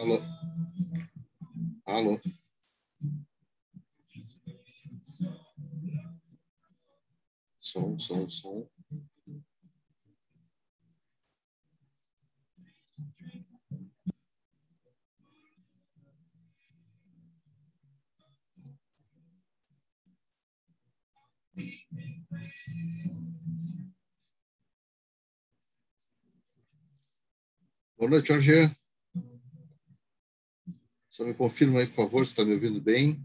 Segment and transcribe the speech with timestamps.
[0.00, 0.18] Alô?
[1.84, 2.20] Alô?
[7.58, 8.70] Som, som, som.
[27.98, 28.79] Boa noite, Jorge.
[31.20, 33.22] Só me confirma aí, por favor, se está me ouvindo bem.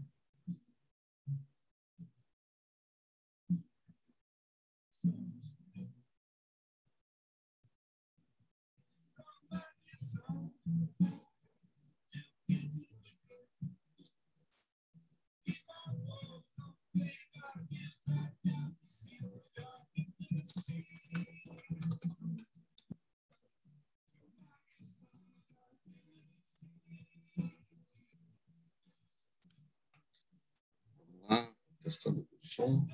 [31.86, 32.84] Testando o som.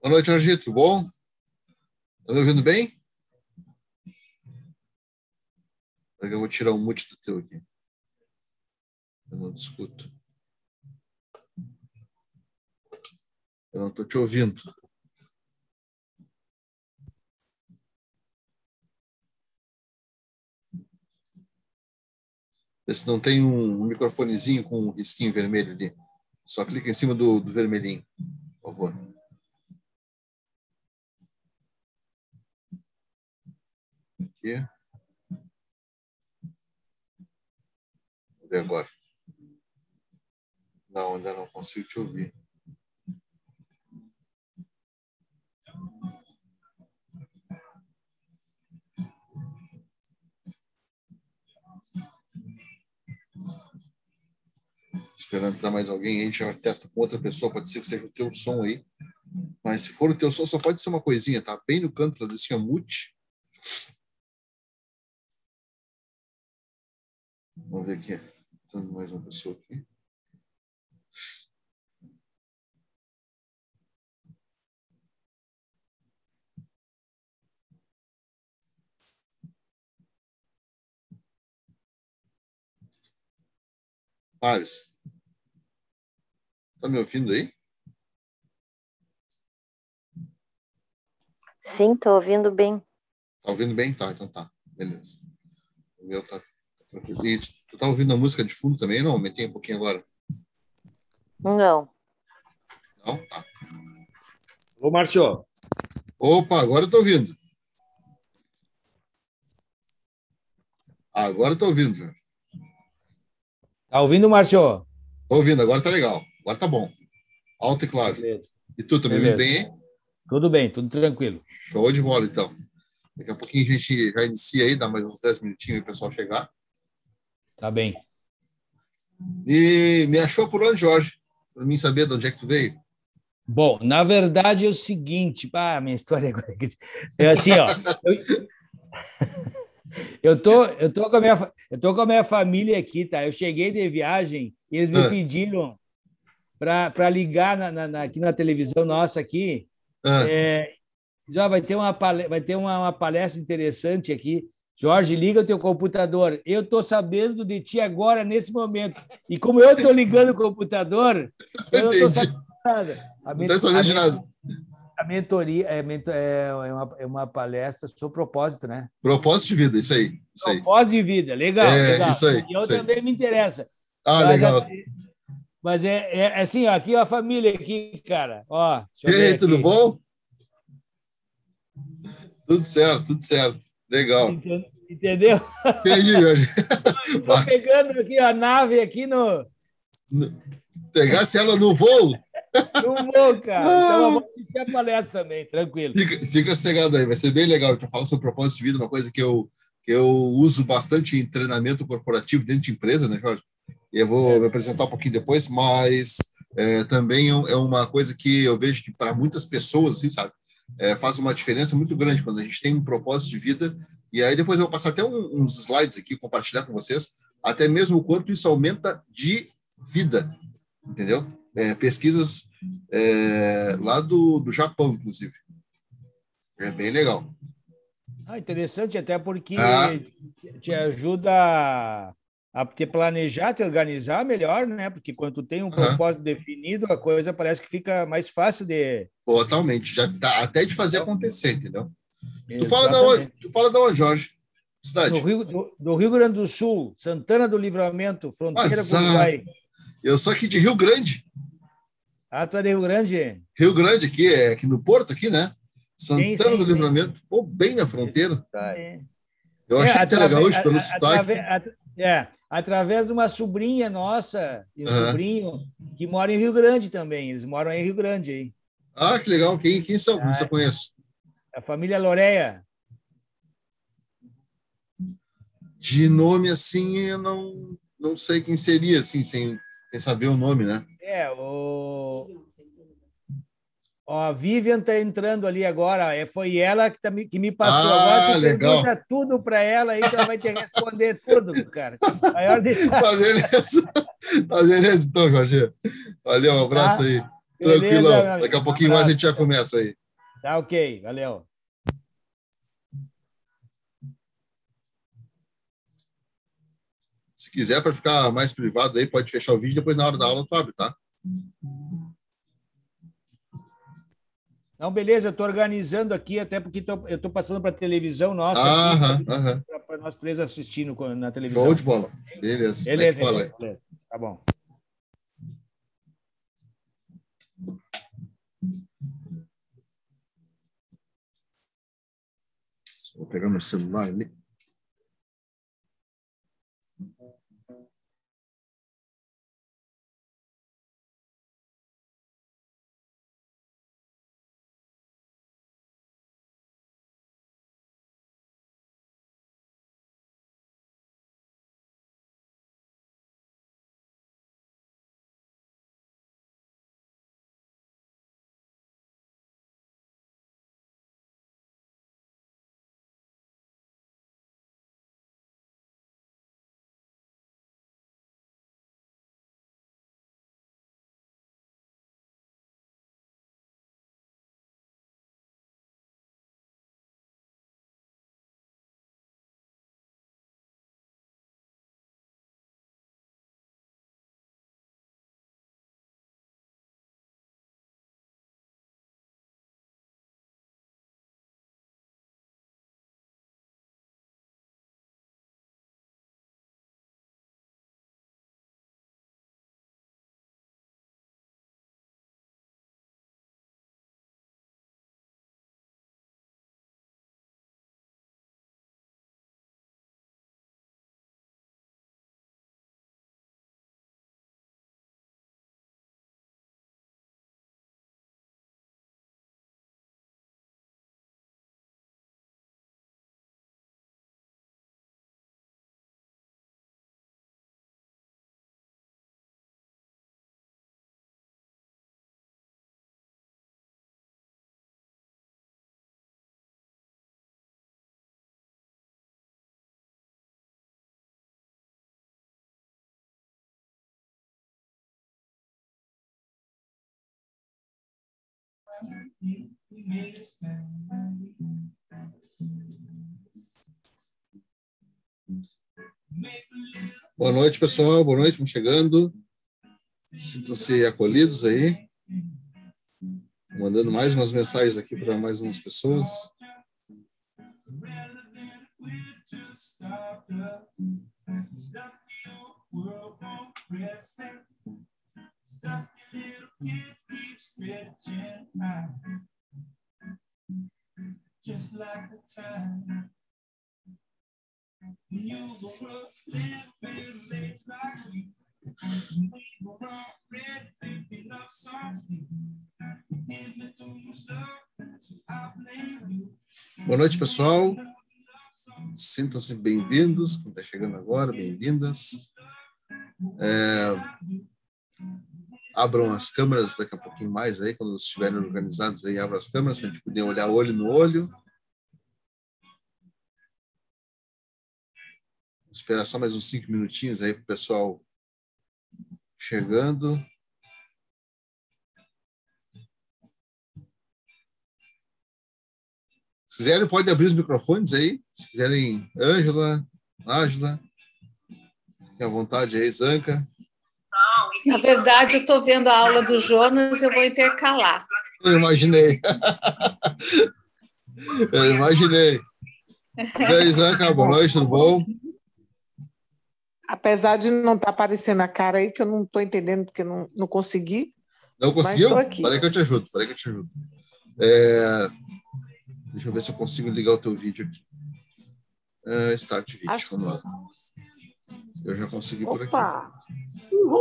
[0.00, 0.66] Boa noite, Argito.
[0.66, 1.04] Tudo bom?
[2.24, 2.96] Tá me ouvindo bem?
[6.22, 7.60] Eu vou tirar o mute do teu aqui.
[9.28, 10.08] Eu não te escuto.
[13.72, 14.62] Eu não estou te ouvindo.
[22.86, 25.92] Vê se não tem um microfonezinho com um risquinho vermelho ali.
[26.44, 28.06] Só clica em cima do, do vermelhinho,
[28.62, 29.17] por favor.
[34.48, 34.68] Aqui.
[38.38, 38.88] Vamos ver agora.
[40.88, 42.34] Não, ainda não consigo te ouvir.
[55.16, 58.06] Esperando entrar mais alguém, a gente já testa com outra pessoa, pode ser que seja
[58.06, 58.82] o teu som aí.
[59.62, 61.60] Mas se for o teu som, só pode ser uma coisinha, tá?
[61.68, 63.17] Bem no canto, para assim, mute.
[67.70, 68.18] Vamos ver aqui.
[68.72, 69.86] Tendo mais uma pessoa aqui.
[84.40, 84.90] Pares.
[86.80, 87.52] Tá me ouvindo aí?
[91.60, 92.78] Sim, tô ouvindo bem.
[93.42, 93.92] Tá ouvindo bem?
[93.92, 94.50] Tá, então tá.
[94.64, 95.18] Beleza.
[95.98, 96.40] O meu tá
[96.92, 97.38] e
[97.70, 99.12] tu tá ouvindo a música de fundo também, não?
[99.12, 100.04] Aumentei um pouquinho agora.
[101.38, 101.88] Não.
[103.04, 103.26] Não?
[103.26, 103.44] Tá.
[104.80, 105.44] Ô, Márcio.
[106.18, 107.36] Opa, agora eu tô ouvindo.
[111.12, 112.14] Agora eu tô ouvindo, velho.
[113.88, 114.86] Tá ouvindo, Márcio?
[115.28, 116.24] Tô ouvindo, agora tá legal.
[116.40, 116.90] Agora tá bom.
[117.60, 118.14] Alto e claro.
[118.14, 118.50] Beleza.
[118.76, 119.72] E tu, tá me ouvindo bem, hein?
[120.28, 121.42] Tudo bem, tudo tranquilo.
[121.46, 122.54] Show de bola, então.
[123.16, 125.92] Daqui a pouquinho a gente já inicia aí, dá mais uns 10 minutinhos para o
[125.92, 126.50] pessoal chegar.
[127.58, 127.96] Tá bem.
[129.46, 131.18] E me achou por onde, Jorge?
[131.52, 132.78] Para mim saber de onde é que tu veio.
[133.46, 136.54] Bom, na verdade é o seguinte, ah, minha história agora
[137.18, 137.66] é assim, ó.
[138.04, 138.14] Eu,
[140.34, 143.26] eu tô, eu tô com a minha, eu tô com a minha família aqui, tá?
[143.26, 145.08] Eu cheguei de viagem e eles me ah.
[145.08, 145.78] pediram
[146.58, 149.66] para ligar na, na, aqui na televisão nossa aqui.
[150.04, 150.26] Ah.
[150.28, 150.74] É,
[151.28, 151.90] já vai ter uma
[152.28, 154.48] vai ter uma, uma palestra interessante aqui
[154.80, 156.40] Jorge, liga o teu computador.
[156.46, 159.00] Eu estou sabendo de ti agora, nesse momento.
[159.28, 161.32] E como eu estou ligando o computador,
[161.72, 162.98] eu não estou sabendo nada.
[163.24, 164.24] A não está sabendo de nada.
[164.96, 168.88] A mentoria é, é, uma, é uma palestra sobre propósito, né?
[169.02, 170.20] Propósito de vida, isso aí.
[170.34, 170.56] Isso aí.
[170.56, 171.66] propósito de vida, legal.
[171.66, 172.10] É, legal.
[172.10, 172.44] isso aí.
[172.48, 173.02] E eu também aí.
[173.02, 173.68] me interessa.
[174.04, 174.58] Ah, mas, legal.
[174.58, 174.84] assim,
[175.60, 178.44] Mas é, é assim, ó, aqui ó, a família aqui, cara.
[178.48, 179.98] Ó, E aí, tudo bom?
[182.46, 183.67] Tudo certo, tudo certo.
[183.90, 184.30] Legal.
[184.30, 185.40] Enten- Entendeu?
[185.66, 186.48] Entendi, Jorge.
[187.08, 189.46] Estou pegando aqui a nave aqui no,
[190.92, 192.12] Pegasse ela no voo,
[192.82, 193.84] no voo, cara.
[193.84, 195.94] Então eu vou assistir a palestra também, tranquilo.
[195.94, 197.72] fica, fica sossegado aí, vai ser bem legal.
[197.74, 199.50] Eu falar sobre propósito de vida, uma coisa que eu,
[199.84, 203.42] que eu uso bastante em treinamento corporativo dentro de empresa, né, Jorge?
[203.92, 206.16] E eu vou me apresentar um pouquinho depois, mas
[206.56, 210.32] é, também é uma coisa que eu vejo que para muitas pessoas, assim, sabe,
[210.78, 213.76] é, faz uma diferença muito grande quando a gente tem um propósito de vida.
[214.12, 217.10] E aí depois eu vou passar até um- uns slides aqui, compartilhar com vocês,
[217.42, 219.46] até mesmo o quanto isso aumenta de
[219.86, 220.30] vida,
[220.86, 221.26] entendeu?
[221.54, 222.48] É, pesquisas
[222.92, 225.32] é, lá do, do Japão, inclusive.
[226.58, 227.24] É bem legal.
[228.26, 229.90] Ah, interessante, até porque Ah.
[230.40, 232.14] te- te ajuda
[232.52, 234.90] a, a te planejar, te organizar melhor, né?
[234.90, 235.88] Porque quando tu tem um Aham.
[235.88, 239.08] propósito definido, a coisa parece que fica mais fácil de.
[239.24, 239.94] Totalmente.
[239.94, 241.90] Já tá até de fazer acontecer, entendeu?
[242.48, 243.22] Tu fala da onde?
[243.22, 243.32] Exatamente.
[243.40, 244.30] Tu fala da onde, Jorge?
[244.82, 245.10] Cidade.
[245.10, 248.98] Do Rio, do, do Rio Grande do Sul, Santana do Livramento, fronteira com o.
[248.98, 249.44] Uruguai.
[250.02, 251.24] Eu sou aqui de Rio Grande.
[252.30, 253.42] Ah, tu é de Rio Grande?
[253.58, 255.52] Rio Grande aqui, é aqui no Porto, aqui, né?
[255.96, 256.72] Santana sim, do sim.
[256.72, 257.20] Livramento.
[257.28, 258.36] Pô, bem na fronteira.
[258.52, 259.00] Tá aí.
[259.68, 261.32] Eu achei É, até legal hoje pelo sotaque.
[261.98, 265.06] é, através de uma sobrinha nossa, e um Aham.
[265.06, 265.60] sobrinho,
[265.96, 267.30] que mora em Rio Grande também.
[267.30, 268.52] Eles moram aí em Rio Grande, aí.
[268.94, 269.58] Ah, que legal.
[269.58, 270.18] Quem, quem são?
[270.18, 270.34] Como Ah.
[270.34, 270.92] você conhece?
[271.54, 272.64] A família Loreia.
[275.78, 279.58] De nome assim, eu não, não sei quem seria, assim, sem,
[279.90, 280.84] sem saber o nome, né?
[281.00, 282.47] É, o.
[284.10, 286.14] Ó, a Vivian está entrando ali agora.
[286.14, 287.90] É, foi ela que, tá me, que me passou.
[287.90, 288.82] Ah, agora tu legal.
[288.82, 291.98] pergunta tudo para ela aí, que ela vai ter que responder tudo, cara.
[292.32, 292.88] Maior de...
[292.88, 293.92] Tá beleza.
[294.48, 295.70] Tá beleza, então, Jorge.
[296.24, 297.04] Valeu, um abraço Tá.
[297.04, 297.18] aí.
[297.62, 298.08] Amigo.
[298.40, 299.94] Daqui a Um pouquinho mais a gente já começa aí.
[300.40, 301.46] Tá ok, valeu.
[307.36, 310.24] Se quiser, para ficar mais privado aí, pode fechar o vídeo, depois na hora da
[310.24, 310.94] aula tu abre, tá?
[314.78, 318.32] Não, beleza, eu estou organizando aqui, até porque tô- eu estou passando para a televisão
[318.32, 319.64] nossa, Aham, aham.
[319.84, 321.64] para nós três assistindo na televisão.
[321.64, 322.08] Show de bola.
[322.40, 322.84] Beleza.
[322.84, 323.80] Beleza, é fala então, beleza.
[324.08, 324.40] Tá bom.
[333.16, 334.30] Vou pegar meu celular ali.
[457.36, 458.24] Boa noite, pessoal.
[458.24, 459.32] Boa noite, vamos chegando.
[460.32, 462.08] Sintam-se acolhidos aí.
[463.78, 466.26] Mandando mais umas mensagens aqui para mais umas pessoas.
[481.62, 483.30] Just like the time
[485.28, 488.52] you were living late like me.
[489.36, 489.50] We
[489.82, 492.46] were already thinking of something.
[493.46, 496.56] Give me too much love, so I blame you.
[497.06, 497.94] Boa noite, pessoal.
[499.16, 500.56] Sintam-se bem-vindos.
[500.56, 502.54] Quem está chegando agora, bem-vindas.
[503.60, 504.14] É,
[505.98, 509.98] abram as câmeras daqui a pouquinho mais aí, quando estiverem organizados aí, abram as câmeras
[509.98, 511.44] para a gente poder olhar olho no olho.
[515.84, 518.24] Vou esperar só mais uns cinco minutinhos aí para o pessoal
[519.58, 520.40] chegando.
[526.64, 528.40] Se quiserem, pode abrir os microfones aí.
[528.52, 530.06] Se quiserem, Ângela,
[530.46, 531.00] Ángela,
[532.30, 533.66] fiquem à vontade aí, Zanca.
[534.86, 538.24] Na verdade, eu estou vendo a aula do Jonas, eu vou intercalar.
[538.64, 539.40] Eu imaginei.
[541.72, 542.60] eu imaginei.
[544.34, 545.24] Boa noite, tudo bom?
[547.08, 550.24] Apesar de não estar tá aparecendo a cara aí, que eu não estou entendendo, porque
[550.24, 551.32] não, não consegui.
[551.80, 552.30] Não conseguiu?
[552.30, 553.88] Peraí que eu te ajudo, peraí que eu te ajudo.
[554.60, 555.28] É...
[556.32, 558.02] Deixa eu ver se eu consigo ligar o teu vídeo aqui.
[559.26, 560.36] É, start vídeo, Acho...
[560.36, 560.60] vamos lá.
[562.08, 562.78] Eu já consegui Opa!
[562.78, 563.94] por aqui.
[563.94, 564.18] Uhul!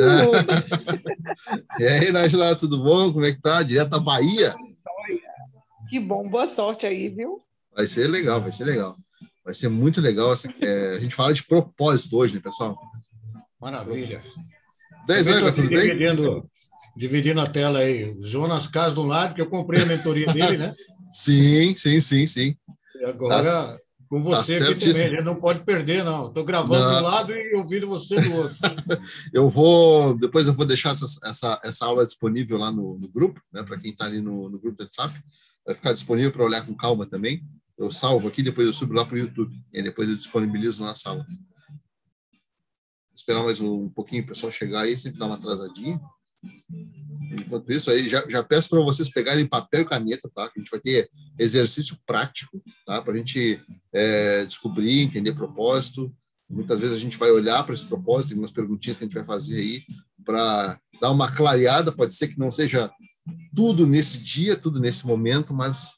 [1.78, 1.82] É.
[1.82, 3.12] e aí, Nájila, tudo bom?
[3.12, 3.62] Como é que tá?
[3.62, 4.54] Direto da Bahia?
[5.88, 7.38] Que bom, boa sorte aí, viu?
[7.74, 8.96] Vai ser legal, vai ser legal.
[9.44, 10.32] Vai ser muito legal.
[10.62, 12.78] É, a gente fala de propósito hoje, né, pessoal?
[13.60, 14.24] Maravilha.
[15.06, 15.80] 10 anos, tudo bem?
[15.80, 16.50] Dividindo,
[16.96, 18.12] dividindo a tela aí.
[18.12, 20.72] O Jonas Cas do lado, que eu comprei a mentoria dele, né?
[21.12, 22.56] sim, sim, sim, sim.
[23.00, 23.78] E agora, tá,
[24.10, 26.26] com você tá aqui também, ele não pode perder, não.
[26.26, 26.92] Estou gravando não.
[26.92, 28.56] de um lado e ouvindo você do outro.
[29.32, 33.40] eu vou, depois eu vou deixar essa, essa, essa aula disponível lá no, no grupo,
[33.52, 35.14] né, para quem está ali no, no grupo do WhatsApp.
[35.64, 37.42] Vai ficar disponível para olhar com calma também
[37.80, 39.58] eu salvo aqui, depois eu subo lá para o YouTube.
[39.72, 41.24] E depois eu disponibilizo na sala.
[41.24, 45.98] Vou esperar mais um pouquinho o pessoal chegar aí, sempre dá uma atrasadinha.
[47.32, 50.48] Enquanto isso, aí já, já peço para vocês pegarem papel e caneta, tá?
[50.48, 53.00] Que a gente vai ter exercício prático, tá?
[53.02, 53.60] Para a gente
[53.92, 56.12] é, descobrir, entender propósito.
[56.48, 59.14] Muitas vezes a gente vai olhar para esse propósito, tem umas perguntinhas que a gente
[59.14, 59.84] vai fazer aí
[60.24, 61.92] para dar uma clareada.
[61.92, 62.90] Pode ser que não seja
[63.54, 65.94] tudo nesse dia, tudo nesse momento, mas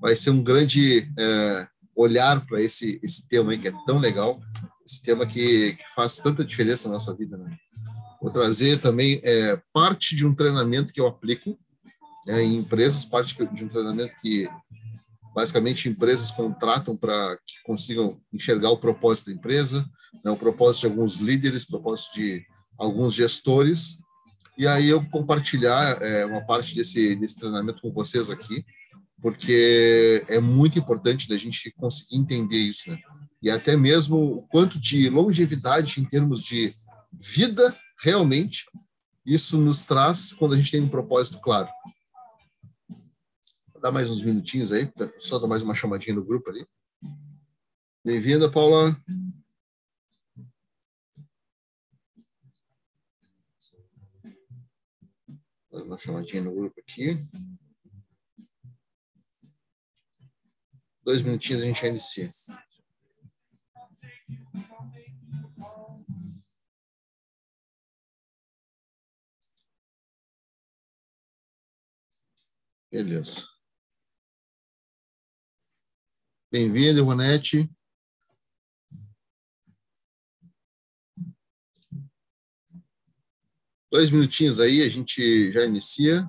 [0.00, 4.40] vai ser um grande é, olhar para esse, esse tema aí que é tão legal,
[4.84, 7.36] esse tema que, que faz tanta diferença na nossa vida.
[7.36, 7.56] Né?
[8.20, 11.58] Vou trazer também é, parte de um treinamento que eu aplico
[12.26, 14.48] é, em empresas, parte de um treinamento que
[15.34, 19.84] basicamente empresas contratam para que consigam enxergar o propósito da empresa,
[20.24, 22.42] né, o propósito de alguns líderes, o propósito de
[22.78, 23.98] alguns gestores,
[24.56, 28.64] e aí eu compartilhar é, uma parte desse, desse treinamento com vocês aqui,
[29.20, 32.98] porque é muito importante da gente conseguir entender isso, né?
[33.42, 36.72] E até mesmo o quanto de longevidade em termos de
[37.12, 38.64] vida, realmente,
[39.24, 41.68] isso nos traz quando a gente tem um propósito claro.
[43.80, 46.66] Dar mais uns minutinhos aí, só dar mais uma chamadinha no grupo ali.
[48.04, 48.96] Bem-vinda, Paula.
[55.70, 57.18] Uma chamadinha no grupo aqui.
[61.04, 62.28] Dois minutinhos a gente já inicia.
[72.90, 73.48] Beleza.
[76.52, 77.68] Bem-vindo, Ivonete.
[83.90, 86.28] Dois minutinhos aí, a gente já inicia.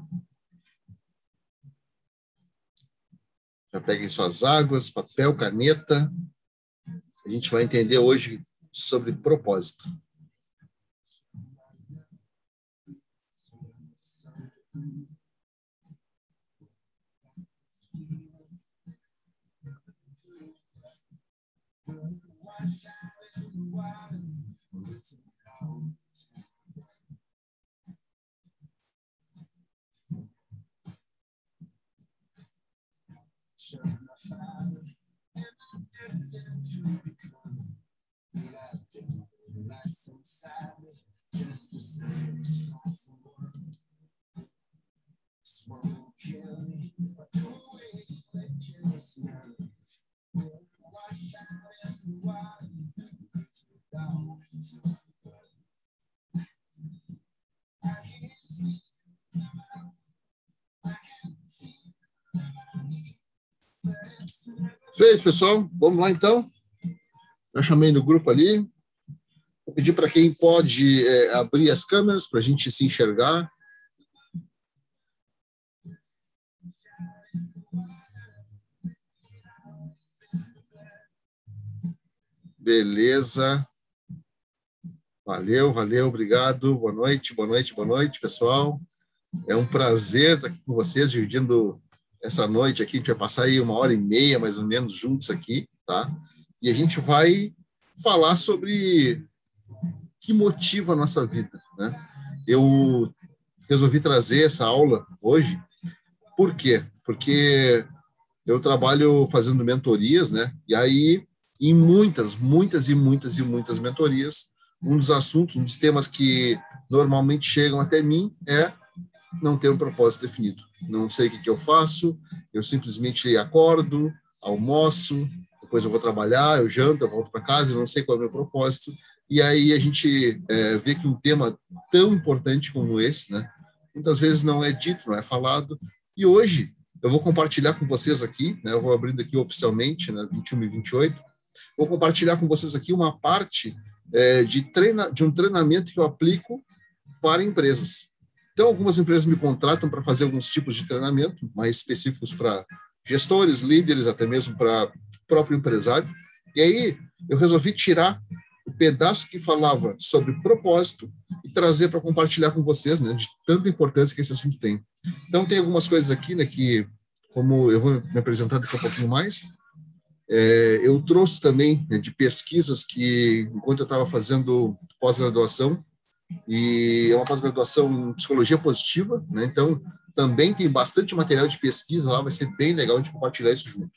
[3.71, 6.11] Já peguem suas águas, papel, caneta.
[7.23, 9.83] A gente vai entender hoje sobre propósito.
[22.59, 22.93] I shout
[23.35, 25.26] and wild.
[64.97, 65.69] Feito, pessoal.
[65.73, 66.49] Vamos lá, então.
[67.55, 68.67] Já chamei no grupo ali.
[69.63, 73.47] Vou pedir para quem pode é, abrir as câmeras para a gente se enxergar.
[82.57, 83.67] Beleza.
[85.23, 86.75] Valeu, valeu, obrigado.
[86.75, 88.79] Boa noite, boa noite, boa noite, pessoal.
[89.47, 91.79] É um prazer estar aqui com vocês, dividindo
[92.27, 92.97] essa noite aqui.
[92.97, 96.11] A gente vai passar aí uma hora e meia, mais ou menos, juntos aqui, tá?
[96.61, 97.53] E a gente vai
[98.03, 99.23] falar sobre
[99.71, 99.83] o
[100.19, 101.99] que motiva a nossa vida, né?
[102.47, 103.11] Eu
[103.69, 105.59] resolvi trazer essa aula hoje,
[106.35, 106.83] por quê?
[107.05, 107.85] Porque
[108.45, 110.53] eu trabalho fazendo mentorias, né?
[110.67, 111.25] E aí
[111.59, 114.47] em muitas, muitas e muitas e muitas mentorias.
[114.83, 116.57] Um dos assuntos, um dos temas que
[116.89, 118.71] normalmente chegam até mim é
[119.41, 120.63] não ter um propósito definido.
[120.87, 122.17] Não sei o que, que eu faço,
[122.53, 125.27] eu simplesmente acordo, almoço,
[125.61, 128.19] depois eu vou trabalhar, eu janto, eu volto para casa, eu não sei qual é
[128.19, 128.93] o meu propósito.
[129.29, 131.57] E aí a gente é, vê que um tema
[131.91, 133.49] tão importante como esse, né,
[133.93, 135.77] muitas vezes não é dito, não é falado.
[136.15, 140.25] E hoje eu vou compartilhar com vocês aqui, né, eu vou abrindo aqui oficialmente, né,
[140.31, 141.19] 21 e 28,
[141.77, 143.75] vou compartilhar com vocês aqui uma parte
[144.13, 146.63] é, de, treina, de um treinamento que eu aplico
[147.21, 148.07] para empresas.
[148.57, 152.65] Então, algumas empresas me contratam para fazer alguns tipos de treinamento mais específicos para
[153.05, 154.91] gestores, líderes, até mesmo para
[155.27, 156.09] próprio empresário.
[156.55, 156.97] E aí,
[157.29, 158.19] eu resolvi tirar
[158.65, 161.07] o pedaço que falava sobre propósito
[161.45, 164.83] e trazer para compartilhar com vocês, né, de tanta importância que esse assunto tem.
[165.29, 166.87] Então, tem algumas coisas aqui, né, que,
[167.35, 169.45] como eu vou me apresentar daqui a pouquinho mais,
[170.27, 175.85] é, eu trouxe também né, de pesquisas que, enquanto eu estava fazendo pós-graduação,
[176.47, 179.81] e é uma pós-graduação em psicologia positiva, né, então
[180.15, 183.91] também tem bastante material de pesquisa lá, vai ser bem legal de compartilhar isso junto.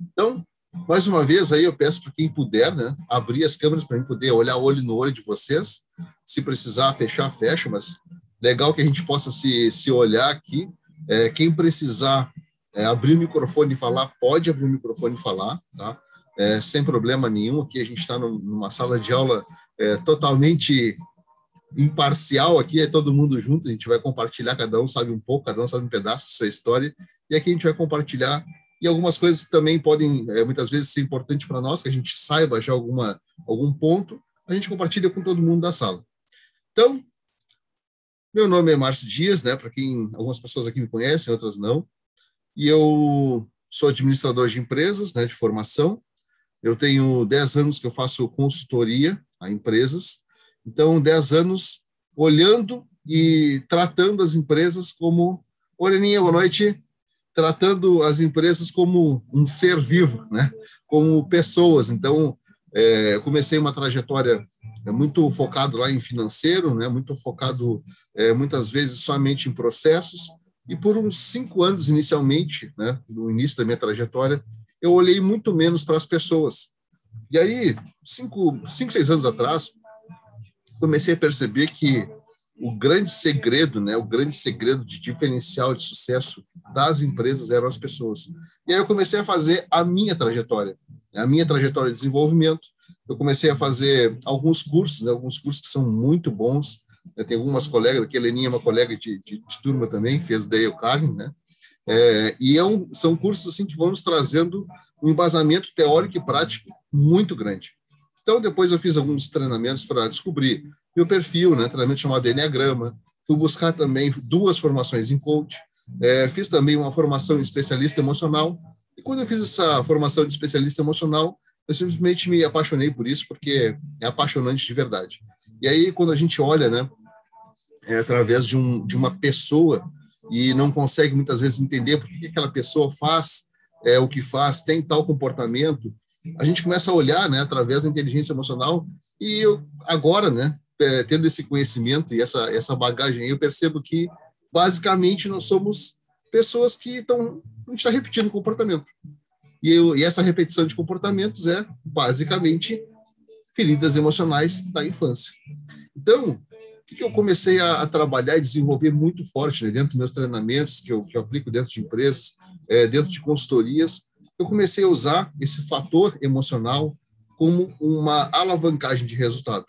[0.00, 0.42] Então,
[0.88, 4.04] mais uma vez aí eu peço para quem puder, né, abrir as câmeras para mim
[4.04, 5.82] poder olhar olho no olho de vocês.
[6.24, 7.96] Se precisar fechar, fecha, mas
[8.42, 10.68] legal que a gente possa se, se olhar aqui.
[11.08, 12.30] É, quem precisar
[12.74, 15.98] é, abrir o microfone e falar, pode abrir o microfone e falar, tá?
[16.38, 17.62] É, sem problema nenhum.
[17.62, 19.44] Aqui a gente está numa sala de aula
[19.78, 20.96] é, totalmente
[21.76, 22.58] imparcial.
[22.58, 23.68] Aqui é todo mundo junto.
[23.68, 24.56] A gente vai compartilhar.
[24.56, 26.94] Cada um sabe um pouco, cada um sabe um pedaço da sua história.
[27.30, 28.44] E aqui a gente vai compartilhar.
[28.80, 32.18] E algumas coisas também podem, é, muitas vezes, ser importante para nós, que a gente
[32.18, 34.20] saiba já alguma, algum ponto.
[34.46, 36.04] A gente compartilha com todo mundo da sala.
[36.72, 37.02] Então,
[38.34, 39.56] meu nome é Márcio Dias, né?
[39.56, 41.86] Para quem algumas pessoas aqui me conhecem, outras não
[42.56, 46.02] e eu sou administrador de empresas, né, de formação.
[46.62, 50.20] Eu tenho 10 anos que eu faço consultoria a empresas.
[50.66, 51.82] Então, 10 anos
[52.16, 55.44] olhando e tratando as empresas como
[55.78, 56.76] Oleninha, boa noite.
[57.34, 60.50] Tratando as empresas como um ser vivo, né?
[60.86, 61.90] Como pessoas.
[61.90, 62.36] Então,
[62.74, 64.46] é, comecei uma trajetória
[64.86, 66.88] é, muito focado lá em financeiro, né?
[66.88, 70.30] Muito focado é, muitas vezes somente em processos
[70.68, 74.42] e por uns cinco anos inicialmente, né, no início da minha trajetória,
[74.82, 76.74] eu olhei muito menos para as pessoas.
[77.30, 79.70] E aí, cinco, cinco, seis anos atrás,
[80.78, 82.08] comecei a perceber que
[82.58, 87.76] o grande segredo, né, o grande segredo de diferencial de sucesso das empresas eram as
[87.76, 88.28] pessoas.
[88.66, 90.76] E aí eu comecei a fazer a minha trajetória,
[91.12, 92.66] né, a minha trajetória de desenvolvimento.
[93.08, 97.40] Eu comecei a fazer alguns cursos, né, alguns cursos que são muito bons, eu tenho
[97.40, 100.46] algumas colegas, aqui a Leninha é uma colega de, de, de turma também, que fez
[100.46, 101.30] Dale Carlin, né?
[101.88, 104.66] É, e é um, são cursos assim que vão nos trazendo
[105.02, 107.72] um embasamento teórico e prático muito grande.
[108.22, 110.64] Então, depois eu fiz alguns treinamentos para descobrir
[110.96, 111.68] meu perfil, né?
[111.68, 112.98] Treinamento chamado Enneagrama.
[113.26, 115.56] Fui buscar também duas formações em coach.
[116.00, 118.58] É, fiz também uma formação em especialista emocional.
[118.96, 123.26] E quando eu fiz essa formação de especialista emocional, eu simplesmente me apaixonei por isso,
[123.28, 125.20] porque é apaixonante de verdade.
[125.60, 126.88] E aí, quando a gente olha, né,
[127.86, 129.84] é, através de, um, de uma pessoa
[130.30, 133.44] e não consegue muitas vezes entender por que aquela pessoa faz
[133.86, 135.94] é, o que faz, tem tal comportamento,
[136.38, 138.86] a gente começa a olhar, né, através da inteligência emocional
[139.20, 144.08] e eu, agora, né, é, tendo esse conhecimento e essa essa bagagem, eu percebo que
[144.52, 145.96] basicamente nós somos
[146.30, 148.84] pessoas que estão a gente está repetindo comportamento
[149.62, 152.78] e, eu, e essa repetição de comportamentos é basicamente
[153.54, 155.32] feridas emocionais da infância.
[155.96, 159.98] Então, o que eu comecei a, a trabalhar e desenvolver muito forte né, dentro dos
[159.98, 162.34] meus treinamentos, que eu, que eu aplico dentro de empresas,
[162.68, 164.02] é, dentro de consultorias,
[164.38, 166.94] eu comecei a usar esse fator emocional
[167.38, 169.66] como uma alavancagem de resultado.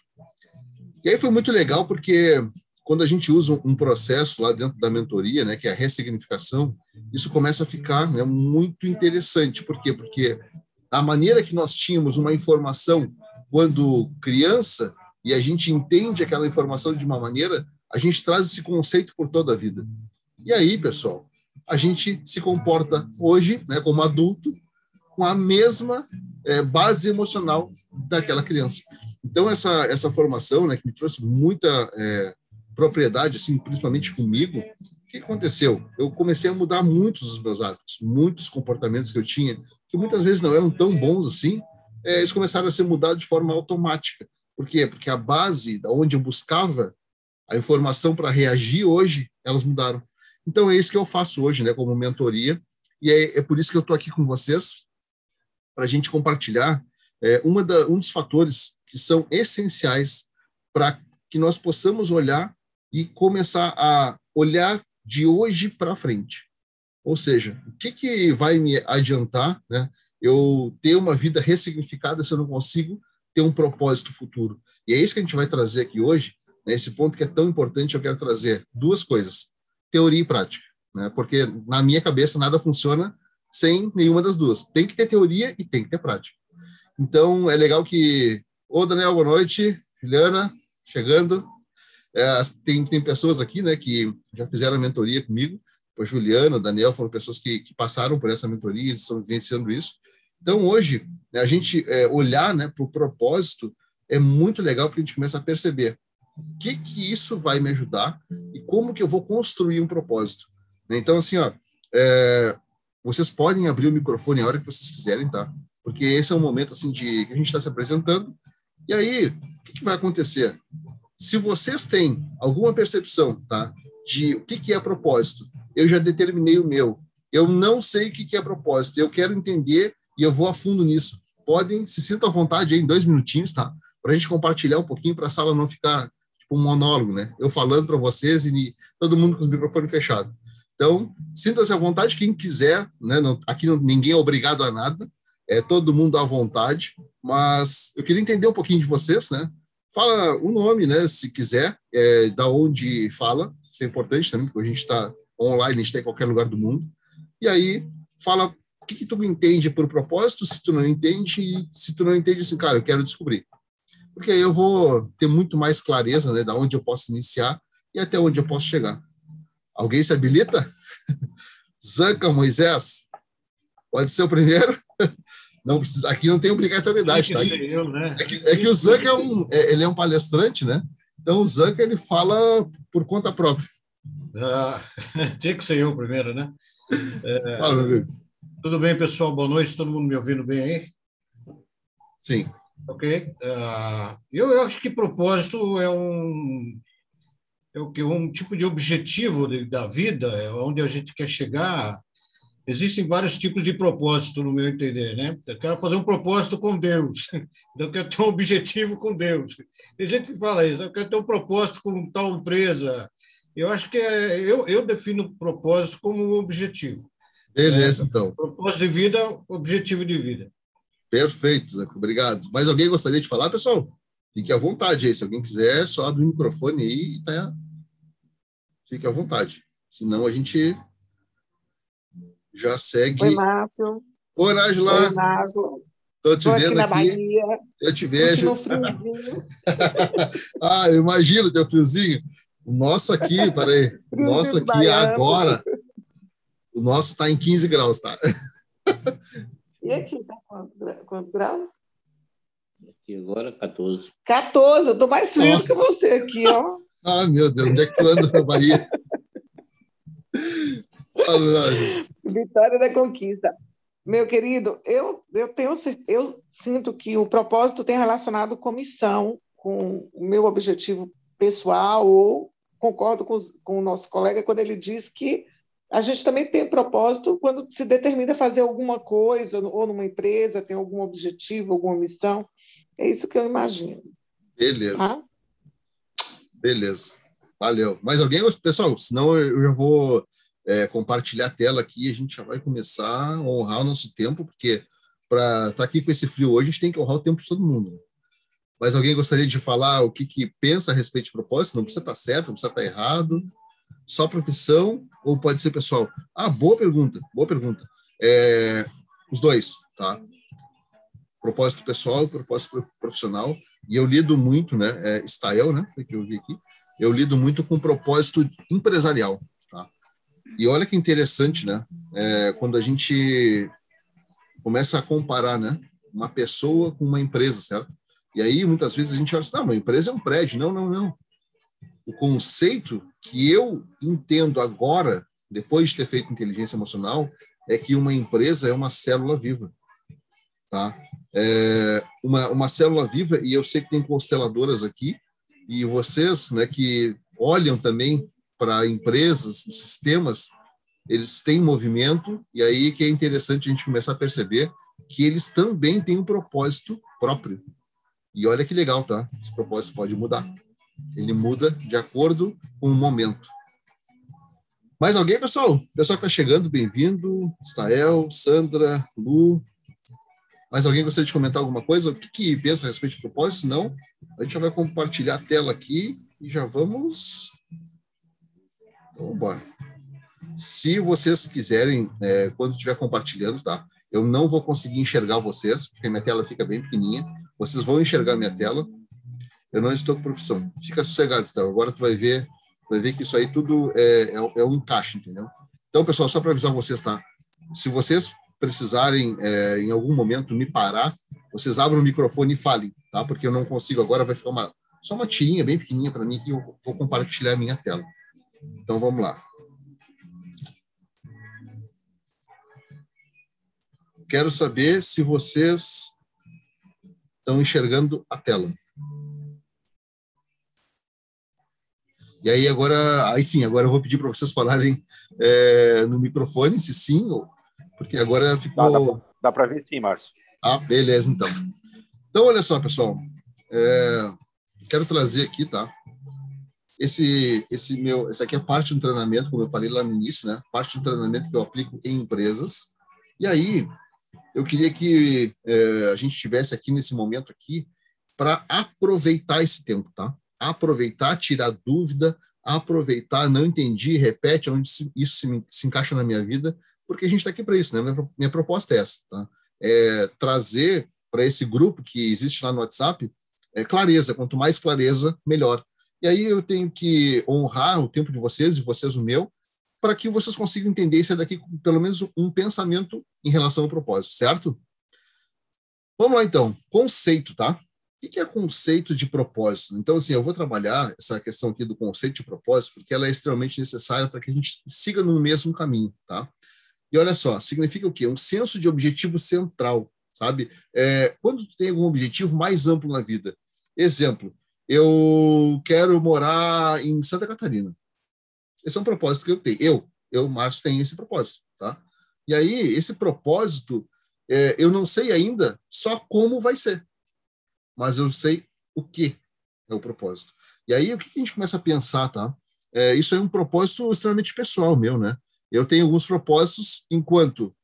[1.03, 2.41] E aí foi muito legal porque
[2.83, 6.73] quando a gente usa um processo lá dentro da mentoria, né, que é a ressignificação,
[7.13, 9.63] isso começa a ficar né, muito interessante.
[9.63, 9.91] Por quê?
[9.91, 10.39] Porque
[10.89, 13.11] a maneira que nós tínhamos uma informação
[13.51, 18.61] quando criança e a gente entende aquela informação de uma maneira, a gente traz esse
[18.61, 19.85] conceito por toda a vida.
[20.45, 21.26] E aí, pessoal,
[21.69, 24.53] a gente se comporta hoje, né, como adulto,
[25.15, 26.03] com a mesma
[26.45, 27.71] é, base emocional
[28.07, 28.83] daquela criança.
[29.23, 32.33] Então, essa, essa formação, né, que me trouxe muita é,
[32.75, 35.83] propriedade, assim, principalmente comigo, o que aconteceu?
[35.97, 40.23] Eu comecei a mudar muitos dos meus hábitos, muitos comportamentos que eu tinha, que muitas
[40.23, 41.61] vezes não eram tão bons assim,
[42.05, 44.27] é, eles começaram a ser mudados de forma automática.
[44.55, 44.87] Por quê?
[44.87, 46.93] Porque a base da onde eu buscava
[47.49, 50.01] a informação para reagir hoje, elas mudaram.
[50.47, 52.61] Então é isso que eu faço hoje, né, como mentoria,
[53.01, 54.87] e é, é por isso que eu estou aqui com vocês,
[55.75, 56.83] para a gente compartilhar
[57.21, 60.27] é, uma da, um dos fatores que são essenciais
[60.73, 62.55] para que nós possamos olhar
[62.91, 66.45] e começar a olhar de hoje para frente.
[67.03, 69.89] Ou seja, o que, que vai me adiantar né,
[70.21, 72.99] eu ter uma vida ressignificada se eu não consigo
[73.33, 74.61] ter um propósito futuro?
[74.87, 76.35] E é isso que a gente vai trazer aqui hoje.
[76.65, 79.51] Nesse né, ponto que é tão importante, eu quero trazer duas coisas:
[79.91, 80.65] teoria e prática.
[80.95, 83.15] Né, porque na minha cabeça nada funciona
[83.51, 84.63] sem nenhuma das duas.
[84.63, 86.35] Tem que ter teoria e tem que ter prática.
[86.99, 88.43] Então, é legal que.
[88.67, 89.79] Ô, Daniel, boa noite.
[90.01, 90.51] Juliana,
[90.85, 91.47] chegando.
[92.15, 95.61] É, tem, tem pessoas aqui né, que já fizeram a mentoria comigo,
[95.97, 99.69] o Juliano, o Daniel foram pessoas que, que passaram por essa mentoria, eles estão vivenciando
[99.69, 99.93] isso.
[100.41, 103.75] Então, hoje, né, a gente é, olhar né, para o propósito
[104.09, 105.97] é muito legal porque a gente começa a perceber
[106.37, 108.19] o que, que isso vai me ajudar
[108.53, 110.45] e como que eu vou construir um propósito.
[110.89, 110.97] Né.
[110.97, 111.51] Então, assim, ó,
[111.93, 112.55] é,
[113.03, 115.51] vocês podem abrir o microfone a hora que vocês quiserem, tá?
[115.83, 118.35] Porque esse é um momento, assim, de que a gente está se apresentando.
[118.87, 120.59] E aí, o que, que vai acontecer?
[121.17, 123.73] Se vocês têm alguma percepção tá,
[124.05, 125.45] de o que, que é propósito,
[125.75, 126.99] eu já determinei o meu.
[127.31, 130.53] Eu não sei o que, que é propósito, eu quero entender e eu vou a
[130.53, 131.19] fundo nisso.
[131.45, 133.73] Podem, se sintam à vontade aí em dois minutinhos, tá?
[134.01, 136.11] Para a gente compartilhar um pouquinho, para a sala não ficar
[136.47, 137.33] tipo um monólogo, né?
[137.37, 140.33] Eu falando para vocês e todo mundo com os microfones fechados.
[140.75, 143.19] Então, sinta-se à vontade, quem quiser, né?
[143.19, 145.09] Não, aqui não, ninguém é obrigado a nada,
[145.49, 149.49] é todo mundo à vontade, mas eu queria entender um pouquinho de vocês, né?
[149.93, 154.59] Fala o nome, né, se quiser, é, da onde fala, isso é importante também, porque
[154.59, 156.85] a gente está online, a gente está em qualquer lugar do mundo.
[157.41, 157.87] E aí,
[158.23, 162.03] fala o que, que tu entende por propósito, se tu não entende, e se tu
[162.03, 163.45] não entende, assim, cara, eu quero descobrir.
[164.17, 167.61] Porque aí eu vou ter muito mais clareza, né, da onde eu posso iniciar
[167.93, 168.99] e até onde eu posso chegar.
[169.75, 170.67] Alguém se habilita?
[171.85, 173.07] Zanca Moisés?
[173.91, 174.77] Pode ser o primeiro?
[175.63, 177.43] Não precisa, aqui não tem obrigatoriedade, tá?
[177.43, 178.15] Eu, né?
[178.17, 180.81] é, que, é que o Zanca é um, é, ele é um palestrante, né?
[181.19, 183.67] Então o Zanca ele fala por conta própria.
[184.37, 184.81] Ah,
[185.41, 186.53] tinha que ser eu primeiro, né?
[187.21, 188.07] É, Fala, meu amigo.
[188.63, 189.35] Tudo bem, pessoal?
[189.35, 189.75] Boa noite.
[189.75, 190.89] Todo mundo me ouvindo bem aí?
[192.21, 192.49] Sim.
[192.87, 193.33] Ok.
[193.43, 196.79] Uh, eu, eu acho que propósito é um
[197.75, 201.27] é o que um tipo de objetivo de, da vida, é onde a gente quer
[201.27, 202.01] chegar
[202.67, 205.37] Existem vários tipos de propósito, no meu entender, né?
[205.47, 207.27] Eu quero fazer um propósito com Deus,
[207.79, 209.55] eu quero ter um objetivo com Deus.
[209.97, 213.09] Tem gente que fala isso, eu quero ter um propósito com tal empresa.
[213.55, 217.09] Eu acho que é, eu, eu defino propósito como um objetivo.
[217.55, 218.31] Beleza, é, então.
[218.35, 220.51] Propósito de vida, objetivo de vida.
[221.09, 221.81] Perfeito.
[221.95, 222.49] Obrigado.
[222.51, 223.87] Mais alguém gostaria de falar, pessoal?
[224.33, 225.15] Fique à vontade aí.
[225.15, 227.53] Se alguém quiser, só abre o microfone aí e tá.
[228.87, 229.63] Fique à vontade.
[229.89, 230.77] Senão a gente
[232.53, 233.23] já segue.
[233.23, 234.03] Oi, Márcio.
[234.35, 234.93] Oi, Nájula.
[234.93, 235.79] Oi, Nájula.
[236.17, 236.93] Estou te vendo aqui.
[236.93, 237.09] aqui.
[237.09, 237.59] Bahia.
[237.81, 238.53] Eu te vejo.
[240.61, 242.21] ah, eu imagino teu friozinho.
[242.65, 243.97] O nosso aqui, peraí.
[244.11, 245.63] O nosso aqui agora.
[246.73, 248.17] O nosso está em 15 graus, tá?
[249.87, 250.35] E aqui está
[251.05, 251.69] quantos graus?
[252.89, 254.11] Aqui agora 14.
[254.25, 255.67] 14, eu estou mais frio Nossa.
[255.67, 256.77] que você aqui, ó.
[257.05, 258.89] Ah, meu Deus, onde é que tu anda na Bahia?
[262.25, 263.55] Vitória da conquista.
[264.05, 265.71] Meu querido, eu, eu, tenho,
[266.05, 272.51] eu sinto que o propósito tem relacionado com missão, com o meu objetivo pessoal, ou
[272.77, 275.45] concordo com, com o nosso colega quando ele diz que
[275.91, 280.75] a gente também tem propósito quando se determina fazer alguma coisa, ou numa empresa, tem
[280.75, 282.47] algum objetivo, alguma missão.
[282.97, 284.01] É isso que eu imagino.
[284.57, 284.97] Beleza.
[284.99, 285.21] Ah?
[286.53, 287.13] Beleza.
[287.59, 287.97] Valeu.
[288.01, 288.41] Mais alguém?
[288.61, 290.27] Pessoal, senão eu já vou
[290.65, 294.45] é, compartilhar a tela aqui, a gente já vai começar a honrar o nosso tempo,
[294.45, 294.83] porque
[295.29, 297.41] para estar tá aqui com esse frio hoje, a gente tem que honrar o tempo
[297.41, 297.97] de todo mundo.
[298.79, 301.75] Mas alguém gostaria de falar o que, que pensa a respeito de propósito?
[301.75, 303.41] Não precisa estar certo, não precisa estar errado.
[304.07, 306.09] Só profissão ou pode ser pessoal?
[306.33, 307.85] Ah, boa pergunta, boa pergunta.
[308.21, 308.85] É,
[309.29, 310.19] os dois, tá?
[311.41, 313.55] Propósito pessoal e propósito profissional.
[313.89, 314.87] E eu lido muito, né?
[315.03, 315.85] É, Stael, né?
[316.07, 316.57] Que eu vi aqui.
[316.99, 319.39] Eu lido muito com propósito empresarial,
[319.69, 319.87] tá?
[320.57, 321.85] E olha que interessante, né?
[322.15, 323.69] É, quando a gente
[324.63, 325.79] começa a comparar, né?
[326.13, 327.91] Uma pessoa com uma empresa, certo?
[328.35, 330.59] E aí, muitas vezes, a gente olha assim, não, uma empresa é um prédio.
[330.59, 331.17] Não, não, não.
[332.07, 337.27] O conceito que eu entendo agora, depois de ter feito inteligência emocional,
[337.69, 339.71] é que uma empresa é uma célula viva.
[340.71, 340.97] Tá?
[341.35, 345.17] É uma, uma célula viva, e eu sei que tem consteladoras aqui,
[345.67, 350.47] e vocês né, que olham também para empresas, sistemas,
[351.09, 354.71] eles têm movimento, e aí que é interessante a gente começar a perceber
[355.09, 357.61] que eles também têm um propósito próprio.
[358.33, 359.27] E olha que legal, tá?
[359.41, 360.47] Esse propósito pode mudar.
[361.15, 363.47] Ele muda de acordo com o momento.
[364.99, 365.79] Mais alguém, pessoal?
[365.95, 367.53] Pessoal que está chegando, bem-vindo.
[367.63, 369.61] Stael, Sandra, Lu.
[370.71, 372.09] Mais alguém gostaria de comentar alguma coisa?
[372.09, 373.61] O que, que pensa a respeito do propósito?
[373.61, 373.95] Se não,
[374.39, 377.49] a gente já vai compartilhar a tela aqui e já vamos.
[379.13, 379.61] Então, embora.
[380.57, 383.85] Se vocês quiserem, é, quando estiver compartilhando, tá?
[384.11, 387.25] Eu não vou conseguir enxergar vocês, porque minha tela fica bem pequenininha.
[387.57, 388.87] Vocês vão enxergar minha tela.
[389.71, 390.71] Eu não estou com profissão.
[390.83, 391.69] Fica sossegado, Estela.
[391.69, 392.47] Agora tu vai ver,
[392.89, 395.47] vai ver que isso aí tudo é, é, é um encaixe, entendeu?
[395.89, 397.21] Então, pessoal, só para avisar vocês, tá?
[397.73, 401.13] Se vocês precisarem, é, em algum momento, me parar,
[401.51, 403.23] vocês abram o microfone e falem, tá?
[403.23, 406.39] Porque eu não consigo agora, vai ficar uma, só uma tirinha bem pequenininha para mim
[406.43, 408.03] que eu vou compartilhar a minha tela.
[408.81, 409.41] Então, vamos lá.
[414.29, 416.11] Quero saber se vocês
[417.39, 418.69] estão enxergando a tela.
[422.43, 425.03] E aí agora, aí sim, agora eu vou pedir para vocês falarem
[425.39, 427.27] é, no microfone, se sim,
[427.97, 428.91] porque agora ficou...
[428.91, 430.29] Dá, dá, dá para ver sim, Márcio.
[430.63, 431.47] Ah, beleza, então.
[432.29, 433.17] Então, olha só, pessoal,
[433.71, 434.31] é,
[434.89, 435.91] quero trazer aqui, tá?
[436.99, 440.47] Esse, esse meu, essa aqui é parte do treinamento, como eu falei lá no início,
[440.47, 440.61] né?
[440.71, 442.95] Parte do treinamento que eu aplico em empresas.
[443.39, 443.87] E aí,
[444.55, 447.87] eu queria que é, a gente tivesse aqui nesse momento aqui
[448.35, 450.33] para aproveitar esse tempo, tá?
[450.59, 456.77] Aproveitar, tirar dúvida, aproveitar, não entendi, repete onde isso se, se encaixa na minha vida,
[457.07, 458.01] porque a gente está aqui para isso, né?
[458.01, 459.47] Minha, minha, proposta é essa, tá?
[459.81, 463.31] É trazer para esse grupo que existe lá no WhatsApp
[463.73, 464.33] é, clareza.
[464.33, 465.85] Quanto mais clareza, melhor.
[466.21, 469.51] E aí eu tenho que honrar o tempo de vocês e vocês o meu,
[470.01, 473.89] para que vocês consigam entender isso daqui com pelo menos um pensamento em relação ao
[473.89, 474.79] propósito, certo?
[476.19, 476.75] Vamos lá, então.
[476.89, 477.79] Conceito, tá?
[478.23, 479.95] O que é conceito de propósito?
[479.95, 483.29] Então, assim, eu vou trabalhar essa questão aqui do conceito de propósito, porque ela é
[483.29, 486.49] extremamente necessária para que a gente siga no mesmo caminho, tá?
[487.11, 488.27] E olha só, significa o quê?
[488.27, 490.69] Um senso de objetivo central, sabe?
[490.95, 493.55] É, quando tu tem algum objetivo mais amplo na vida.
[493.95, 494.53] Exemplo,
[494.89, 497.95] eu quero morar em Santa Catarina.
[498.83, 499.77] Esse é um propósito que eu tenho.
[499.79, 502.01] Eu, eu, Márcio, tenho esse propósito, tá?
[502.47, 504.07] E aí, esse propósito,
[504.49, 507.05] é, eu não sei ainda só como vai ser,
[507.97, 509.35] mas eu sei o que
[509.89, 510.53] é o propósito.
[510.87, 512.55] E aí, o que a gente começa a pensar, tá?
[512.93, 515.37] É, isso é um propósito extremamente pessoal meu, né?
[515.71, 517.75] Eu tenho alguns propósitos enquanto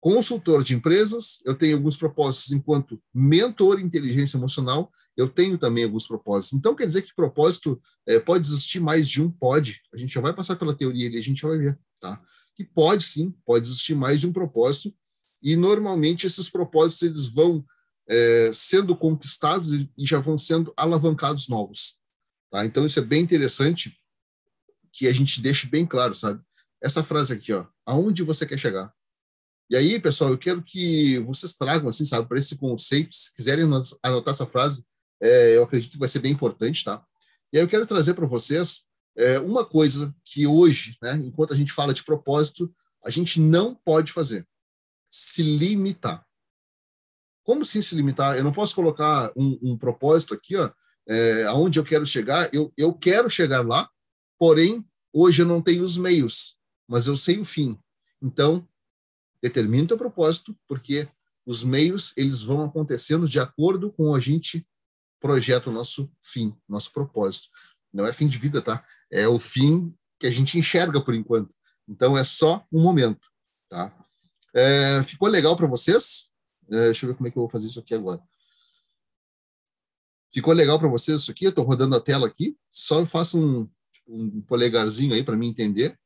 [0.00, 5.82] consultor de empresas, eu tenho alguns propósitos enquanto mentor em inteligência emocional eu tenho também
[5.82, 6.56] alguns propósitos.
[6.56, 9.28] Então, quer dizer que propósito é, pode existir mais de um?
[9.28, 9.82] Pode.
[9.92, 12.22] A gente já vai passar pela teoria ali, a gente vai ver, tá?
[12.54, 14.94] Que pode sim, pode existir mais de um propósito,
[15.42, 17.64] e normalmente esses propósitos eles vão
[18.08, 21.98] é, sendo conquistados e já vão sendo alavancados novos.
[22.50, 22.64] Tá?
[22.64, 23.92] Então, isso é bem interessante
[24.92, 26.42] que a gente deixe bem claro, sabe?
[26.82, 28.92] Essa frase aqui, ó, aonde você quer chegar?
[29.70, 33.64] E aí, pessoal, eu quero que vocês tragam, assim, sabe, para esse conceito, se quiserem
[34.02, 34.84] anotar essa frase,
[35.20, 37.04] é, eu acredito que vai ser bem importante, tá?
[37.52, 41.56] E aí eu quero trazer para vocês é, uma coisa que hoje, né, enquanto a
[41.56, 42.72] gente fala de propósito,
[43.04, 44.46] a gente não pode fazer:
[45.10, 46.24] se limitar.
[47.48, 48.36] Como sim se limitar?
[48.36, 50.70] Eu não posso colocar um, um propósito aqui, ó,
[51.08, 52.50] é, aonde eu quero chegar.
[52.52, 53.88] Eu, eu quero chegar lá,
[54.38, 57.78] porém, hoje eu não tenho os meios, mas eu sei o fim.
[58.20, 58.68] Então,
[59.42, 61.08] determine o teu propósito, porque
[61.46, 64.68] os meios eles vão acontecendo de acordo com a gente
[65.18, 67.48] projeta o nosso fim, nosso propósito.
[67.90, 68.84] Não é fim de vida, tá?
[69.10, 71.54] É o fim que a gente enxerga por enquanto.
[71.88, 73.26] Então é só um momento,
[73.70, 73.90] tá?
[74.54, 76.27] É, ficou legal para vocês?
[76.70, 78.20] É, deixa eu ver como é que eu vou fazer isso aqui agora.
[80.32, 81.44] Ficou legal para vocês isso aqui?
[81.44, 82.56] Eu estou rodando a tela aqui.
[82.70, 85.98] Só faça um, tipo, um polegarzinho aí para mim entender.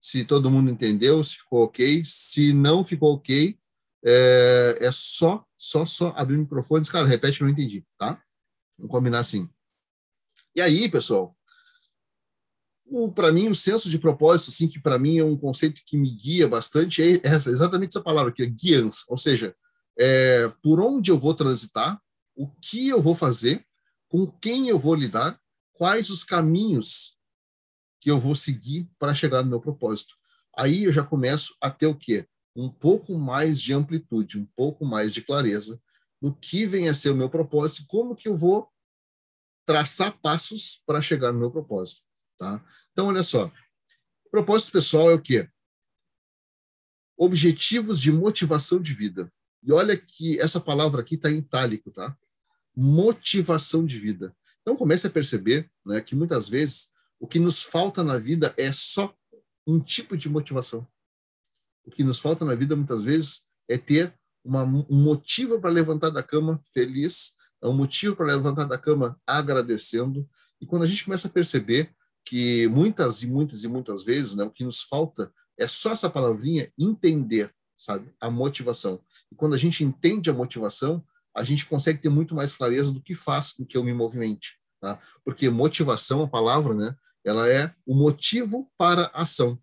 [0.00, 2.02] Se todo mundo entendeu, se ficou ok.
[2.04, 3.58] Se não ficou ok,
[4.04, 6.84] é, é só, só, só abrir o microfone.
[6.86, 8.22] Cara, repete, não entendi, tá?
[8.78, 9.48] Vamos combinar assim.
[10.54, 11.36] E aí, pessoal,
[13.14, 16.10] para mim, o senso de propósito, assim, que para mim é um conceito que me
[16.10, 19.04] guia bastante, é essa, exatamente essa palavra aqui, guiança.
[19.08, 19.54] Ou seja,
[19.98, 22.00] é, por onde eu vou transitar,
[22.36, 23.66] o que eu vou fazer,
[24.08, 25.38] com quem eu vou lidar,
[25.72, 27.18] quais os caminhos
[28.00, 30.14] que eu vou seguir para chegar no meu propósito.
[30.56, 32.26] Aí eu já começo a ter o quê?
[32.54, 35.80] Um pouco mais de amplitude, um pouco mais de clareza
[36.20, 38.68] no que vem a ser o meu propósito, como que eu vou
[39.64, 42.02] traçar passos para chegar no meu propósito.
[42.36, 42.64] Tá?
[42.92, 43.50] Então, olha só.
[44.30, 45.48] Propósito pessoal é o quê?
[47.16, 49.32] Objetivos de motivação de vida.
[49.62, 52.16] E olha que essa palavra aqui está em itálico, tá?
[52.76, 54.34] Motivação de vida.
[54.62, 58.70] Então, comece a perceber né, que muitas vezes o que nos falta na vida é
[58.72, 59.14] só
[59.66, 60.86] um tipo de motivação.
[61.84, 66.10] O que nos falta na vida, muitas vezes, é ter uma, um motivo para levantar
[66.10, 70.28] da cama feliz, é um motivo para levantar da cama agradecendo.
[70.60, 71.94] E quando a gente começa a perceber
[72.24, 76.10] que muitas e muitas e muitas vezes, né, o que nos falta é só essa
[76.10, 79.00] palavrinha entender, sabe, a motivação.
[79.30, 81.02] E quando a gente entende a motivação,
[81.34, 84.58] a gente consegue ter muito mais clareza do que faz com que eu me movimente,
[84.80, 85.00] tá?
[85.24, 89.58] Porque motivação, a palavra, né, ela é o motivo para a ação.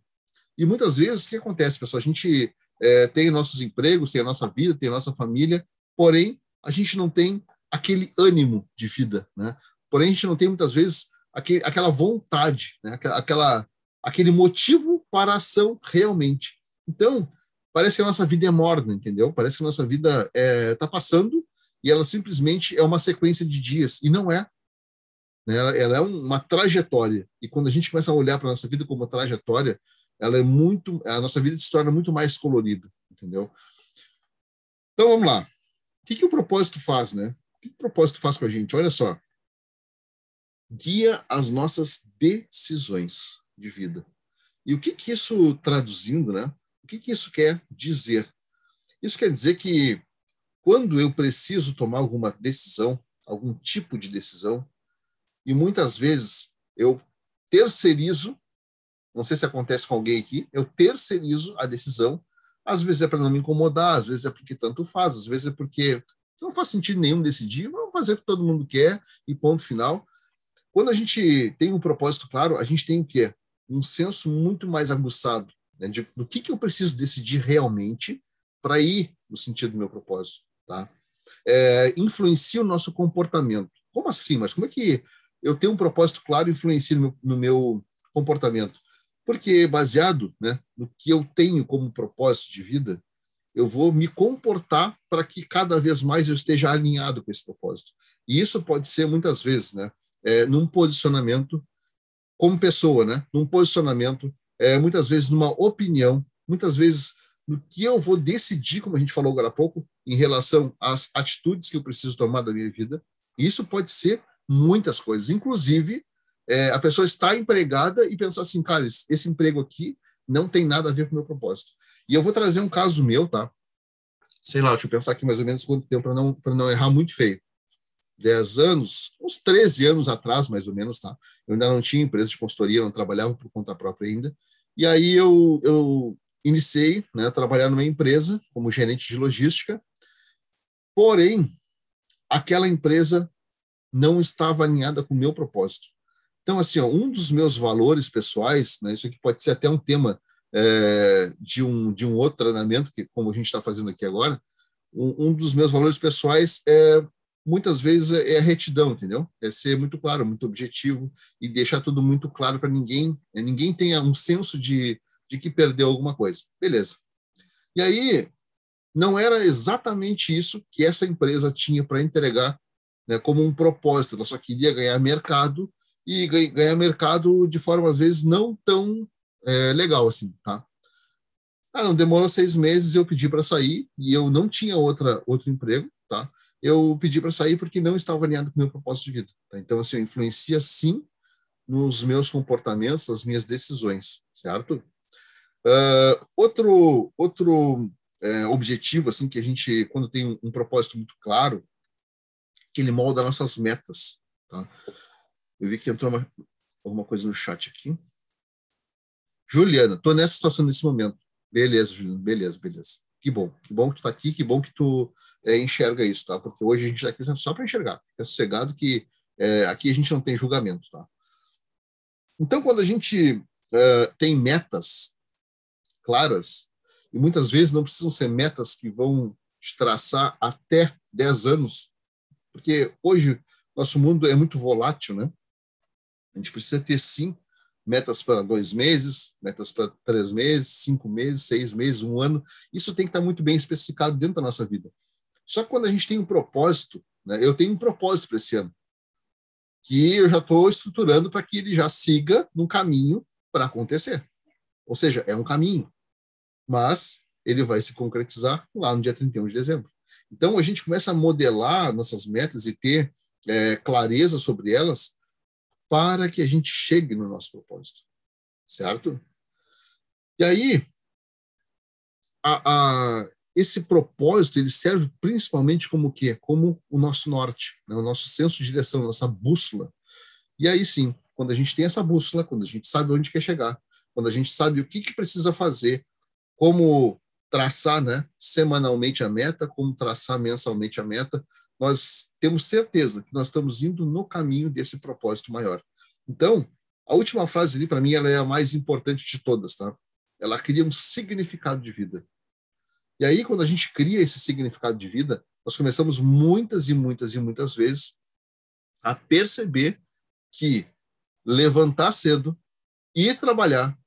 [0.58, 2.00] E muitas vezes o que acontece, pessoal?
[2.00, 6.40] A gente é, tem nossos empregos, tem a nossa vida, tem a nossa família, porém
[6.64, 9.58] a gente não tem aquele ânimo de vida, né?
[9.90, 12.98] Porém a gente não tem muitas vezes aquele, aquela vontade, né?
[13.04, 13.68] aquela,
[14.02, 16.58] aquele motivo para a ação realmente.
[16.88, 17.30] Então,
[17.76, 19.34] parece que a nossa vida é morna, entendeu?
[19.34, 21.46] Parece que a nossa vida está é, tá passando
[21.84, 24.50] e ela simplesmente é uma sequência de dias, e não é.
[25.46, 25.58] Né?
[25.58, 28.68] Ela, ela é uma trajetória, e quando a gente começa a olhar para a nossa
[28.70, 29.78] vida como uma trajetória,
[30.18, 33.52] ela é muito, a nossa vida se torna muito mais colorida, entendeu?
[34.94, 35.42] Então, vamos lá.
[35.42, 37.36] O que, que o propósito faz, né?
[37.58, 38.76] O que, que o propósito faz com a gente?
[38.76, 39.20] Olha só
[40.72, 44.06] guia as nossas decisões de vida.
[44.66, 46.54] E o que, que isso, traduzindo, né?
[46.86, 48.32] O que, que isso quer dizer?
[49.02, 50.00] Isso quer dizer que
[50.62, 54.64] quando eu preciso tomar alguma decisão, algum tipo de decisão,
[55.44, 57.02] e muitas vezes eu
[57.50, 58.40] terceirizo,
[59.16, 62.24] não sei se acontece com alguém aqui, eu terceirizo a decisão,
[62.64, 65.48] às vezes é para não me incomodar, às vezes é porque tanto faz, às vezes
[65.48, 66.04] é porque
[66.40, 70.08] não faz sentido nenhum decidir, vamos fazer o que todo mundo quer e ponto final.
[70.72, 73.34] Quando a gente tem um propósito claro, a gente tem o quê?
[73.68, 78.24] Um senso muito mais aguçado né, de, do que, que eu preciso decidir realmente
[78.62, 80.40] para ir no sentido do meu propósito.
[80.68, 80.90] Tá?
[81.48, 83.72] É, influencia o nosso comportamento.
[83.94, 84.38] Como assim?
[84.38, 85.04] Mas como é que
[85.42, 87.84] eu tenho um propósito claro e influencia no, no meu
[88.14, 88.80] comportamento?
[89.26, 93.02] Porque baseado né, no que eu tenho como propósito de vida,
[93.54, 97.92] eu vou me comportar para que cada vez mais eu esteja alinhado com esse propósito.
[98.28, 99.92] E isso pode ser muitas vezes, né?
[100.26, 101.64] é, num posicionamento
[102.38, 103.26] como pessoa, né?
[103.32, 107.14] Num posicionamento, é, muitas vezes numa opinião, muitas vezes
[107.48, 111.10] no que eu vou decidir, como a gente falou agora há pouco, em relação às
[111.14, 113.04] atitudes que eu preciso tomar da minha vida.
[113.38, 116.04] Isso pode ser muitas coisas, inclusive
[116.48, 120.90] é, a pessoa está empregada e pensar assim, cara, esse emprego aqui não tem nada
[120.90, 121.72] a ver com o meu propósito.
[122.08, 123.50] E eu vou trazer um caso meu, tá?
[124.42, 126.90] Sei lá, deixa eu pensar aqui mais ou menos quanto tempo para não, não errar
[126.92, 127.42] muito feio.
[128.18, 131.18] 10 anos, uns 13 anos atrás, mais ou menos, tá?
[131.48, 134.36] Eu ainda não tinha empresa de consultoria, não trabalhava por conta própria ainda.
[134.78, 139.82] E aí eu, eu iniciei né, a trabalhar numa empresa como gerente de logística,
[140.96, 141.52] porém,
[142.30, 143.30] aquela empresa
[143.92, 145.88] não estava alinhada com o meu propósito.
[146.44, 149.78] Então, assim, ó, um dos meus valores pessoais, né, isso aqui pode ser até um
[149.78, 150.22] tema
[150.54, 154.40] é, de, um, de um outro treinamento, que como a gente está fazendo aqui agora,
[154.94, 157.04] um, um dos meus valores pessoais é
[157.46, 159.30] muitas vezes é, é a retidão, entendeu?
[159.42, 163.42] É ser muito claro, muito objetivo e deixar tudo muito claro para ninguém, né?
[163.42, 166.42] ninguém tenha um senso de, de que perdeu alguma coisa.
[166.60, 166.96] Beleza.
[167.76, 168.30] E aí,
[168.94, 172.60] não era exatamente isso que essa empresa tinha para entregar
[173.08, 175.72] né, como um propósito, ela só queria ganhar mercado
[176.08, 179.08] e ganhar mercado de forma, às vezes, não tão
[179.46, 180.64] é, legal assim, tá?
[181.74, 185.50] Ah, não, demorou seis meses, eu pedi para sair e eu não tinha outra, outro
[185.50, 186.32] emprego, tá?
[186.66, 189.32] Eu pedi para sair porque não estava alinhado com o meu propósito de vida.
[189.52, 189.60] Tá?
[189.60, 191.08] Então, assim, influencia sim
[191.68, 194.84] nos meus comportamentos, nas minhas decisões, certo?
[195.64, 201.16] Uh, outro outro é, objetivo, assim, que a gente, quando tem um, um, propósito muito
[201.20, 201.64] claro,
[202.74, 204.68] que ele molda nossas metas, tá?
[205.60, 206.28] Eu vi que entrou uma,
[206.84, 207.96] alguma coisa no chat aqui.
[209.48, 211.20] Juliana, tô nessa situação nesse momento.
[211.52, 212.98] Beleza, Juliana, beleza, beleza.
[213.22, 215.14] Que bom, que bom que tu tá aqui, que bom que tu
[215.46, 216.40] é, enxerga isso, tá?
[216.40, 218.02] Porque hoje a gente tá aqui só para enxergar.
[218.12, 221.08] Fica sossegado que é, aqui a gente não tem julgamento, tá?
[222.40, 225.16] Então, quando a gente é, tem metas
[226.04, 226.68] claras,
[227.14, 231.90] e muitas vezes não precisam ser metas que vão te traçar até 10 anos,
[232.52, 233.42] porque hoje
[233.76, 235.32] nosso mundo é muito volátil, né?
[236.34, 237.36] A gente precisa ter, sim,
[237.86, 242.44] metas para dois meses, metas para três meses, cinco meses, seis meses, um ano.
[242.74, 244.92] Isso tem que estar muito bem especificado dentro da nossa vida.
[245.46, 248.56] Só que quando a gente tem um propósito, né, eu tenho um propósito para esse
[248.56, 248.74] ano,
[249.84, 254.28] que eu já estou estruturando para que ele já siga no caminho para acontecer.
[254.86, 255.92] Ou seja, é um caminho,
[256.68, 259.92] mas ele vai se concretizar lá no dia 31 de dezembro.
[260.32, 263.14] Então, a gente começa a modelar nossas metas e ter
[263.48, 265.16] é, clareza sobre elas
[265.88, 268.02] para que a gente chegue no nosso propósito,
[268.68, 269.22] certo?
[270.40, 270.84] E aí,
[272.44, 276.36] a, a, esse propósito ele serve principalmente como o quê?
[276.36, 277.96] Como o nosso norte, né?
[277.96, 279.92] o nosso senso de direção, a nossa bússola.
[280.60, 283.42] E aí sim, quando a gente tem essa bússola, quando a gente sabe onde quer
[283.42, 283.80] chegar,
[284.14, 286.06] quando a gente sabe o que, que precisa fazer,
[286.56, 291.46] como traçar né, semanalmente a meta, como traçar mensalmente a meta,
[291.80, 295.82] nós temos certeza que nós estamos indo no caminho desse propósito maior.
[296.28, 296.68] Então,
[297.08, 299.96] a última frase ali, para mim, ela é a mais importante de todas, tá?
[300.40, 302.26] Ela cria um significado de vida.
[303.20, 307.34] E aí, quando a gente cria esse significado de vida, nós começamos muitas e muitas
[307.34, 308.16] e muitas vezes
[309.02, 310.02] a perceber
[310.52, 310.88] que
[311.46, 312.58] levantar cedo,
[313.16, 313.98] ir trabalhar,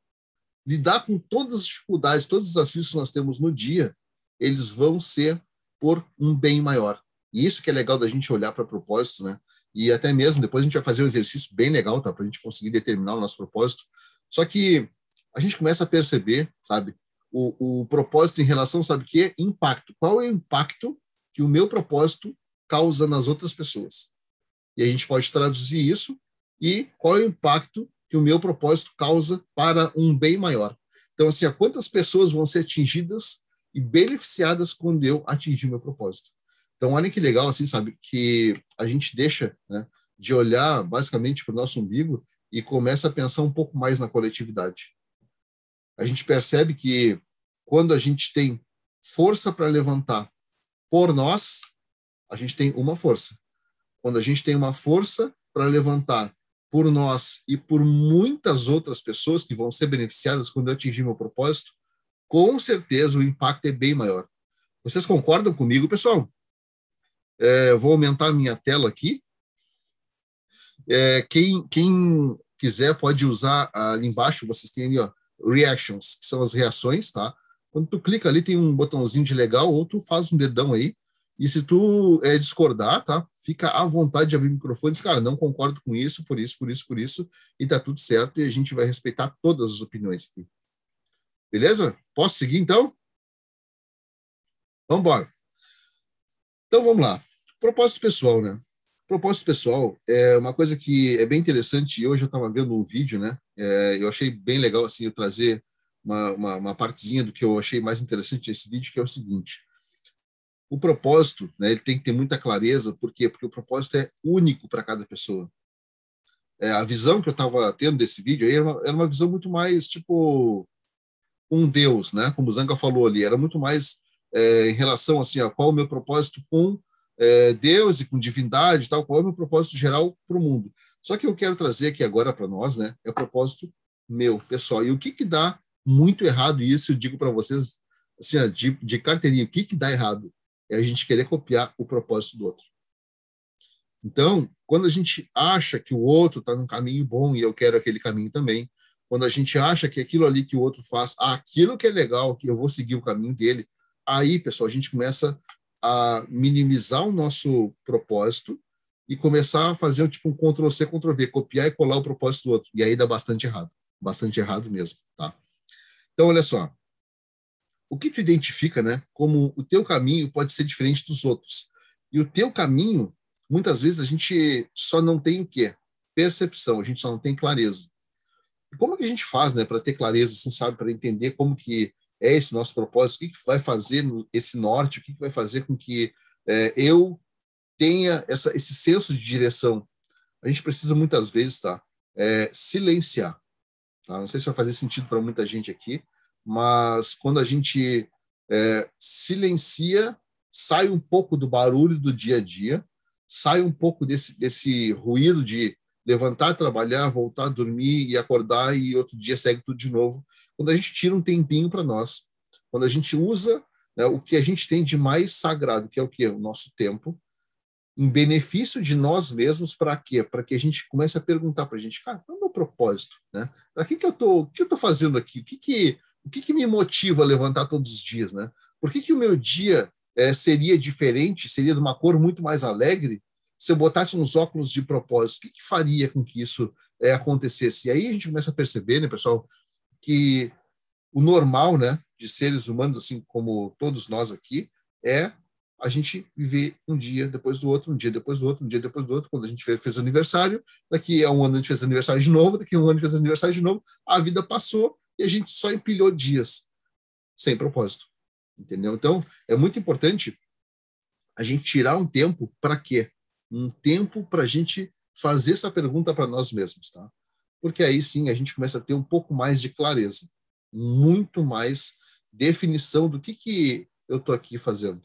[0.67, 3.97] lidar com todas as dificuldades, todos os desafios que nós temos no dia,
[4.39, 5.43] eles vão ser
[5.81, 7.01] por um bem maior.
[7.33, 9.39] E isso que é legal da gente olhar para propósito, né?
[9.75, 12.13] E até mesmo depois a gente vai fazer um exercício bem legal, tá?
[12.13, 13.85] Para a gente conseguir determinar o nosso propósito.
[14.29, 14.89] Só que
[15.35, 16.95] a gente começa a perceber, sabe,
[17.31, 19.35] o, o propósito em relação, sabe o que?
[19.39, 19.95] Impacto.
[19.99, 20.99] Qual é o impacto
[21.33, 22.37] que o meu propósito
[22.69, 24.11] causa nas outras pessoas?
[24.77, 26.19] E a gente pode traduzir isso
[26.61, 30.77] e qual é o impacto que o meu propósito causa para um bem maior.
[31.15, 33.41] Então, assim, quantas pessoas vão ser atingidas
[33.75, 36.31] e beneficiadas quando eu atingir meu propósito?
[36.77, 39.87] Então, olha que legal, assim, sabe, que a gente deixa né,
[40.19, 44.09] de olhar basicamente para o nosso umbigo e começa a pensar um pouco mais na
[44.09, 44.93] coletividade
[45.99, 47.21] a gente percebe que
[47.67, 48.61] quando a gente tem
[49.03, 50.31] força para levantar
[50.89, 51.63] por nós,
[52.31, 53.37] a gente tem uma força.
[54.01, 56.33] Quando a gente tem uma força para levantar
[56.71, 61.15] por nós e por muitas outras pessoas que vão ser beneficiadas quando eu atingir meu
[61.15, 61.73] propósito,
[62.29, 64.29] com certeza o impacto é bem maior.
[64.85, 66.31] Vocês concordam comigo, pessoal?
[67.41, 69.23] É, vou aumentar a minha tela aqui.
[70.87, 75.11] É, quem, quem quiser pode usar ali embaixo, vocês têm ali, ó,
[75.45, 77.35] reactions, que são as reações, tá?
[77.71, 80.97] Quando tu clica ali, tem um botãozinho de legal, ou tu faz um dedão aí,
[81.39, 83.27] e se tu é, discordar, tá?
[83.45, 86.59] Fica à vontade de abrir o microfone diz, cara, não concordo com isso, por isso,
[86.59, 87.31] por isso, por isso,
[87.61, 90.49] e tá tudo certo, e a gente vai respeitar todas as opiniões aqui.
[91.53, 91.97] Beleza?
[92.15, 92.95] Posso seguir, então?
[94.89, 95.33] Vamos embora.
[96.67, 97.23] Então, vamos lá.
[97.61, 98.61] Propósito pessoal, né?
[99.09, 102.07] Propósito pessoal é uma coisa que é bem interessante.
[102.07, 103.39] Hoje eu estava vendo um vídeo, né?
[103.57, 105.65] É, eu achei bem legal assim eu trazer
[106.05, 109.07] uma, uma, uma, partezinha do que eu achei mais interessante nesse vídeo, que é o
[109.07, 109.63] seguinte:
[110.69, 111.71] o propósito, né?
[111.71, 113.31] Ele tem que ter muita clareza, por quê?
[113.31, 115.51] Porque o propósito é único para cada pessoa.
[116.61, 119.31] É, a visão que eu estava tendo desse vídeo aí era uma, era uma visão
[119.31, 120.69] muito mais tipo
[121.51, 122.31] um Deus, né?
[122.33, 124.01] Como o Zanga falou ali, era muito mais
[124.35, 126.79] é, em relação assim, a qual o meu propósito com
[127.19, 130.73] é, Deus e com divindade tal, qual é o meu propósito geral para o mundo.
[131.03, 133.73] Só que eu quero trazer aqui agora para nós, né, é o propósito
[134.09, 134.85] meu, pessoal.
[134.85, 137.79] E o que que dá muito errado, e isso eu digo para vocês,
[138.19, 140.33] assim, de, de carteirinha, o que que dá errado?
[140.71, 142.65] É a gente querer copiar o propósito do outro.
[144.05, 147.77] Então, quando a gente acha que o outro está num caminho bom e eu quero
[147.77, 148.71] aquele caminho também,
[149.09, 151.91] quando a gente acha que aquilo ali que o outro faz, ah, aquilo que é
[151.91, 153.67] legal, que eu vou seguir o caminho dele,
[154.07, 155.39] aí, pessoal, a gente começa
[155.83, 158.61] a minimizar o nosso propósito
[159.09, 162.45] e começar a fazer tipo um Ctrl C, Ctrl V, copiar e colar o propósito
[162.45, 162.71] do outro.
[162.75, 163.71] E aí dá bastante errado,
[164.01, 165.35] bastante errado mesmo, tá?
[166.13, 166.71] Então, olha só.
[167.91, 171.71] O que tu identifica, né, como o teu caminho pode ser diferente dos outros.
[172.13, 173.15] E o teu caminho,
[173.49, 175.75] muitas vezes a gente só não tem o quê?
[176.15, 177.89] Percepção, a gente só não tem clareza.
[178.73, 181.57] E como que a gente faz, né, para ter clareza, assim, sabe, para entender como
[181.57, 185.21] que é esse nosso propósito, o que, que vai fazer esse norte, o que, que
[185.21, 186.13] vai fazer com que
[186.47, 187.21] é, eu
[187.77, 189.87] tenha essa, esse senso de direção.
[190.43, 191.81] A gente precisa muitas vezes, tá?
[192.17, 193.41] É, silenciar.
[194.07, 194.19] Tá?
[194.19, 196.03] Não sei se vai fazer sentido para muita gente aqui,
[196.45, 198.09] mas quando a gente
[198.51, 200.17] é, silencia,
[200.51, 202.85] sai um pouco do barulho do dia a dia,
[203.29, 205.77] sai um pouco desse, desse ruído de
[206.09, 210.27] levantar, trabalhar, voltar dormir e acordar e outro dia segue tudo de novo.
[210.57, 212.23] Quando a gente tira um tempinho para nós,
[212.71, 213.63] quando a gente usa
[213.95, 216.27] né, o que a gente tem de mais sagrado, que é o que?
[216.27, 217.21] O nosso tempo,
[217.95, 220.23] em benefício de nós mesmos, para quê?
[220.23, 222.51] Para que a gente comece a perguntar para a gente, cara, qual é o meu
[222.51, 223.17] propósito?
[223.35, 223.51] Né?
[223.75, 225.41] Para que, que eu tô, que eu estou fazendo aqui?
[225.41, 228.33] O que, que, o que, que me motiva a levantar todos os dias?
[228.33, 228.51] Né?
[228.81, 232.65] Por que, que o meu dia é, seria diferente, seria de uma cor muito mais
[232.65, 233.23] alegre
[233.59, 237.13] se eu botasse uns óculos de propósito, o que, que faria com que isso é,
[237.13, 237.89] acontecesse?
[237.89, 239.49] E aí a gente começa a perceber, né, pessoal,
[240.01, 240.53] que
[241.13, 244.71] o normal, né, de seres humanos, assim como todos nós aqui,
[245.05, 245.33] é
[245.81, 248.81] a gente viver um dia depois do outro, um dia depois do outro, um dia
[248.81, 249.31] depois do outro.
[249.31, 252.31] Quando a gente fez, fez aniversário, daqui a um ano a gente fez aniversário de
[252.31, 255.23] novo, daqui a um ano a gente fez aniversário de novo, a vida passou e
[255.23, 256.69] a gente só empilhou dias
[257.37, 258.07] sem propósito.
[258.59, 258.95] Entendeu?
[258.95, 260.37] Então, é muito importante
[261.37, 263.13] a gente tirar um tempo para quê?
[263.51, 267.11] Um tempo para a gente fazer essa pergunta para nós mesmos, tá?
[267.61, 270.29] Porque aí sim a gente começa a ter um pouco mais de clareza,
[270.73, 271.95] muito mais
[272.33, 275.03] definição do que que eu estou aqui fazendo.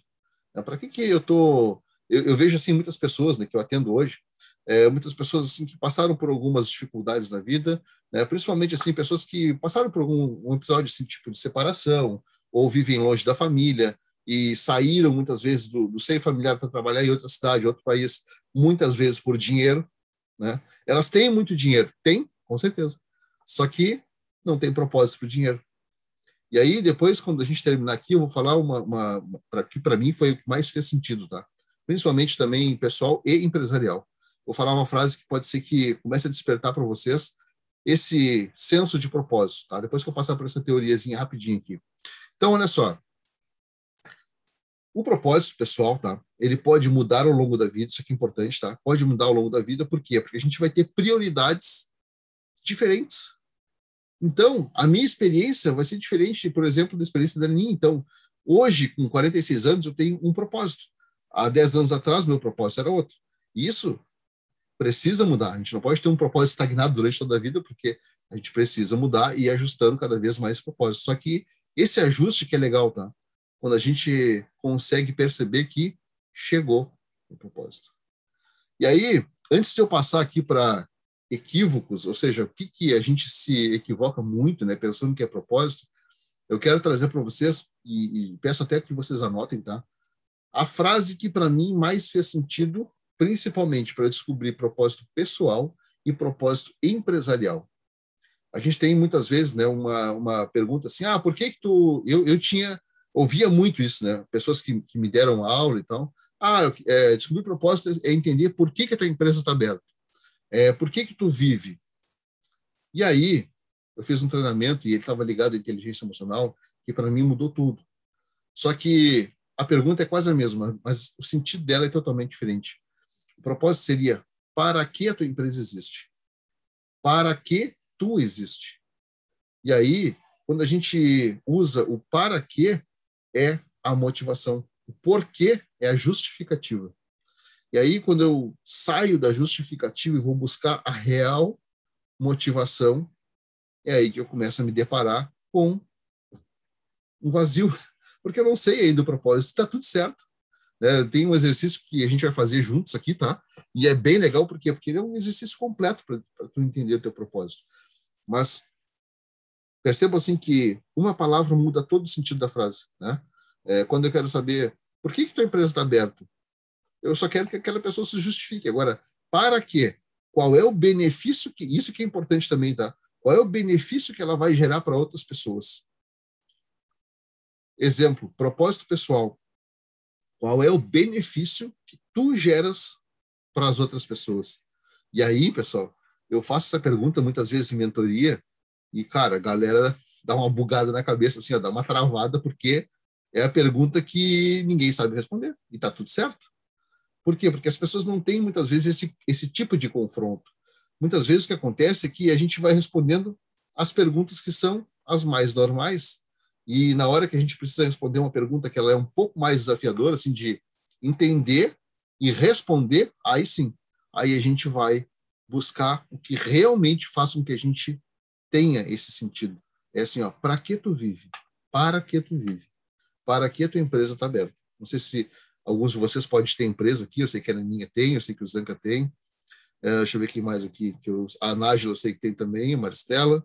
[0.55, 1.83] É, para que que eu estou?
[2.09, 4.19] Eu, eu, vejo assim muitas pessoas, né, que eu atendo hoje,
[4.67, 7.81] é, muitas pessoas assim que passaram por algumas dificuldades na vida,
[8.11, 12.21] né, principalmente assim pessoas que passaram por algum um episódio assim tipo de separação
[12.51, 17.03] ou vivem longe da família e saíram muitas vezes do, do seio familiar para trabalhar
[17.03, 19.87] em outra cidade, outro país, muitas vezes por dinheiro,
[20.39, 20.61] né?
[20.87, 22.97] Elas têm muito dinheiro, tem, com certeza.
[23.45, 24.01] Só que
[24.43, 25.61] não tem propósito para o dinheiro.
[26.51, 29.79] E aí depois, quando a gente terminar aqui, eu vou falar uma, uma, uma que
[29.79, 31.45] para mim foi o que mais fez sentido, tá?
[31.85, 34.07] Principalmente também pessoal e empresarial.
[34.45, 37.31] Vou falar uma frase que pode ser que comece a despertar para vocês
[37.85, 39.81] esse senso de propósito, tá?
[39.81, 41.81] Depois que eu passar por essa teoriazinha rapidinho aqui.
[42.35, 42.97] Então, olha só,
[44.93, 46.21] o propósito pessoal, tá?
[46.39, 48.77] Ele pode mudar ao longo da vida, isso aqui é importante, tá?
[48.83, 50.21] Pode mudar ao longo da vida, por quê?
[50.21, 51.87] Porque a gente vai ter prioridades
[52.63, 53.33] diferentes.
[54.21, 57.71] Então, a minha experiência vai ser diferente, por exemplo, da experiência da Aninha.
[57.71, 58.05] Então,
[58.45, 60.83] hoje, com 46 anos, eu tenho um propósito.
[61.31, 63.17] Há 10 anos atrás, meu propósito era outro.
[63.55, 63.99] E isso
[64.77, 65.53] precisa mudar.
[65.53, 67.99] A gente não pode ter um propósito estagnado durante toda a vida, porque
[68.31, 71.03] a gente precisa mudar e ir ajustando cada vez mais esse propósito.
[71.03, 73.11] Só que esse ajuste que é legal, tá?
[73.63, 75.97] Quando a gente consegue perceber que
[76.33, 76.91] chegou
[77.29, 77.91] o propósito.
[78.77, 80.85] E aí, antes de eu passar aqui para
[81.31, 85.27] equívocos, ou seja, o que, que a gente se equivoca muito, né, pensando que é
[85.27, 85.87] propósito,
[86.49, 89.81] eu quero trazer para vocês, e, e, peço até que vocês anotem, tá?
[90.51, 95.73] A frase que para mim mais fez sentido, principalmente para descobrir propósito pessoal
[96.05, 97.71] e propósito empresarial.
[98.53, 102.03] A gente tem muitas vezes, né, uma, uma pergunta assim: ah, por que que tu.
[102.05, 102.77] Eu, eu tinha
[103.13, 104.25] ouvia muito isso, né?
[104.31, 106.13] Pessoas que, que me deram aula e tal.
[106.39, 109.83] Ah, é, descobrir propósito é entender por que, que a tua empresa está aberta.
[110.51, 111.79] É, por que que tu vive?
[112.93, 113.49] E aí,
[113.95, 117.49] eu fiz um treinamento e ele estava ligado à inteligência emocional, que para mim mudou
[117.49, 117.83] tudo.
[118.53, 122.81] Só que a pergunta é quase a mesma, mas o sentido dela é totalmente diferente.
[123.37, 126.11] O propósito seria: para que a tua empresa existe?
[127.01, 128.81] Para que tu existe?
[129.63, 132.81] E aí, quando a gente usa o para que,
[133.35, 134.67] é a motivação.
[134.87, 136.93] O porquê é a justificativa.
[137.71, 141.59] E aí, quando eu saio da justificativa e vou buscar a real
[142.19, 143.09] motivação,
[143.85, 145.81] é aí que eu começo a me deparar com
[147.21, 147.73] um vazio,
[148.21, 149.49] porque eu não sei ainda o propósito.
[149.49, 150.23] Está tudo certo.
[150.79, 151.03] Né?
[151.05, 153.41] Tem um exercício que a gente vai fazer juntos aqui, tá?
[153.73, 157.11] E é bem legal, porque porque é um exercício completo para tu entender o teu
[157.11, 157.63] propósito.
[158.27, 158.67] Mas
[159.83, 162.85] Perceba assim que uma palavra muda todo o sentido da frase.
[162.99, 163.21] Né?
[163.65, 166.25] É, quando eu quero saber por que, que tua empresa está aberta,
[167.01, 168.69] eu só quero que aquela pessoa se justifique.
[168.69, 169.97] Agora, para quê?
[170.31, 172.95] Qual é o benefício que isso que é importante também, tá?
[173.19, 175.85] Qual é o benefício que ela vai gerar para outras pessoas?
[177.77, 179.37] Exemplo, propósito pessoal.
[180.39, 182.97] Qual é o benefício que tu geras
[183.53, 184.63] para as outras pessoas?
[185.11, 185.93] E aí, pessoal,
[186.29, 188.41] eu faço essa pergunta muitas vezes em mentoria
[188.93, 192.87] e, cara, a galera dá uma bugada na cabeça, assim, ó, dá uma travada, porque
[193.33, 195.55] é a pergunta que ninguém sabe responder.
[195.71, 196.47] E tá tudo certo.
[197.23, 197.49] Por quê?
[197.49, 200.43] Porque as pessoas não têm, muitas vezes, esse, esse tipo de confronto.
[201.01, 203.37] Muitas vezes o que acontece é que a gente vai respondendo
[203.75, 206.19] as perguntas que são as mais normais.
[206.65, 209.39] E na hora que a gente precisa responder uma pergunta que ela é um pouco
[209.39, 210.61] mais desafiadora, assim, de
[211.01, 211.75] entender
[212.21, 213.73] e responder, aí sim,
[214.15, 215.05] aí a gente vai
[215.49, 218.01] buscar o que realmente faça com que a gente
[218.53, 219.59] tenha esse sentido.
[219.95, 221.27] É assim, ó, para que tu vive?
[221.71, 222.67] Para que tu vive?
[223.25, 224.53] Para que a tua empresa está aberta?
[224.79, 225.31] Não sei se
[225.65, 228.35] alguns de vocês podem ter empresa aqui, eu sei que a minha tem, eu sei
[228.35, 229.05] que o Zanca tem.
[229.83, 232.31] Uh, deixa eu ver quem mais aqui, que eu, a Nájila eu sei que tem
[232.31, 233.43] também, a Maristela.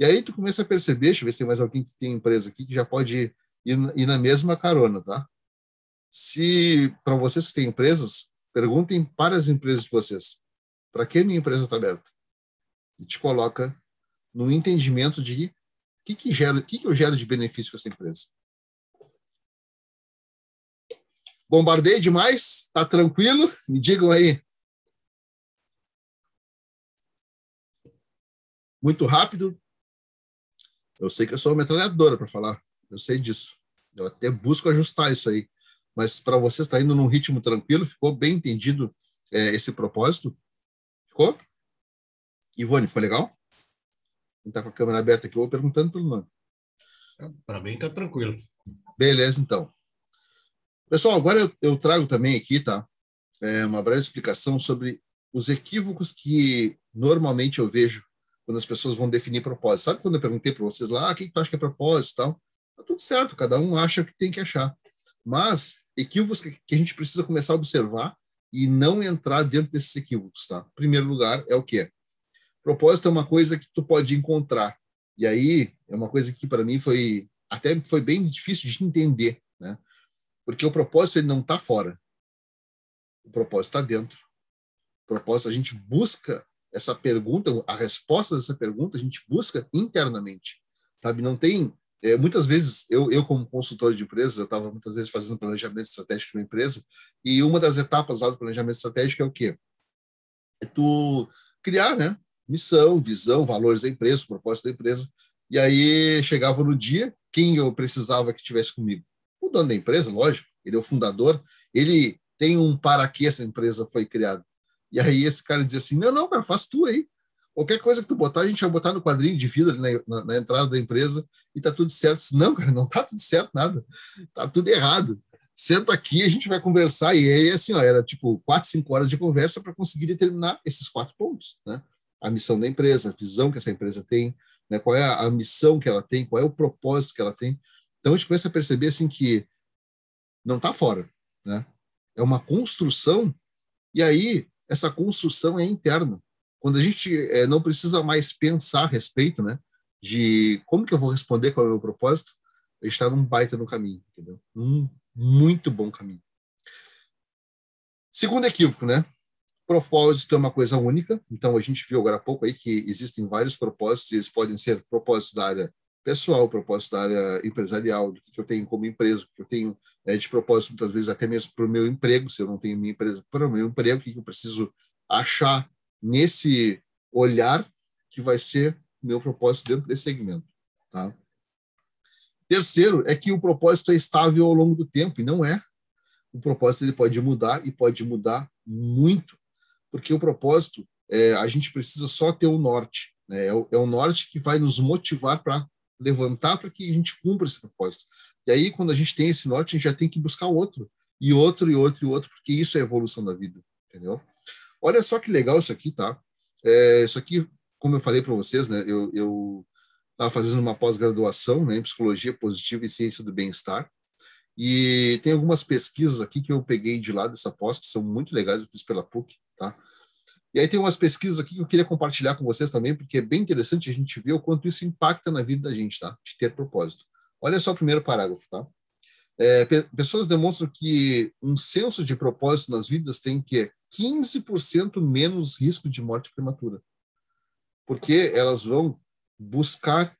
[0.00, 2.12] E aí tu começa a perceber, deixa eu ver se tem mais alguém que tem
[2.12, 3.32] empresa aqui que já pode
[3.64, 5.28] ir, ir na mesma carona, tá?
[6.10, 10.40] Se, para vocês que têm empresas, perguntem para as empresas de vocês,
[10.92, 12.10] para que minha empresa está aberta?
[12.98, 13.80] E te coloca
[14.34, 17.88] no entendimento de o que, que, gera, que, que eu gero de benefício com essa
[17.88, 18.26] empresa.
[21.48, 22.70] Bombardei demais?
[22.72, 23.50] Tá tranquilo?
[23.68, 24.40] Me digam aí.
[28.82, 29.60] Muito rápido?
[30.98, 33.58] Eu sei que eu sou uma metralhadora para falar, eu sei disso.
[33.96, 35.48] Eu até busco ajustar isso aí.
[35.94, 38.94] Mas para você estar indo num ritmo tranquilo, ficou bem entendido
[39.32, 40.36] é, esse propósito?
[41.08, 41.38] Ficou?
[42.56, 43.39] Ivone, ficou legal?
[44.44, 46.26] Está com a câmera aberta aqui, eu vou perguntando pelo nome.
[47.46, 48.36] Para mim está tranquilo.
[48.98, 49.72] Beleza, então.
[50.88, 52.86] Pessoal, agora eu, eu trago também aqui, tá?
[53.42, 55.00] É uma breve explicação sobre
[55.32, 58.04] os equívocos que normalmente eu vejo
[58.44, 59.84] quando as pessoas vão definir propósito.
[59.84, 62.12] Sabe quando eu perguntei para vocês lá, ah, o que tu acha que é propósito
[62.12, 62.42] e tal?
[62.76, 64.74] Tá tudo certo, cada um acha o que tem que achar.
[65.24, 68.16] Mas equívocos que a gente precisa começar a observar
[68.52, 70.66] e não entrar dentro desses equívocos, tá?
[70.66, 71.90] Em primeiro lugar, é o quê?
[72.62, 74.78] Propósito é uma coisa que tu pode encontrar.
[75.16, 79.42] E aí, é uma coisa que para mim foi até foi bem difícil de entender,
[79.58, 79.76] né?
[80.44, 82.00] Porque o propósito ele não está fora.
[83.24, 84.18] O propósito está dentro.
[85.04, 90.62] O propósito a gente busca essa pergunta, a resposta dessa pergunta a gente busca internamente,
[91.02, 91.20] sabe?
[91.20, 95.10] Não tem é, muitas vezes eu, eu como consultor de empresas eu estava muitas vezes
[95.10, 96.82] fazendo planejamento estratégico de uma empresa
[97.22, 99.58] e uma das etapas lá do planejamento estratégico é o quê?
[100.62, 101.28] É tu
[101.62, 102.18] criar, né?
[102.50, 105.08] Missão, visão, valores da empresa, propósito da empresa.
[105.50, 109.04] E aí chegava no dia, quem eu precisava que tivesse comigo?
[109.40, 111.42] O dono da empresa, lógico, ele é o fundador,
[111.72, 114.44] ele tem um para que essa empresa foi criada.
[114.90, 117.06] E aí esse cara dizia assim: não, não, cara, faz tu aí.
[117.54, 120.24] Qualquer coisa que tu botar, a gente vai botar no quadrinho de vida na, na,
[120.24, 122.18] na, entrada da empresa e tá tudo certo.
[122.18, 123.84] Disse, não, cara, não tá tudo certo, nada.
[124.32, 125.20] Tá tudo errado.
[125.54, 127.14] Senta aqui, a gente vai conversar.
[127.14, 130.88] E aí, assim, ó, era tipo quatro, cinco horas de conversa para conseguir determinar esses
[130.88, 131.82] quatro pontos, né?
[132.22, 134.34] A missão da empresa, a visão que essa empresa tem,
[134.68, 134.78] né?
[134.78, 137.60] Qual é a, missão que ela tem, qual é o propósito que ela tem.
[137.98, 139.46] Então a gente começa a perceber assim que
[140.44, 141.08] não tá fora,
[141.44, 141.66] né?
[142.16, 143.34] É uma construção
[143.94, 146.22] e aí essa construção é interna.
[146.60, 149.58] Quando a gente é, não precisa mais pensar a respeito, né,
[150.02, 152.32] de como que eu vou responder qual é o meu propósito,
[152.80, 154.40] a gente está num baita no caminho, entendeu?
[154.54, 156.22] Um muito bom caminho.
[158.12, 159.04] Segundo equívoco, né?
[159.70, 163.24] Propósito é uma coisa única, então a gente viu agora há pouco aí que existem
[163.24, 168.40] vários propósitos, eles podem ser propósitos da área pessoal, propósito da área empresarial, do que
[168.40, 171.64] eu tenho como empresa, que eu tenho é, de propósito, muitas vezes até mesmo para
[171.64, 174.18] o meu emprego, se eu não tenho minha empresa, para o meu emprego, o que
[174.18, 174.74] eu preciso
[175.08, 175.70] achar
[176.02, 177.64] nesse olhar
[178.10, 180.48] que vai ser meu propósito dentro desse segmento.
[180.90, 181.14] Tá?
[182.48, 185.62] Terceiro é que o propósito é estável ao longo do tempo, e não é.
[186.32, 189.38] O propósito ele pode mudar e pode mudar muito,
[189.90, 193.12] porque o propósito, é, a gente precisa só ter o norte.
[193.28, 193.46] Né?
[193.46, 195.66] É, o, é o norte que vai nos motivar para
[196.00, 198.04] levantar para que a gente cumpra esse propósito.
[198.46, 200.90] E aí, quando a gente tem esse norte, a gente já tem que buscar outro,
[201.20, 204.20] e outro, e outro, e outro, porque isso é a evolução da vida, entendeu?
[204.80, 206.18] Olha só que legal isso aqui, tá?
[206.64, 207.46] É, isso aqui,
[207.78, 209.66] como eu falei para vocês, né, eu
[210.12, 213.90] estava fazendo uma pós-graduação né, em Psicologia Positiva e Ciência do Bem-Estar,
[214.56, 218.34] e tem algumas pesquisas aqui que eu peguei de lá dessa pós, que são muito
[218.34, 219.76] legais, eu fiz pela PUC, tá?
[220.52, 223.22] E aí tem umas pesquisas aqui que eu queria compartilhar com vocês também, porque é
[223.22, 226.16] bem interessante a gente ver o quanto isso impacta na vida da gente, tá?
[226.24, 227.04] De ter propósito.
[227.40, 228.66] Olha só o primeiro parágrafo, tá?
[229.38, 229.64] É,
[229.96, 236.02] pessoas demonstram que um senso de propósito nas vidas tem que 15% menos risco de
[236.02, 236.82] morte prematura.
[237.86, 238.98] Porque elas vão
[239.38, 240.16] buscar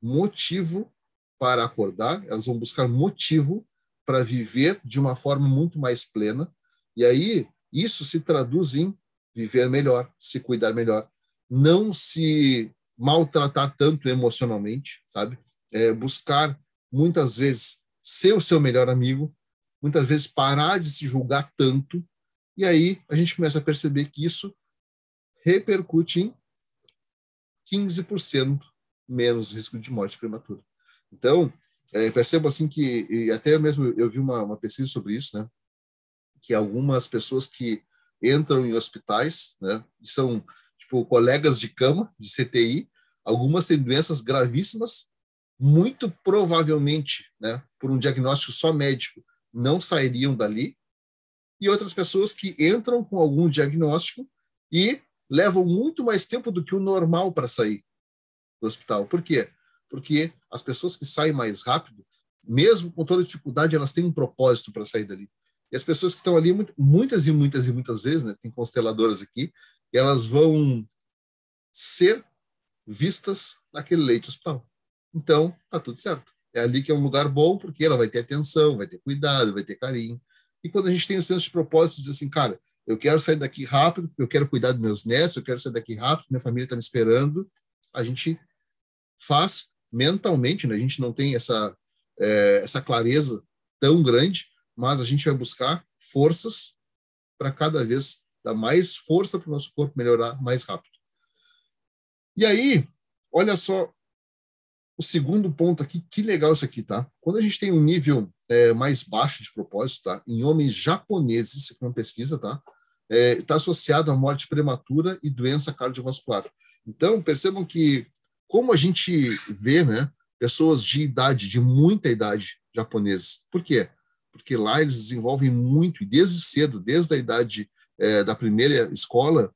[0.00, 0.90] motivo
[1.38, 3.66] para acordar, elas vão buscar motivo
[4.06, 6.50] para viver de uma forma muito mais plena.
[6.96, 8.96] E aí isso se traduz em
[9.34, 11.10] viver melhor, se cuidar melhor,
[11.50, 15.36] não se maltratar tanto emocionalmente, sabe?
[15.72, 16.58] É, buscar
[16.90, 19.34] muitas vezes ser o seu melhor amigo,
[19.82, 22.06] muitas vezes parar de se julgar tanto,
[22.56, 24.54] e aí a gente começa a perceber que isso
[25.44, 26.34] repercute em
[27.70, 28.60] 15%
[29.08, 30.62] menos risco de morte prematura.
[31.12, 31.52] Então,
[31.92, 35.48] é, percebo assim que, e até mesmo eu vi uma, uma pesquisa sobre isso, né?
[36.44, 37.82] Que algumas pessoas que
[38.22, 40.44] entram em hospitais, né, são
[40.78, 42.88] tipo colegas de cama, de CTI,
[43.24, 45.06] algumas têm doenças gravíssimas,
[45.58, 50.76] muito provavelmente, né, por um diagnóstico só médico, não sairiam dali,
[51.60, 54.28] e outras pessoas que entram com algum diagnóstico
[54.70, 57.82] e levam muito mais tempo do que o normal para sair
[58.60, 59.06] do hospital.
[59.06, 59.48] Por quê?
[59.88, 62.04] Porque as pessoas que saem mais rápido,
[62.42, 65.30] mesmo com toda dificuldade, elas têm um propósito para sair dali.
[65.74, 69.20] E as pessoas que estão ali, muitas e muitas e muitas vezes, né, tem consteladoras
[69.20, 69.52] aqui,
[69.92, 70.86] elas vão
[71.72, 72.24] ser
[72.86, 74.64] vistas naquele leite hospital.
[75.12, 76.32] Então, tá tudo certo.
[76.54, 79.52] É ali que é um lugar bom, porque ela vai ter atenção, vai ter cuidado,
[79.52, 80.22] vai ter carinho.
[80.62, 82.56] E quando a gente tem o senso de propósito, diz assim, cara,
[82.86, 85.96] eu quero sair daqui rápido, eu quero cuidar dos meus netos, eu quero sair daqui
[85.96, 87.50] rápido, minha família está me esperando,
[87.92, 88.38] a gente
[89.20, 90.76] faz mentalmente, né?
[90.76, 91.76] a gente não tem essa,
[92.20, 93.42] é, essa clareza
[93.80, 96.74] tão grande, mas a gente vai buscar forças
[97.38, 100.94] para cada vez dar mais força para o nosso corpo melhorar mais rápido.
[102.36, 102.86] E aí,
[103.32, 103.92] olha só
[104.96, 107.08] o segundo ponto aqui, que legal isso aqui, tá?
[107.20, 110.22] Quando a gente tem um nível é, mais baixo de propósito, tá?
[110.26, 112.62] Em homens japoneses, isso aqui é uma pesquisa, tá?
[113.10, 116.44] Está é, tá associado à morte prematura e doença cardiovascular.
[116.86, 118.06] Então, percebam que,
[118.46, 123.40] como a gente vê, né, pessoas de idade, de muita idade japoneses.
[123.50, 123.88] Por quê?
[124.34, 129.54] Porque lá eles desenvolvem muito, e desde cedo, desde a idade é, da primeira escola,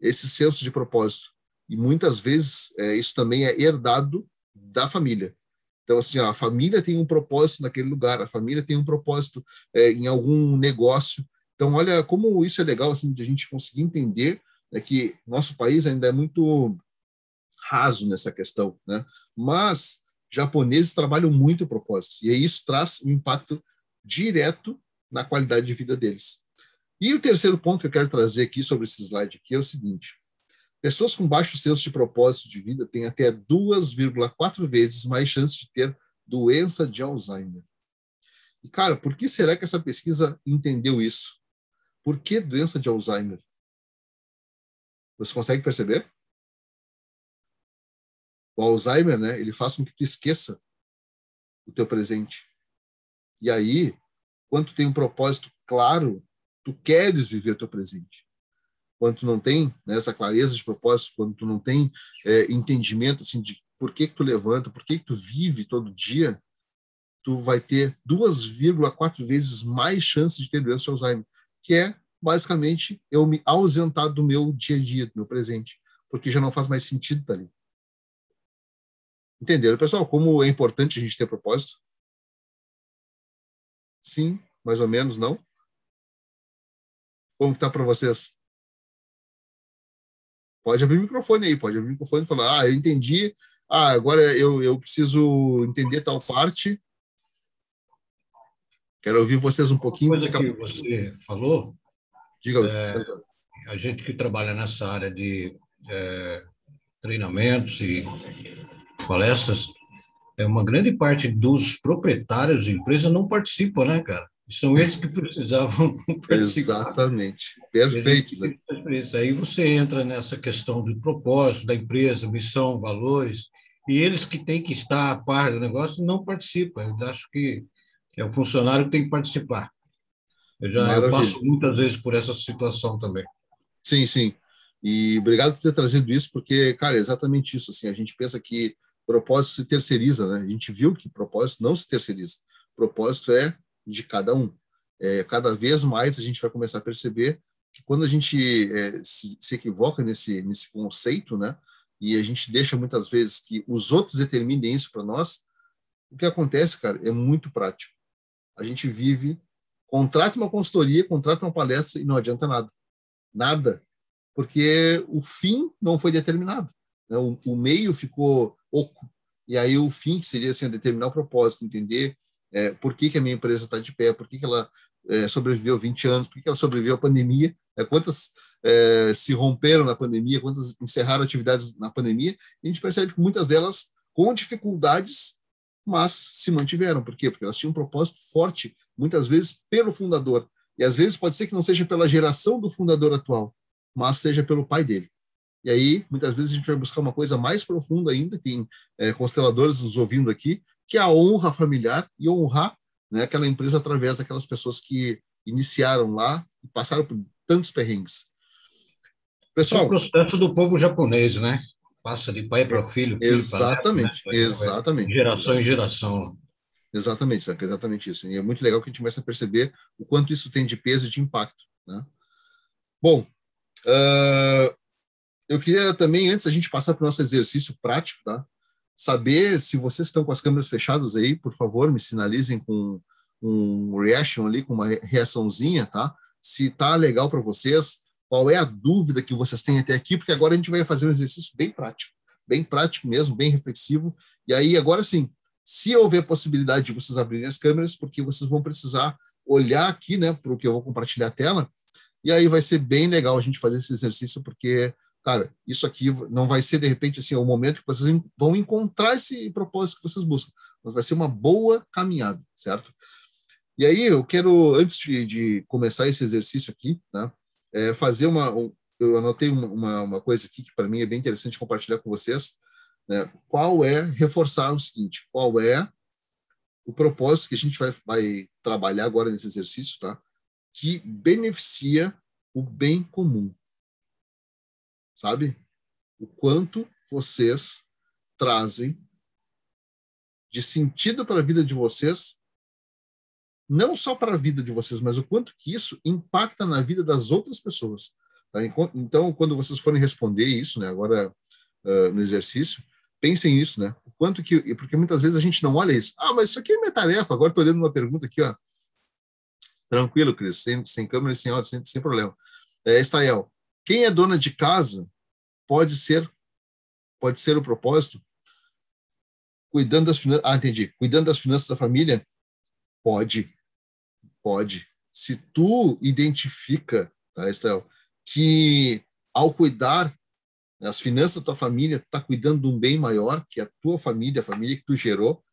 [0.00, 1.28] esse senso de propósito.
[1.68, 5.36] E muitas vezes é, isso também é herdado da família.
[5.84, 9.44] Então, assim, ó, a família tem um propósito naquele lugar, a família tem um propósito
[9.74, 11.22] é, em algum negócio.
[11.54, 14.40] Então, olha como isso é legal, assim, de a gente conseguir entender
[14.72, 16.74] né, que nosso país ainda é muito
[17.68, 19.04] raso nessa questão, né?
[19.36, 19.98] Mas
[20.30, 23.62] japoneses trabalham muito o propósito, e isso traz um impacto
[24.06, 24.80] direto
[25.10, 26.40] na qualidade de vida deles.
[27.00, 29.64] E o terceiro ponto que eu quero trazer aqui sobre esse slide aqui é o
[29.64, 30.18] seguinte:
[30.80, 35.70] pessoas com baixo senso de propósito de vida têm até 2,4 vezes mais chance de
[35.72, 37.62] ter doença de Alzheimer.
[38.62, 41.40] E cara, por que será que essa pesquisa entendeu isso?
[42.02, 43.42] Por que doença de Alzheimer?
[45.18, 46.10] Você consegue perceber?
[48.56, 50.60] O Alzheimer, né, ele faz com que tu esqueça
[51.66, 52.50] o teu presente.
[53.46, 53.94] E aí,
[54.50, 56.20] quando tem um propósito claro,
[56.64, 58.26] tu queres viver o teu presente.
[58.98, 61.92] Quando tu não tem né, essa clareza de propósito, quando tu não tem
[62.24, 65.94] é, entendimento assim de por que que tu levanta, por que que tu vive todo
[65.94, 66.42] dia,
[67.22, 71.24] tu vai ter 2,4 vezes mais chance de ter doença de Alzheimer,
[71.62, 75.78] que é basicamente eu me ausentar do meu dia a dia, do meu presente,
[76.10, 77.48] porque já não faz mais sentido estar ali.
[79.40, 81.85] Entenderam, pessoal, como é importante a gente ter propósito?
[84.06, 85.36] Sim, mais ou menos, não?
[87.36, 88.32] Como está para vocês?
[90.62, 93.34] Pode abrir o microfone aí, pode abrir o microfone e falar, ah, eu entendi,
[93.68, 96.80] ah, agora eu, eu preciso entender tal parte.
[99.02, 100.14] Quero ouvir vocês um pouquinho.
[100.14, 101.76] Uma coisa que você falou,
[102.42, 106.44] Diga, é, a gente que trabalha nessa área de é,
[107.02, 108.04] treinamentos e
[109.08, 109.66] palestras,
[110.38, 114.28] é uma grande parte dos proprietários de empresa não participam, né, cara?
[114.48, 115.96] São eles que precisavam
[116.30, 117.60] Exatamente.
[117.72, 118.38] Perfeito.
[118.40, 118.54] Né?
[119.14, 123.48] Aí você entra nessa questão do propósito da empresa, missão, valores,
[123.88, 126.94] e eles que têm que estar a par do negócio não participam.
[126.98, 127.64] Eu acho que
[128.16, 129.70] é o funcionário que tem que participar.
[130.60, 133.24] Eu já eu passo muitas vezes por essa situação também.
[133.84, 134.34] Sim, sim.
[134.82, 137.70] E obrigado por ter trazido isso, porque, cara, é exatamente isso.
[137.70, 138.74] Assim, a gente pensa que
[139.06, 140.44] propósito se terceiriza, né?
[140.44, 142.38] A gente viu que propósito não se terceiriza.
[142.74, 144.52] Propósito é de cada um.
[145.00, 147.40] É, cada vez mais a gente vai começar a perceber
[147.72, 151.56] que quando a gente é, se, se, equivoca nesse, nesse conceito, né,
[152.00, 155.44] e a gente deixa muitas vezes que os outros determinem isso para nós,
[156.10, 157.92] o que acontece, cara, é muito prático.
[158.58, 159.38] A gente vive,
[159.86, 162.70] contrata uma consultoria, contrata uma palestra e não adianta nada.
[163.34, 163.82] Nada.
[164.34, 166.70] Porque o fim não foi determinado.
[167.08, 167.18] Né?
[167.18, 169.08] O, o meio ficou oco.
[169.48, 172.16] E aí o fim, que seria assim, determinar o propósito, entender
[172.52, 174.68] é, por que, que a minha empresa está de pé, por que, que ela
[175.08, 178.32] é, sobreviveu 20 anos, por que, que ela sobreviveu à pandemia, é, quantas
[178.64, 183.20] é, se romperam na pandemia, quantas encerraram atividades na pandemia, e a gente percebe que
[183.20, 185.36] muitas delas com dificuldades,
[185.84, 187.04] mas se mantiveram.
[187.04, 187.30] Por quê?
[187.30, 190.48] Porque elas tinham um propósito forte, muitas vezes pelo fundador.
[190.78, 193.54] E às vezes pode ser que não seja pela geração do fundador atual,
[193.94, 195.10] mas seja pelo pai dele.
[195.66, 199.12] E aí, muitas vezes, a gente vai buscar uma coisa mais profunda ainda, tem é,
[199.12, 202.78] consteladores nos ouvindo aqui, que é a honra familiar e honrar
[203.10, 208.26] né, aquela empresa através daquelas pessoas que iniciaram lá e passaram por tantos perrengues.
[209.56, 211.60] Pessoal, é o processo do povo japonês, né?
[212.00, 213.18] Passa de pai para filho.
[213.18, 214.36] filho exatamente, neto, né?
[214.36, 215.12] exatamente.
[215.12, 216.38] Geração em geração.
[216.94, 218.28] Exatamente, é exatamente isso.
[218.28, 220.76] E é muito legal que a gente comece a perceber o quanto isso tem de
[220.76, 221.64] peso e de impacto.
[221.84, 222.04] Né?
[223.02, 223.26] Bom,
[223.84, 224.76] uh,
[225.48, 228.44] eu queria também, antes da gente passar para o nosso exercício prático, tá?
[228.96, 233.00] saber se vocês estão com as câmeras fechadas aí, por favor, me sinalizem com
[233.42, 236.14] um reaction ali, com uma reaçãozinha, tá?
[236.40, 240.32] Se tá legal para vocês, qual é a dúvida que vocês têm até aqui, porque
[240.32, 242.12] agora a gente vai fazer um exercício bem prático,
[242.48, 244.16] bem prático mesmo, bem reflexivo.
[244.48, 245.30] E aí, agora sim,
[245.64, 250.32] se houver possibilidade de vocês abrirem as câmeras, porque vocês vão precisar olhar aqui, né,
[250.32, 251.68] para o que eu vou compartilhar a tela,
[252.24, 254.92] e aí vai ser bem legal a gente fazer esse exercício, porque,
[255.26, 259.16] cara, isso aqui não vai ser, de repente, assim, o momento que vocês vão encontrar
[259.16, 260.52] esse propósito que vocês buscam,
[260.84, 262.94] mas vai ser uma boa caminhada, certo?
[263.76, 267.34] E aí eu quero, antes de, de começar esse exercício aqui, tá,
[267.74, 268.54] é, fazer uma.
[269.00, 272.54] Eu anotei uma, uma coisa aqui que para mim é bem interessante compartilhar com vocês.
[273.08, 273.28] Né?
[273.48, 275.90] Qual é, reforçar o seguinte: qual é
[276.84, 280.16] o propósito que a gente vai, vai trabalhar agora nesse exercício, tá?
[280.72, 282.16] Que beneficia
[282.54, 283.52] o bem comum.
[285.16, 285.58] Sabe?
[286.18, 287.82] O quanto vocês
[288.38, 289.02] trazem
[290.50, 292.38] de sentido para a vida de vocês
[293.68, 297.02] não só para a vida de vocês, mas o quanto que isso impacta na vida
[297.02, 298.14] das outras pessoas.
[298.52, 298.60] Tá?
[298.94, 301.34] Então, quando vocês forem responder isso, né, agora
[301.84, 302.82] uh, no exercício,
[303.20, 303.94] pensem nisso, né?
[304.04, 306.12] O quanto que, porque muitas vezes a gente não olha isso.
[306.18, 307.34] Ah, mas isso aqui é minha tarefa.
[307.34, 308.54] Agora estou olhando uma pergunta aqui, ó.
[309.88, 312.36] Tranquilo, Cris, sem, sem câmera e sem áudio, sem, sem problema.
[312.84, 313.50] É, Estael,
[313.86, 315.08] quem é dona de casa
[315.66, 316.30] pode ser
[317.18, 318.22] pode ser o propósito
[319.70, 320.44] cuidando das finanças.
[320.44, 320.88] Ah, entendi.
[320.98, 322.26] Cuidando das finanças da família
[323.02, 323.56] pode
[324.46, 324.86] Pode.
[325.12, 327.84] Se tu identifica, tá, Estel,
[328.24, 329.02] que
[329.34, 330.16] ao cuidar
[330.80, 333.70] das finanças da tua família, tu tá cuidando de um bem maior, que é a
[333.82, 335.44] tua família, a família que tu gerou,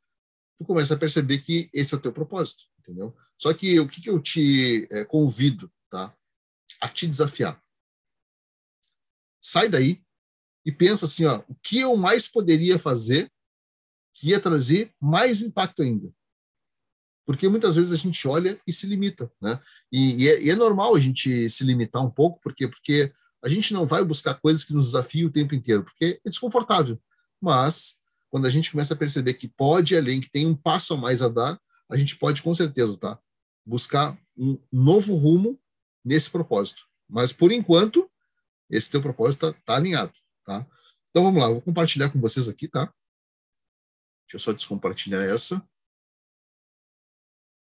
[0.59, 3.17] tu começa a perceber que esse é o teu propósito, entendeu?
[3.35, 6.15] Só que o que, que eu te é, convido, tá?
[6.79, 7.59] A te desafiar.
[9.43, 10.01] Sai daí
[10.65, 13.29] e pensa assim, ó, o que eu mais poderia fazer
[14.13, 16.13] que ia trazer mais impacto ainda?
[17.25, 19.59] porque muitas vezes a gente olha e se limita, né?
[19.91, 23.11] E, e, é, e, é, normal a gente se limitar um pouco, porque porque
[23.43, 26.99] a gente não vai buscar coisas que nos desafiam o tempo inteiro, porque é desconfortável.
[27.41, 27.97] Mas
[28.29, 31.21] quando a gente começa a perceber que pode além, que tem um passo a mais
[31.21, 33.19] a dar, a gente pode com certeza, tá?
[33.65, 35.59] Buscar um novo rumo
[36.03, 36.83] nesse propósito.
[37.07, 38.09] Mas por enquanto
[38.69, 40.65] esse teu propósito está tá alinhado, tá?
[41.09, 42.85] Então vamos lá, eu vou compartilhar com vocês aqui, tá?
[44.25, 45.67] Deixa eu só descompartilhar essa.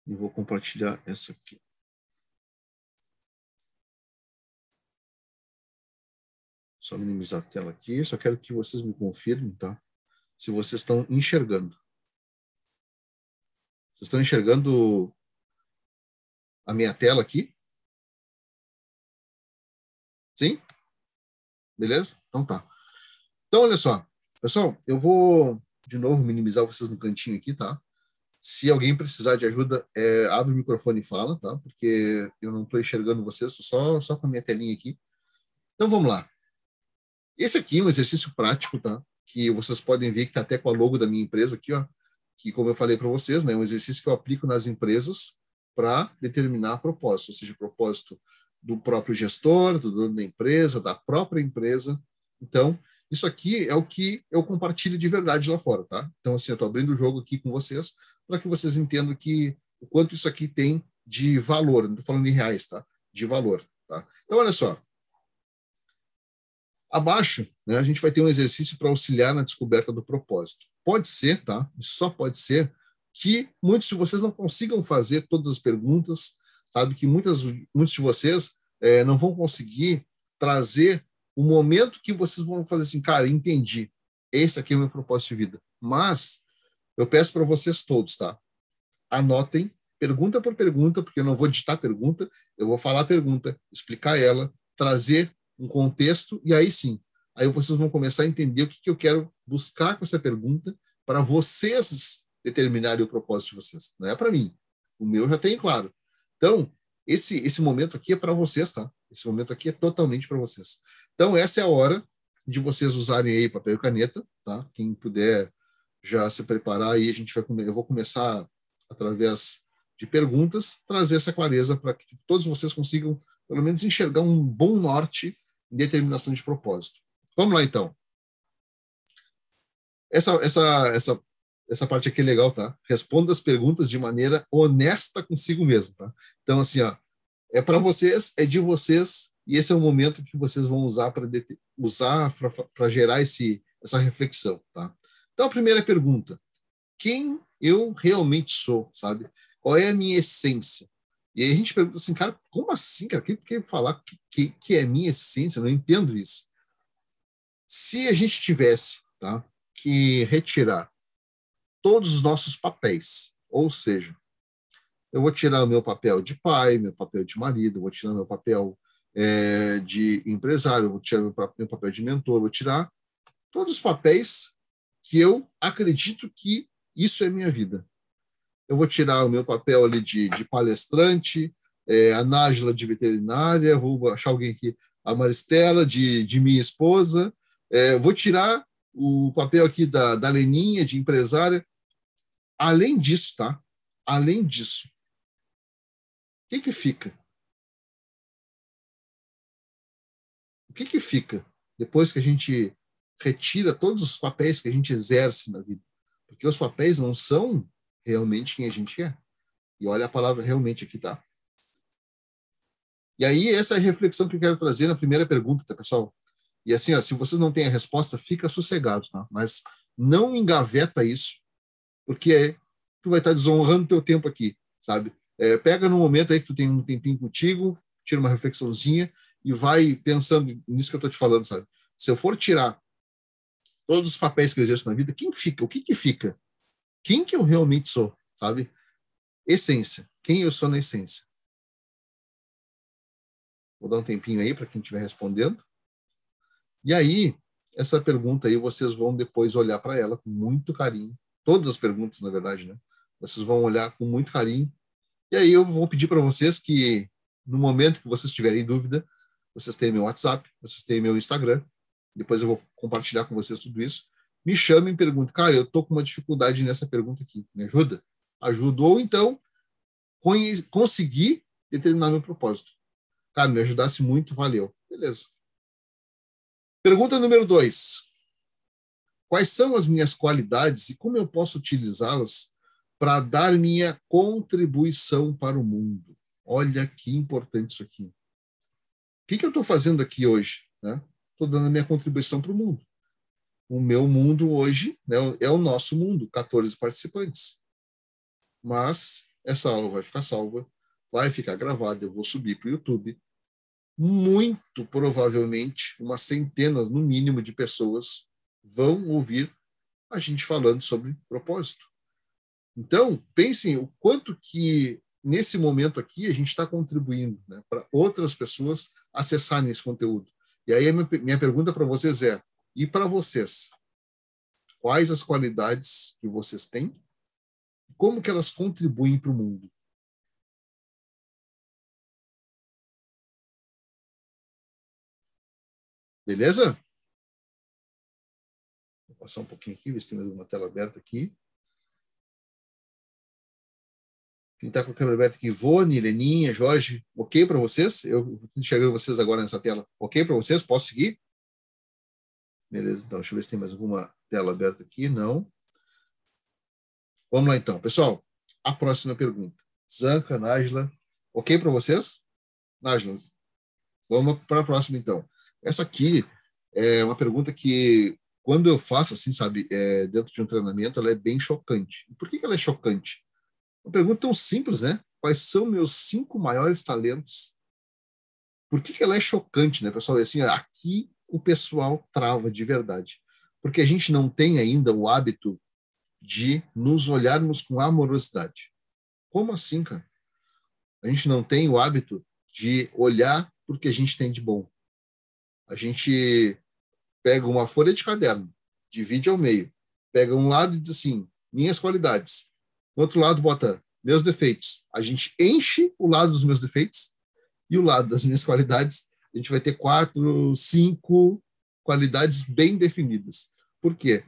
[0.06, 1.60] E vou compartilhar essa aqui.
[6.80, 8.04] Só minimizar a tela aqui.
[8.04, 9.80] Só quero que vocês me confirmem, tá?
[10.38, 11.76] Se vocês estão enxergando.
[13.94, 15.14] Vocês estão enxergando
[16.66, 17.54] a minha tela aqui?
[20.38, 20.60] Sim?
[21.80, 22.12] Beleza?
[22.28, 22.62] Então tá.
[23.48, 24.06] Então, olha só.
[24.42, 27.80] Pessoal, eu vou de novo minimizar vocês no cantinho aqui, tá?
[28.42, 31.56] Se alguém precisar de ajuda, é, abre o microfone e fala, tá?
[31.56, 34.98] Porque eu não estou enxergando vocês, só, só com a minha telinha aqui.
[35.74, 36.28] Então vamos lá.
[37.38, 39.02] Esse aqui é um exercício prático, tá?
[39.26, 41.86] Que vocês podem ver que está até com a logo da minha empresa aqui, ó.
[42.36, 45.34] Que, como eu falei para vocês, né, é um exercício que eu aplico nas empresas
[45.74, 48.20] para determinar propósito, ou seja, propósito
[48.62, 52.00] do próprio gestor, do dono da empresa, da própria empresa.
[52.40, 52.78] Então,
[53.10, 56.10] isso aqui é o que eu compartilho de verdade lá fora, tá?
[56.20, 57.94] Então, assim, eu estou abrindo o jogo aqui com vocês
[58.26, 62.26] para que vocês entendam que o quanto isso aqui tem de valor, não estou falando
[62.28, 62.84] em reais, tá?
[63.12, 64.06] De valor, tá?
[64.24, 64.80] Então, olha só.
[66.92, 70.66] Abaixo, né, a gente vai ter um exercício para auxiliar na descoberta do propósito.
[70.84, 71.68] Pode ser, tá?
[71.78, 72.72] Só pode ser
[73.12, 76.36] que muitos de vocês não consigam fazer todas as perguntas,
[76.70, 76.94] sabe?
[76.94, 77.42] Que muitas,
[77.74, 80.06] muitos de vocês é, não vão conseguir
[80.38, 81.04] trazer
[81.36, 83.90] o momento que vocês vão fazer assim, cara, entendi.
[84.32, 85.62] Esse aqui é o meu propósito de vida.
[85.80, 86.38] Mas
[86.96, 88.38] eu peço para vocês todos, tá?
[89.10, 93.58] Anotem pergunta por pergunta, porque eu não vou digitar pergunta, eu vou falar a pergunta,
[93.70, 96.98] explicar ela, trazer um contexto, e aí sim,
[97.36, 100.74] aí vocês vão começar a entender o que, que eu quero buscar com essa pergunta
[101.04, 103.92] para vocês determinarem o propósito de vocês.
[104.00, 104.54] Não é para mim.
[104.98, 105.92] O meu já tem claro.
[106.40, 106.72] Então,
[107.06, 108.90] esse, esse momento aqui é para vocês, tá?
[109.10, 110.78] Esse momento aqui é totalmente para vocês.
[111.14, 112.02] Então, essa é a hora
[112.46, 114.66] de vocês usarem aí papel e caneta, tá?
[114.72, 115.52] Quem puder
[116.02, 118.48] já se preparar aí a gente vai eu vou começar
[118.88, 119.60] através
[119.98, 124.78] de perguntas, trazer essa clareza para que todos vocês consigam, pelo menos, enxergar um bom
[124.78, 125.36] norte
[125.70, 127.00] em determinação de propósito.
[127.36, 127.94] Vamos lá, então.
[130.10, 131.20] Essa, essa, essa,
[131.70, 132.76] essa parte aqui é legal, tá?
[132.88, 136.12] Responda as perguntas de maneira honesta consigo mesmo, tá?
[136.42, 136.96] Então, assim, ó,
[137.52, 141.12] é para vocês, é de vocês, e esse é o momento que vocês vão usar
[141.12, 141.28] para
[141.78, 142.34] usar
[142.74, 144.92] para gerar esse, essa reflexão, tá?
[145.32, 146.40] Então, a primeira pergunta:
[146.98, 149.30] quem eu realmente sou, sabe?
[149.60, 150.88] Qual é a minha essência?
[151.34, 153.22] E aí a gente pergunta assim, cara, como assim, cara?
[153.22, 155.60] O que quer falar que, que, que é minha essência?
[155.60, 156.44] Eu não entendo isso.
[157.66, 159.44] Se a gente tivesse tá,
[159.74, 160.90] que retirar
[161.82, 164.14] todos os nossos papéis, ou seja,
[165.12, 168.26] eu vou tirar o meu papel de pai, meu papel de marido, vou tirar meu
[168.26, 168.78] papel
[169.14, 172.90] é, de empresário, vou tirar meu, papel de mentor, vou tirar
[173.50, 174.52] todos os papéis
[175.02, 177.84] que eu acredito que isso é minha vida.
[178.68, 181.52] Eu vou tirar o meu papel ali de, de palestrante,
[181.88, 187.32] é, a Nájila de veterinária, vou achar alguém aqui, a Maristela de, de minha esposa,
[187.68, 191.66] é, vou tirar o papel aqui da, da Leninha de empresária.
[192.58, 193.62] Além disso, tá?
[194.06, 197.18] Além disso, o que que fica?
[200.68, 201.46] O que que fica
[201.78, 202.76] depois que a gente
[203.20, 205.82] retira todos os papéis que a gente exerce na vida?
[206.26, 207.68] Porque os papéis não são
[208.04, 209.16] realmente quem a gente é.
[209.80, 211.22] E olha a palavra realmente aqui, tá?
[213.18, 216.14] E aí, essa é a reflexão que eu quero trazer na primeira pergunta, tá, pessoal?
[216.70, 219.26] E assim, ó, se vocês não têm a resposta, fica sossegado, tá?
[219.28, 219.64] Mas
[219.98, 221.40] não engaveta isso,
[222.06, 222.56] porque
[223.02, 225.12] tu vai estar desonrando teu tempo aqui, sabe?
[225.36, 229.12] É, pega no momento aí que tu tem um tempinho contigo, tira uma reflexãozinha
[229.44, 231.66] e vai pensando nisso que eu estou te falando, sabe?
[231.96, 232.80] Se eu for tirar
[233.84, 235.64] todos os papéis que eu exerço na vida, quem fica?
[235.64, 236.38] O que que fica?
[237.02, 238.70] Quem que eu realmente sou, sabe?
[239.44, 240.08] Essência.
[240.22, 241.26] Quem eu sou na essência.
[243.80, 245.60] Vou dar um tempinho aí para quem estiver respondendo.
[246.84, 247.34] E aí,
[247.76, 251.16] essa pergunta aí, vocês vão depois olhar para ela com muito carinho.
[251.44, 252.76] Todas as perguntas, na verdade, né?
[253.20, 254.72] Vocês vão olhar com muito carinho.
[255.32, 257.08] E aí eu vou pedir para vocês que,
[257.46, 259.06] no momento que vocês tiverem dúvida,
[259.54, 261.62] vocês têm meu WhatsApp, vocês têm meu Instagram,
[262.14, 264.08] depois eu vou compartilhar com vocês tudo isso.
[264.44, 268.02] Me chamem e perguntem, cara, eu estou com uma dificuldade nessa pergunta aqui, me ajuda?
[268.40, 268.82] Ajuda.
[268.82, 269.38] Ou então,
[270.70, 272.72] conseguir determinar meu propósito.
[273.34, 274.74] Cara, me ajudasse muito, valeu.
[274.88, 275.26] Beleza.
[276.82, 278.02] Pergunta número dois.
[279.28, 282.50] Quais são as minhas qualidades e como eu posso utilizá-las
[282.98, 286.16] para dar minha contribuição para o mundo?
[286.44, 288.04] Olha que importante isso aqui.
[288.04, 288.14] O
[289.28, 290.64] que, que eu estou fazendo aqui hoje?
[290.82, 291.00] Né?
[291.40, 292.84] estou dando a minha contribuição para o mundo.
[293.68, 297.58] O meu mundo hoje né, é o nosso mundo, 14 participantes.
[298.62, 300.66] Mas essa aula vai ficar salva,
[301.10, 303.18] vai ficar gravada, eu vou subir para o YouTube.
[304.02, 308.26] Muito provavelmente, umas centenas, no mínimo, de pessoas
[308.64, 309.54] vão ouvir
[310.10, 311.84] a gente falando sobre propósito.
[312.74, 318.34] Então, pensem o quanto que, nesse momento aqui, a gente está contribuindo né, para outras
[318.34, 320.32] pessoas acessarem esse conteúdo.
[320.66, 320.90] E aí,
[321.20, 322.42] minha pergunta para vocês é:
[322.74, 323.68] e para vocês?
[324.78, 326.98] Quais as qualidades que vocês têm?
[327.98, 329.70] Como que elas contribuem para o mundo?
[336.30, 336.80] Beleza?
[339.08, 341.34] Vou passar um pouquinho aqui, ver se tem mais uma tela aberta aqui.
[344.60, 348.04] Quem está com a câmera aberta aqui, Ivone, Leninha, Jorge, ok para vocês?
[348.04, 349.84] Eu estou enxergando vocês agora nessa tela.
[349.98, 350.62] Ok para vocês?
[350.62, 351.20] Posso seguir?
[352.70, 355.08] Beleza, então, deixa eu ver se tem mais alguma tela aberta aqui.
[355.08, 355.52] Não.
[357.28, 357.80] Vamos lá, então.
[357.80, 358.24] Pessoal,
[358.62, 359.60] a próxima pergunta.
[359.92, 360.92] Zanca, Nájila,
[361.34, 362.24] ok para vocês?
[362.80, 363.18] Nájila,
[364.08, 365.28] vamos para a próxima, então.
[365.62, 366.24] Essa aqui
[366.74, 371.10] é uma pergunta que, quando eu faço, assim, sabe, é, dentro de um treinamento, ela
[371.10, 372.06] é bem chocante.
[372.18, 373.24] Por que, que ela é chocante?
[373.84, 375.00] Uma pergunta tão simples, né?
[375.20, 377.54] Quais são meus cinco maiores talentos?
[378.70, 380.18] Por que, que ela é chocante, né, pessoal?
[380.18, 383.20] Assim, aqui o pessoal trava de verdade.
[383.62, 385.60] Porque a gente não tem ainda o hábito
[386.22, 388.72] de nos olharmos com amorosidade.
[389.28, 390.06] Como assim, cara?
[391.02, 394.68] A gente não tem o hábito de olhar porque a gente tem de bom.
[395.70, 396.58] A gente
[397.22, 398.52] pega uma folha de caderno,
[398.90, 399.72] divide ao meio,
[400.12, 402.50] pega um lado e diz assim: minhas qualidades.
[402.96, 404.84] No outro lado, bota meus defeitos.
[404.92, 407.12] A gente enche o lado dos meus defeitos
[407.70, 409.06] e o lado das minhas qualidades.
[409.32, 411.40] A gente vai ter quatro, cinco
[411.84, 413.52] qualidades bem definidas.
[413.80, 414.24] Por quê?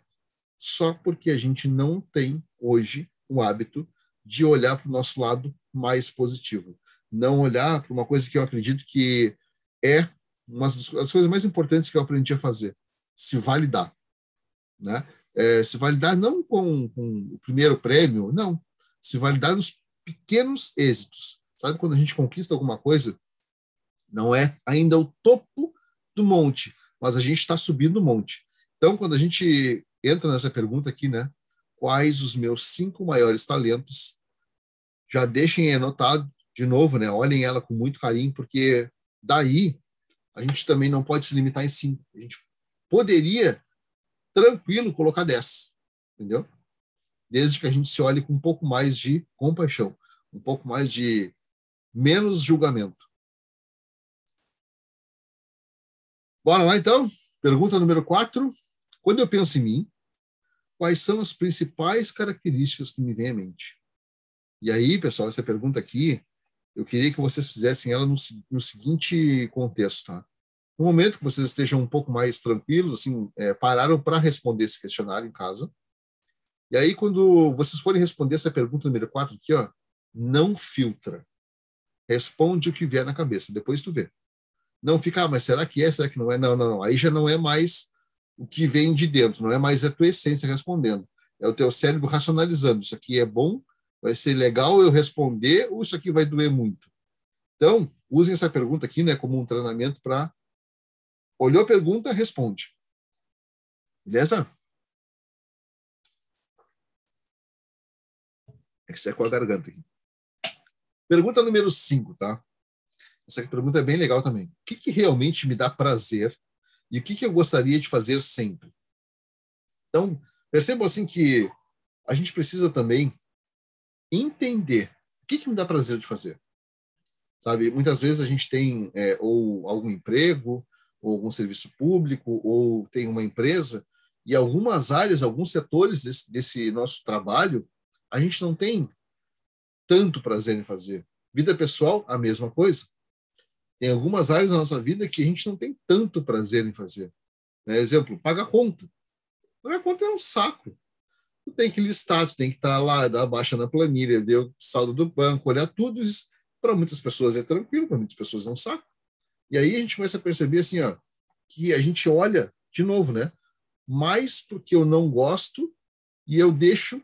[0.60, 3.88] Só porque a gente não tem hoje o hábito
[4.24, 6.78] de olhar para o nosso lado mais positivo.
[7.10, 9.36] Não olhar para uma coisa que eu acredito que
[9.84, 10.08] é
[10.48, 12.76] uma das coisas mais importantes que eu aprendi a fazer,
[13.16, 13.94] se validar.
[14.78, 15.06] Né?
[15.34, 18.60] É, se validar não com, com o primeiro prêmio, não.
[19.00, 21.40] Se validar nos pequenos êxitos.
[21.56, 23.18] Sabe quando a gente conquista alguma coisa,
[24.12, 25.72] não é ainda o topo
[26.14, 28.44] do monte, mas a gente está subindo o monte.
[28.76, 31.30] Então, quando a gente entra nessa pergunta aqui, né?
[31.76, 34.16] Quais os meus cinco maiores talentos?
[35.10, 37.10] Já deixem anotado de novo, né?
[37.10, 38.90] Olhem ela com muito carinho, porque
[39.22, 39.78] daí
[40.34, 42.04] a gente também não pode se limitar em cinco.
[42.14, 42.44] A gente
[42.88, 43.62] poderia,
[44.32, 45.74] tranquilo, colocar dez,
[46.14, 46.48] entendeu?
[47.30, 49.96] Desde que a gente se olhe com um pouco mais de compaixão,
[50.32, 51.34] um pouco mais de
[51.92, 53.08] menos julgamento.
[56.44, 57.08] Bora lá, então?
[57.40, 58.50] Pergunta número quatro.
[59.00, 59.92] Quando eu penso em mim,
[60.78, 63.78] quais são as principais características que me vêm à mente?
[64.60, 66.24] E aí, pessoal, essa pergunta aqui,
[66.74, 68.14] eu queria que vocês fizessem ela no,
[68.50, 70.24] no seguinte contexto, tá?
[70.78, 74.80] No momento que vocês estejam um pouco mais tranquilos, assim, é, pararam para responder esse
[74.80, 75.70] questionário em casa.
[76.70, 79.68] E aí, quando vocês forem responder essa pergunta número 4 aqui, ó,
[80.14, 81.26] não filtra.
[82.08, 84.10] Responde o que vier na cabeça, depois tu vê.
[84.82, 86.38] Não fica, ah, mas será que é, será que não é?
[86.38, 86.82] Não, não, não.
[86.82, 87.90] Aí já não é mais
[88.36, 91.06] o que vem de dentro, não é mais a tua essência respondendo.
[91.40, 92.82] É o teu cérebro racionalizando.
[92.82, 93.62] Isso aqui é bom,
[94.02, 96.90] vai ser legal eu responder, ou isso aqui vai doer muito?
[97.54, 100.34] Então, usem essa pergunta aqui né, como um treinamento para.
[101.38, 102.76] Olhou a pergunta, responde.
[104.04, 104.50] Beleza?
[108.88, 109.80] É que secou a garganta aqui.
[111.08, 112.44] Pergunta número 5, tá?
[113.28, 114.46] Essa pergunta é bem legal também.
[114.46, 116.36] O que, que realmente me dá prazer
[116.90, 118.74] e o que, que eu gostaria de fazer sempre?
[119.88, 121.50] Então, percebam assim que
[122.06, 123.16] a gente precisa também
[124.12, 124.90] entender
[125.22, 126.38] o que, que me dá prazer de fazer.
[127.40, 130.64] Sabe, muitas vezes a gente tem é, ou algum emprego,
[131.00, 133.84] ou algum serviço público, ou tem uma empresa,
[134.24, 137.68] e algumas áreas, alguns setores desse, desse nosso trabalho,
[138.10, 138.88] a gente não tem
[139.88, 141.04] tanto prazer em fazer.
[141.34, 142.86] Vida pessoal, a mesma coisa.
[143.80, 147.12] Tem algumas áreas da nossa vida que a gente não tem tanto prazer em fazer.
[147.66, 147.78] Né?
[147.78, 148.88] Exemplo, pagar conta.
[149.60, 150.78] Pagar conta é um saco.
[151.44, 154.54] Tu tem que listar, tu tem que estar lá, dar baixa na planilha, ver o
[154.58, 156.00] saldo do banco, olhar tudo.
[156.60, 158.84] Para muitas pessoas é tranquilo, para muitas pessoas é um saco.
[159.50, 160.96] E aí a gente começa a perceber assim, ó,
[161.48, 163.32] que a gente olha, de novo, né?
[163.86, 165.74] Mais porque eu não gosto
[166.26, 167.02] e eu deixo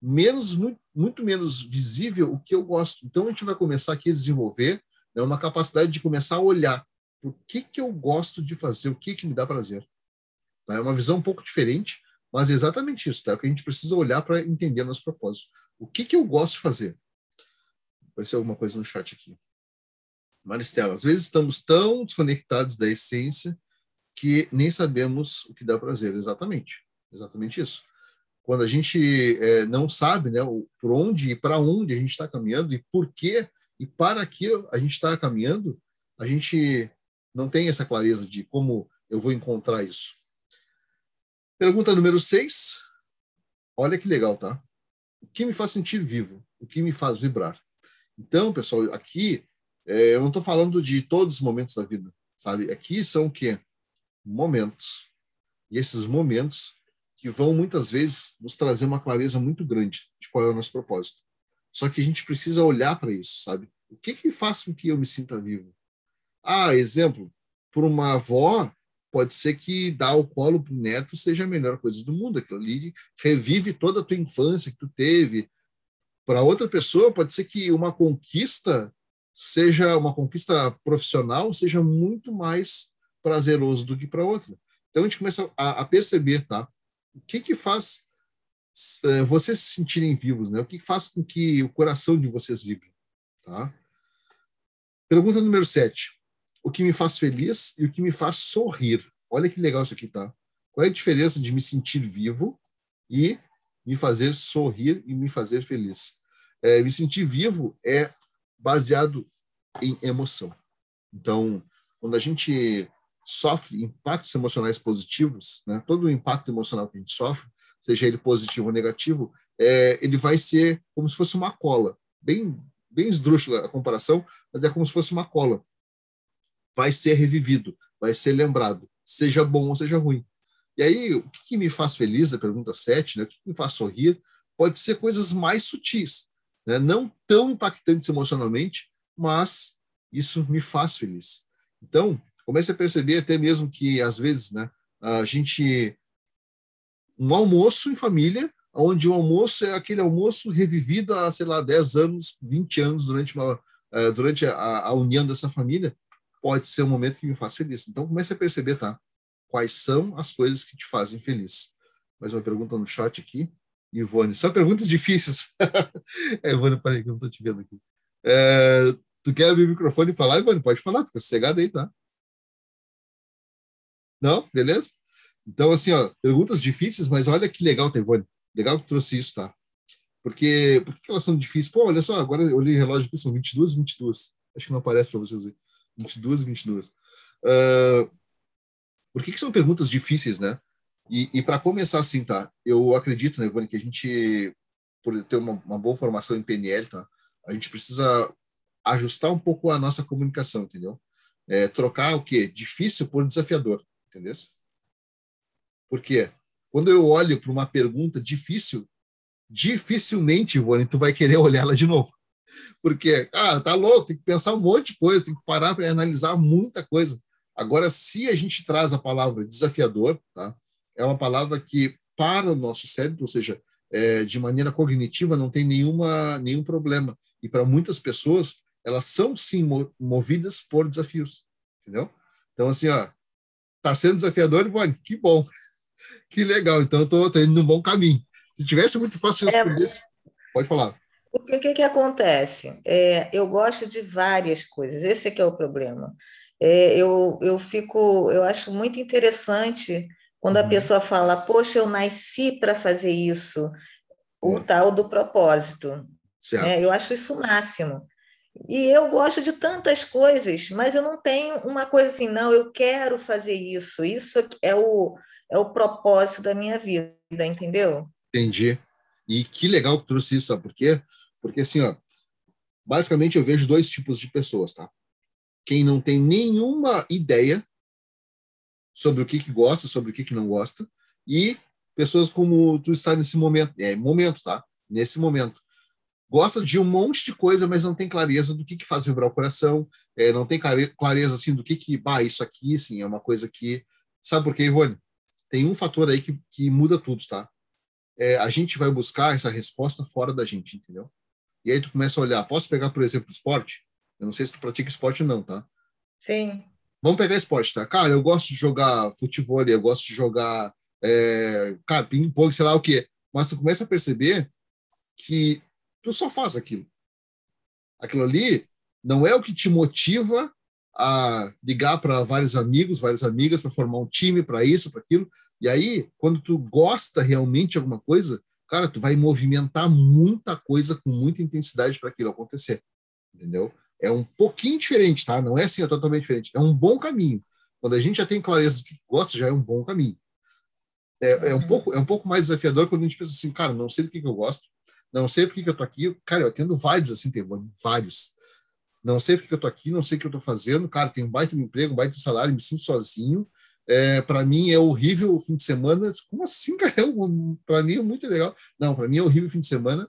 [0.00, 3.04] menos, muito, muito menos visível o que eu gosto.
[3.06, 4.82] Então a gente vai começar aqui a desenvolver
[5.14, 6.86] é uma capacidade de começar a olhar
[7.22, 9.86] o que que eu gosto de fazer, o que que me dá prazer.
[10.66, 10.74] Tá?
[10.74, 12.00] É uma visão um pouco diferente,
[12.32, 13.32] mas é exatamente isso, tá?
[13.32, 15.48] É o que a gente precisa olhar para entender nosso propósito.
[15.78, 16.96] O que que eu gosto de fazer?
[18.12, 19.36] Apareceu alguma coisa no chat aqui.
[20.44, 23.58] Maristela, às vezes estamos tão desconectados da essência
[24.16, 26.14] que nem sabemos o que dá prazer.
[26.14, 27.82] Exatamente, exatamente isso.
[28.42, 30.40] Quando a gente é, não sabe, né,
[30.80, 33.48] por onde e para onde a gente está caminhando e por que
[33.78, 35.80] e para que a gente está caminhando,
[36.18, 36.90] a gente
[37.34, 40.17] não tem essa clareza de como eu vou encontrar isso.
[41.58, 42.78] Pergunta número 6.
[43.76, 44.62] Olha que legal, tá?
[45.20, 46.46] O que me faz sentir vivo?
[46.60, 47.60] O que me faz vibrar?
[48.16, 49.44] Então, pessoal, aqui
[49.84, 52.70] é, eu não estou falando de todos os momentos da vida, sabe?
[52.70, 53.58] Aqui são o quê?
[54.24, 55.10] Momentos.
[55.68, 56.76] E esses momentos
[57.16, 60.70] que vão muitas vezes nos trazer uma clareza muito grande de qual é o nosso
[60.70, 61.18] propósito.
[61.72, 63.68] Só que a gente precisa olhar para isso, sabe?
[63.90, 65.74] O que que faz com que eu me sinta vivo?
[66.40, 67.34] Ah, exemplo,
[67.72, 68.72] por uma avó,
[69.10, 72.38] pode ser que dar o colo para o neto seja a melhor coisa do mundo.
[72.38, 75.50] Aquilo ali revive toda a tua infância que tu teve.
[76.26, 78.92] Para outra pessoa, pode ser que uma conquista
[79.34, 82.88] seja uma conquista profissional seja muito mais
[83.22, 84.52] prazeroso do que para outra.
[84.90, 86.68] Então a gente começa a, a perceber, tá?
[87.14, 88.02] O que que faz
[89.04, 90.60] é, vocês se sentirem vivos, né?
[90.60, 92.90] O que faz com que o coração de vocês vibre,
[93.44, 93.72] tá?
[95.08, 96.17] Pergunta número 7.
[96.68, 99.10] O que me faz feliz e o que me faz sorrir.
[99.30, 100.30] Olha que legal isso aqui, tá?
[100.70, 102.60] Qual é a diferença de me sentir vivo
[103.08, 103.38] e
[103.86, 106.16] me fazer sorrir e me fazer feliz?
[106.62, 108.12] É, me sentir vivo é
[108.58, 109.26] baseado
[109.80, 110.54] em emoção.
[111.10, 111.62] Então,
[112.00, 112.86] quando a gente
[113.24, 117.48] sofre impactos emocionais positivos, né, todo o impacto emocional que a gente sofre,
[117.80, 121.96] seja ele positivo ou negativo, é, ele vai ser como se fosse uma cola.
[122.20, 124.22] Bem, bem esdrúxula a comparação,
[124.52, 125.64] mas é como se fosse uma cola.
[126.76, 130.24] Vai ser revivido, vai ser lembrado, seja bom ou seja ruim.
[130.76, 133.48] E aí, o que, que me faz feliz, a pergunta 7, né, o que, que
[133.48, 134.22] me faz sorrir,
[134.56, 136.26] pode ser coisas mais sutis.
[136.66, 136.78] né?
[136.78, 139.74] não tão impactantes emocionalmente, mas
[140.12, 141.42] isso me faz feliz.
[141.82, 144.70] Então, comece a perceber até mesmo que, às vezes, né,
[145.00, 145.96] a gente.
[147.18, 151.96] Um almoço em família, onde o almoço é aquele almoço revivido há, sei lá, 10
[151.96, 155.96] anos, 20 anos, durante, uma, uh, durante a, a união dessa família,
[156.40, 157.88] pode ser um momento que me faz feliz.
[157.88, 158.98] Então, comece a perceber, tá?
[159.48, 161.70] Quais são as coisas que te fazem feliz.
[162.20, 163.50] Mais uma pergunta no chat aqui.
[163.92, 165.54] Ivone, são perguntas difíceis.
[166.42, 167.80] é, Ivone, peraí, que eu não estou te vendo aqui.
[168.24, 168.92] É,
[169.22, 170.60] tu quer abrir o microfone e falar, Ivone?
[170.60, 171.90] Pode falar, fica sossegado aí, tá?
[174.20, 174.48] Não?
[174.52, 174.90] Beleza?
[175.46, 178.24] Então, assim, ó, perguntas difíceis, mas olha que legal, tá, Ivone.
[178.54, 179.54] Legal que trouxe isso, tá?
[180.22, 181.70] Porque, por que elas são difíceis?
[181.70, 184.34] Pô, olha só, agora eu olhei o relógio aqui, são 22 22.
[184.56, 185.56] Acho que não aparece para vocês aí.
[185.98, 186.88] 22 22.
[187.44, 188.10] Uh,
[189.12, 190.58] por que, que são perguntas difíceis, né?
[191.10, 192.52] E, e para começar assim, tá?
[192.64, 194.54] Eu acredito, né, Ivone, que a gente,
[195.02, 197.06] por ter uma, uma, boa formação em PNL, tá?
[197.46, 198.32] A gente precisa
[198.84, 201.00] ajustar um pouco a nossa comunicação, entendeu?
[201.48, 202.46] É, trocar o quê?
[202.46, 204.34] Difícil por desafiador, entendeu?
[205.88, 206.30] Por quê?
[206.70, 208.86] Quando eu olho para uma pergunta difícil,
[209.48, 212.12] dificilmente, Ivone, tu vai querer olhar ela de novo.
[212.82, 215.90] Porque, ah, tá louco, tem que pensar um monte de coisa, tem que parar para
[215.90, 217.20] analisar muita coisa.
[217.56, 220.54] Agora, se a gente traz a palavra desafiador, tá?
[220.96, 223.60] é uma palavra que, para o nosso cérebro, ou seja,
[223.90, 227.18] é, de maneira cognitiva, não tem nenhuma, nenhum problema.
[227.42, 229.68] E para muitas pessoas, elas são sim
[229.98, 231.44] movidas por desafios,
[231.82, 232.10] entendeu?
[232.52, 233.08] Então, assim, ó,
[233.82, 235.46] tá sendo desafiador, Ivone, que bom,
[236.30, 236.82] que legal.
[236.82, 238.20] Então, eu tô, tô indo num bom caminho.
[238.56, 240.98] Se tivesse muito fácil responder, é, pode falar.
[241.32, 242.80] O que, que, acontece?
[242.86, 246.14] É, eu gosto de várias coisas, esse é que é o problema.
[246.60, 250.08] É, eu, eu fico, eu acho muito interessante
[250.40, 250.68] quando a uhum.
[250.68, 253.70] pessoa fala, poxa, eu nasci para fazer isso,
[254.40, 254.62] o uhum.
[254.62, 256.06] tal do propósito.
[256.52, 256.82] Né?
[256.82, 258.06] Eu acho isso o máximo.
[258.68, 262.72] E eu gosto de tantas coisas, mas eu não tenho uma coisa assim, não, eu
[262.72, 265.16] quero fazer isso, isso é o,
[265.50, 268.08] é o propósito da minha vida, entendeu?
[268.34, 268.78] Entendi.
[269.28, 271.00] E que legal que trouxe isso, sabe por quê?
[271.48, 271.96] Porque assim, ó,
[272.84, 274.88] basicamente eu vejo dois tipos de pessoas, tá?
[275.64, 277.64] Quem não tem nenhuma ideia
[278.94, 280.86] sobre o que, que gosta, sobre o que, que não gosta,
[281.26, 281.56] e
[281.96, 284.62] pessoas como tu está nesse momento, é momento, tá?
[284.90, 285.58] Nesse momento.
[286.28, 289.30] Gosta de um monte de coisa, mas não tem clareza do que, que faz vibrar
[289.30, 293.06] o coração, é, não tem clareza assim do que que, bah, isso aqui, sim, é
[293.06, 293.82] uma coisa que.
[294.22, 294.98] Sabe por quê, Ivone?
[295.48, 297.48] Tem um fator aí que, que muda tudo, tá?
[298.18, 301.10] É, a gente vai buscar essa resposta fora da gente, entendeu?
[301.68, 302.42] E aí tu começa a olhar.
[302.44, 303.84] Posso pegar, por exemplo, esporte?
[304.18, 305.66] Eu não sei se tu pratica esporte ou não, tá?
[306.18, 306.64] Sim.
[307.02, 307.84] Vamos pegar esporte, tá?
[307.84, 310.74] Cara, eu gosto de jogar futebol, eu gosto de jogar,
[311.04, 313.06] é, cara, ping-pong, sei lá o quê.
[313.34, 314.50] Mas tu começa a perceber
[315.14, 315.60] que
[316.02, 316.86] tu só faz aquilo.
[318.00, 318.66] Aquilo ali
[319.04, 320.50] não é o que te motiva
[320.96, 325.30] a ligar para vários amigos, várias amigas, para formar um time, para isso, para aquilo.
[325.60, 330.94] E aí, quando tu gosta realmente de alguma coisa, cara, tu vai movimentar muita coisa
[330.94, 332.82] com muita intensidade para aquilo acontecer.
[333.34, 333.72] Entendeu?
[334.00, 335.42] é um pouquinho diferente, tá?
[335.42, 336.52] Não é assim, é totalmente diferente.
[336.54, 337.44] É um bom caminho.
[337.80, 340.16] Quando a gente já tem clareza do que gosta, já é um bom caminho.
[341.20, 343.74] É, é, um, pouco, é um pouco mais desafiador quando a gente pensa assim, cara,
[343.74, 344.68] não sei do que, que eu gosto,
[345.12, 346.16] não sei por que, eu tô aqui.
[346.24, 347.44] Cara, eu tendo vários assim, tem
[347.82, 348.30] vários.
[349.02, 350.88] Não sei por que, eu tô aqui, não sei o que eu tô fazendo.
[350.88, 353.46] Cara, tem um baita emprego, um baita salário, me sinto sozinho.
[353.88, 356.12] É, para mim é horrível o fim de semana.
[356.30, 356.94] Como assim, cara?
[356.96, 357.04] É
[357.64, 358.54] para mim é muito legal.
[358.78, 360.08] Não, para mim é horrível o fim de semana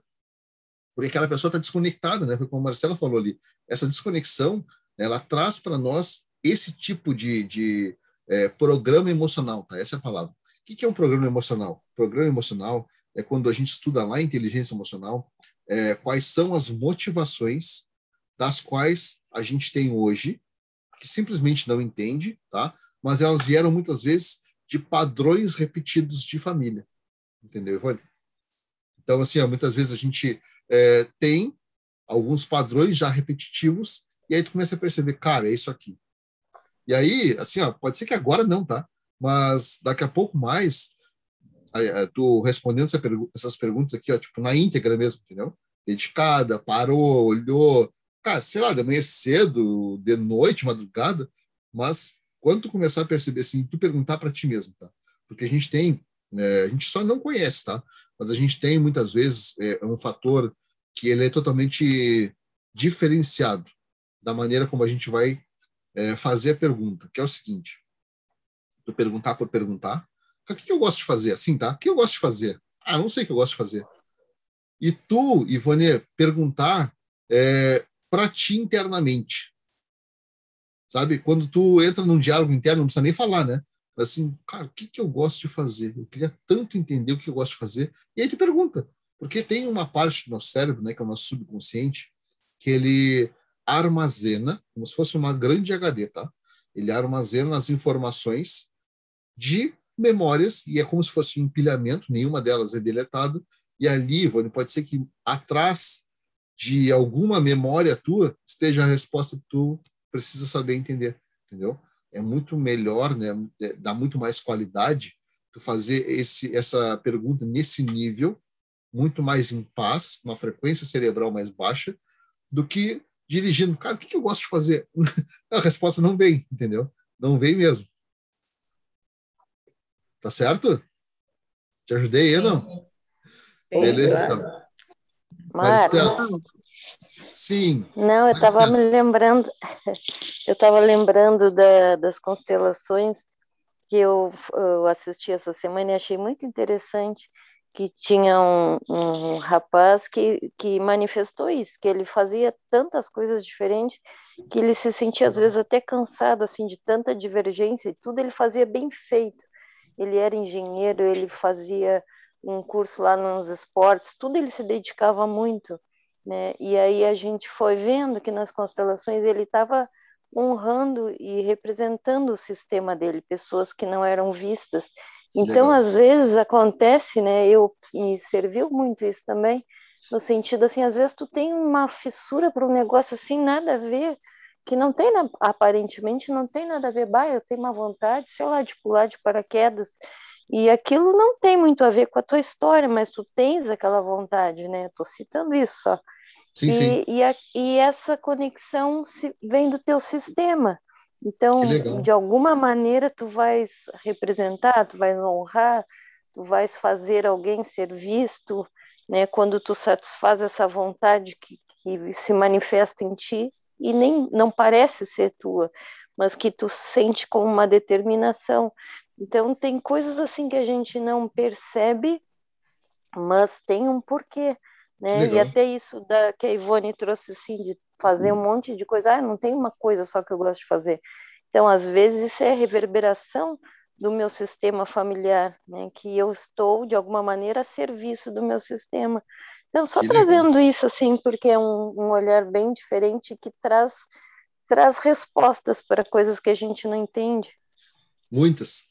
[0.99, 2.35] porque aquela pessoa está desconectada, né?
[2.35, 3.39] Foi como a Marcela falou ali.
[3.69, 4.65] Essa desconexão,
[4.97, 7.97] ela traz para nós esse tipo de, de
[8.27, 9.79] é, programa emocional, tá?
[9.79, 10.33] Essa é a palavra.
[10.33, 11.81] O que, é um programa emocional?
[11.95, 12.85] Programa emocional
[13.15, 15.31] é quando a gente estuda lá inteligência emocional,
[15.69, 17.85] é, quais são as motivações
[18.37, 20.41] das quais a gente tem hoje,
[20.99, 22.77] que simplesmente não entende, tá?
[23.03, 26.87] Mas elas vieram muitas vezes de padrões repetidos de família,
[27.43, 27.99] entendeu, Ivone?
[29.01, 30.39] Então, assim, ó, muitas vezes a gente
[30.69, 31.57] é, tem
[32.07, 35.97] alguns padrões já repetitivos, e aí tu começa a perceber, cara, é isso aqui.
[36.87, 38.87] E aí, assim, ó, pode ser que agora não, tá?
[39.19, 40.91] Mas daqui a pouco mais,
[42.13, 45.57] tu respondendo essa pergu essas perguntas aqui, ó, tipo, na íntegra mesmo, entendeu?
[45.87, 51.27] Dedicada, parou, olhou, cara, sei lá, de manhã cedo, de noite, madrugada,
[51.73, 54.89] mas quando tu começar a perceber assim, tu perguntar para ti mesmo, tá?
[55.27, 56.03] Porque a gente tem,
[56.33, 57.83] é, a gente só não conhece, tá?
[58.19, 60.53] mas a gente tem muitas vezes é, um fator
[60.93, 62.35] que ele é totalmente
[62.73, 63.71] diferenciado
[64.21, 65.41] da maneira como a gente vai
[65.95, 67.81] é, fazer a pergunta, que é o seguinte:
[68.83, 70.05] tu perguntar por perguntar,
[70.49, 71.71] o que eu gosto de fazer assim, tá?
[71.71, 72.61] O que eu gosto de fazer?
[72.81, 73.87] Ah, não sei o que eu gosto de fazer.
[74.81, 76.93] e tu, Ivone, perguntar
[77.31, 79.53] é, para ti internamente.
[80.89, 81.19] Sabe?
[81.19, 83.61] Quando tu entra num diálogo interno, não precisa nem falar, né?
[83.97, 85.93] Assim, cara, o que, que eu gosto de fazer?
[85.95, 87.93] Eu queria tanto entender o que eu gosto de fazer.
[88.15, 88.87] E aí tu pergunta.
[89.19, 92.09] Porque tem uma parte do nosso cérebro, né, que é o nosso subconsciente,
[92.57, 93.31] que ele
[93.65, 96.31] armazena, como se fosse uma grande HD, tá?
[96.73, 98.69] Ele armazena as informações
[99.37, 103.43] de memórias, e é como se fosse um empilhamento, nenhuma delas é deletada,
[103.79, 106.03] e ali, Ivone, pode ser que atrás
[106.57, 109.79] de alguma memória tua esteja a resposta que tu
[110.11, 111.79] precisa saber entender, entendeu?
[112.11, 113.27] É muito melhor, né?
[113.61, 115.15] É, dá muito mais qualidade
[115.51, 118.39] tu fazer esse, essa pergunta nesse nível,
[118.93, 121.97] muito mais em paz, uma frequência cerebral mais baixa,
[122.51, 123.77] do que dirigindo.
[123.77, 124.87] Cara, o que, que eu gosto de fazer?
[125.51, 126.91] a resposta não vem, entendeu?
[127.19, 127.87] Não vem mesmo.
[130.21, 130.83] Tá certo?
[131.85, 132.87] Te ajudei aí, não?
[133.71, 134.61] Beleza, então.
[135.53, 136.27] Maristela.
[136.99, 137.85] Sim.
[137.95, 139.49] Não, eu estava me lembrando,
[140.45, 143.29] eu estava lembrando da, das constelações
[143.87, 147.29] que eu, eu, assisti essa semana e achei muito interessante
[147.73, 153.99] que tinha um, um rapaz que, que manifestou isso, que ele fazia tantas coisas diferentes
[154.51, 158.29] que ele se sentia às vezes até cansado assim de tanta divergência e tudo ele
[158.29, 159.43] fazia bem feito.
[159.97, 162.03] Ele era engenheiro, ele fazia
[162.43, 165.79] um curso lá nos esportes, tudo ele se dedicava muito,
[166.29, 166.53] né?
[166.59, 169.89] E aí a gente foi vendo que nas constelações ele estava
[170.35, 174.85] honrando e representando o sistema dele, pessoas que não eram vistas.
[175.35, 175.71] Então, Legal.
[175.71, 177.47] às vezes acontece, né?
[177.47, 179.65] Eu me serviu muito isso também,
[180.11, 183.77] no sentido assim, às vezes tu tem uma fissura para um negócio assim nada a
[183.77, 184.15] ver,
[184.65, 188.45] que não tem aparentemente não tem nada a ver, bah, eu tenho uma vontade, sei
[188.45, 189.89] lá, de pular de paraquedas
[190.51, 194.01] e aquilo não tem muito a ver com a tua história, mas tu tens aquela
[194.01, 194.87] vontade, né?
[194.87, 195.99] Estou citando isso só.
[196.53, 197.03] Sim, e, sim.
[197.07, 200.79] E, a, e essa conexão se, vem do teu sistema.
[201.23, 201.61] Então,
[202.01, 203.71] de alguma maneira, tu vais
[204.03, 205.85] representar, tu vais honrar,
[206.33, 208.65] tu vais fazer alguém ser visto,
[209.07, 209.27] né?
[209.27, 215.05] Quando tu satisfaz essa vontade que, que se manifesta em ti e nem não parece
[215.05, 215.69] ser tua,
[216.17, 218.71] mas que tu sente com uma determinação.
[219.17, 222.21] Então, tem coisas assim que a gente não percebe,
[223.15, 224.55] mas tem um porquê.
[224.99, 225.27] Né?
[225.27, 229.13] E até isso da, que a Ivone trouxe, assim, de fazer um monte de coisa.
[229.13, 230.99] Ah, não tem uma coisa só que eu gosto de fazer.
[231.49, 233.57] Então, às vezes, isso é reverberação
[233.97, 235.89] do meu sistema familiar, né?
[235.93, 239.23] que eu estou, de alguma maneira, a serviço do meu sistema.
[239.69, 240.61] Então, só que trazendo legal.
[240.61, 243.93] isso, assim, porque é um, um olhar bem diferente que traz,
[244.67, 247.49] traz respostas para coisas que a gente não entende.
[248.31, 248.87] Muitas.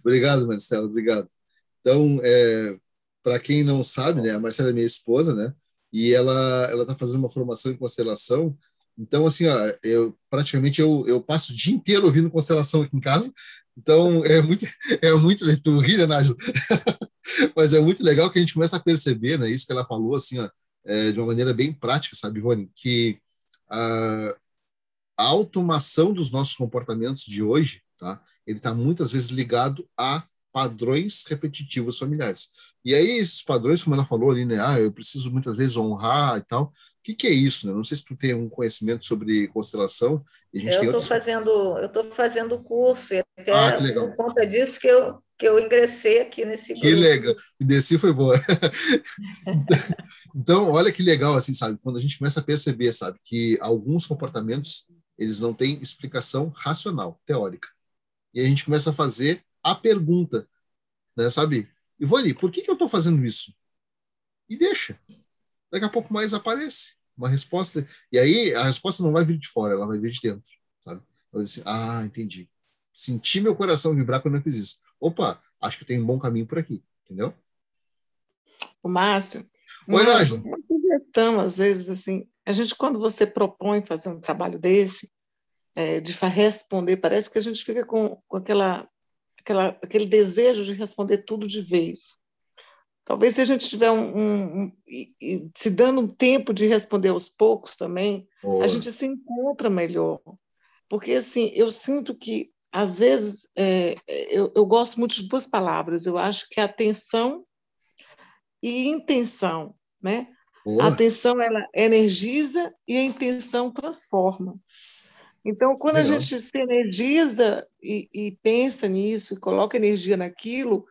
[0.00, 1.28] Obrigado, Marcelo, obrigado.
[1.80, 2.76] Então, é,
[3.22, 5.52] para quem não sabe, né, a Marcela é minha esposa, né?
[5.92, 6.32] E ela
[6.70, 8.56] ela está fazendo uma formação em constelação.
[8.98, 13.00] Então, assim, ó, eu praticamente eu, eu passo o dia inteiro ouvindo constelação aqui em
[13.00, 13.32] casa.
[13.76, 14.66] Então, é muito
[15.02, 16.36] é muito tu ri, né, Nájila?
[17.56, 20.14] Mas é muito legal que a gente começa a perceber, né, isso que ela falou
[20.16, 20.50] assim, ó,
[20.84, 23.18] é, de uma maneira bem prática, sabe, Ivone, que
[23.70, 24.36] a,
[25.16, 28.22] a automação dos nossos comportamentos de hoje, tá?
[28.46, 32.48] ele está muitas vezes ligado a padrões repetitivos familiares.
[32.84, 34.58] E aí, esses padrões, como ela falou ali, né?
[34.60, 36.64] Ah, eu preciso muitas vezes honrar e tal.
[36.64, 36.72] O
[37.02, 37.66] que, que é isso?
[37.66, 37.72] Né?
[37.72, 40.24] Não sei se tu tem um conhecimento sobre constelação.
[40.52, 41.06] eu estou outros...
[41.06, 45.58] fazendo, eu estou fazendo curso, e até ah, por conta disso que eu, que eu
[45.58, 46.86] ingressei aqui nesse grupo.
[46.86, 47.34] Que legal.
[47.58, 48.38] E desci foi boa.
[50.36, 51.78] então, olha que legal, assim, sabe?
[51.82, 54.86] Quando a gente começa a perceber, sabe, que alguns comportamentos
[55.18, 57.68] eles não têm explicação racional, teórica.
[58.32, 60.48] E a gente começa a fazer a pergunta,
[61.16, 61.68] né, sabe?
[61.98, 63.54] Ivone, por que, que eu estou fazendo isso?
[64.48, 64.98] E deixa.
[65.70, 67.86] Daqui a pouco mais aparece uma resposta.
[68.10, 70.50] E aí a resposta não vai vir de fora, ela vai vir de dentro,
[70.80, 71.02] sabe?
[71.32, 72.48] Eu assim, ah, entendi.
[72.92, 74.78] Senti meu coração vibrar quando eu fiz isso.
[74.98, 77.34] Opa, acho que tem um bom caminho por aqui, entendeu?
[78.82, 79.48] O Márcio.
[79.86, 80.40] Oi, Nájila.
[80.40, 85.10] Uma sugestão, às vezes, assim, a gente, quando você propõe fazer um trabalho desse,
[85.74, 88.88] é, de responder, parece que a gente fica com, com aquela,
[89.40, 92.18] aquela, aquele desejo de responder tudo de vez.
[93.04, 96.66] Talvez se a gente tiver um, um, um e, e se dando um tempo de
[96.66, 98.28] responder aos poucos também,
[98.62, 100.20] a gente se encontra melhor.
[100.88, 106.06] Porque assim, eu sinto que às vezes é, eu, eu gosto muito de duas palavras.
[106.06, 107.44] Eu acho que é atenção
[108.62, 110.28] e intenção, né?
[110.78, 114.56] A atenção ela energiza e a intenção transforma.
[115.44, 116.16] Então, quando Legal.
[116.16, 120.84] a gente se energiza e, e, pensa nisso, e coloca energia naquilo,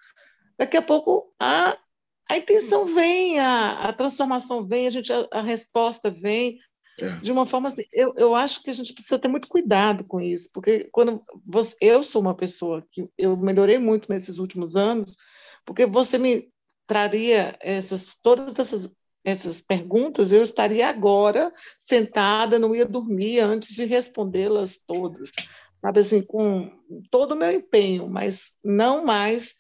[0.58, 1.78] daqui a pouco a,
[2.28, 6.58] a intenção vem, a, a transformação vem, a, gente, a, a resposta vem,
[7.00, 7.18] é.
[7.18, 7.84] de uma forma assim.
[7.94, 11.76] Eu, eu acho que a gente precisa ter muito cuidado com isso, porque quando você,
[11.80, 15.16] eu sou uma pessoa que eu melhorei muito nesses últimos anos,
[15.66, 16.52] porque você me
[16.88, 18.90] traria essas todas essas
[19.24, 25.32] essas perguntas, eu estaria agora sentada, não ia dormir antes de respondê-las todas,
[25.76, 26.72] sabe assim, com
[27.12, 29.56] todo o meu empenho, mas não mais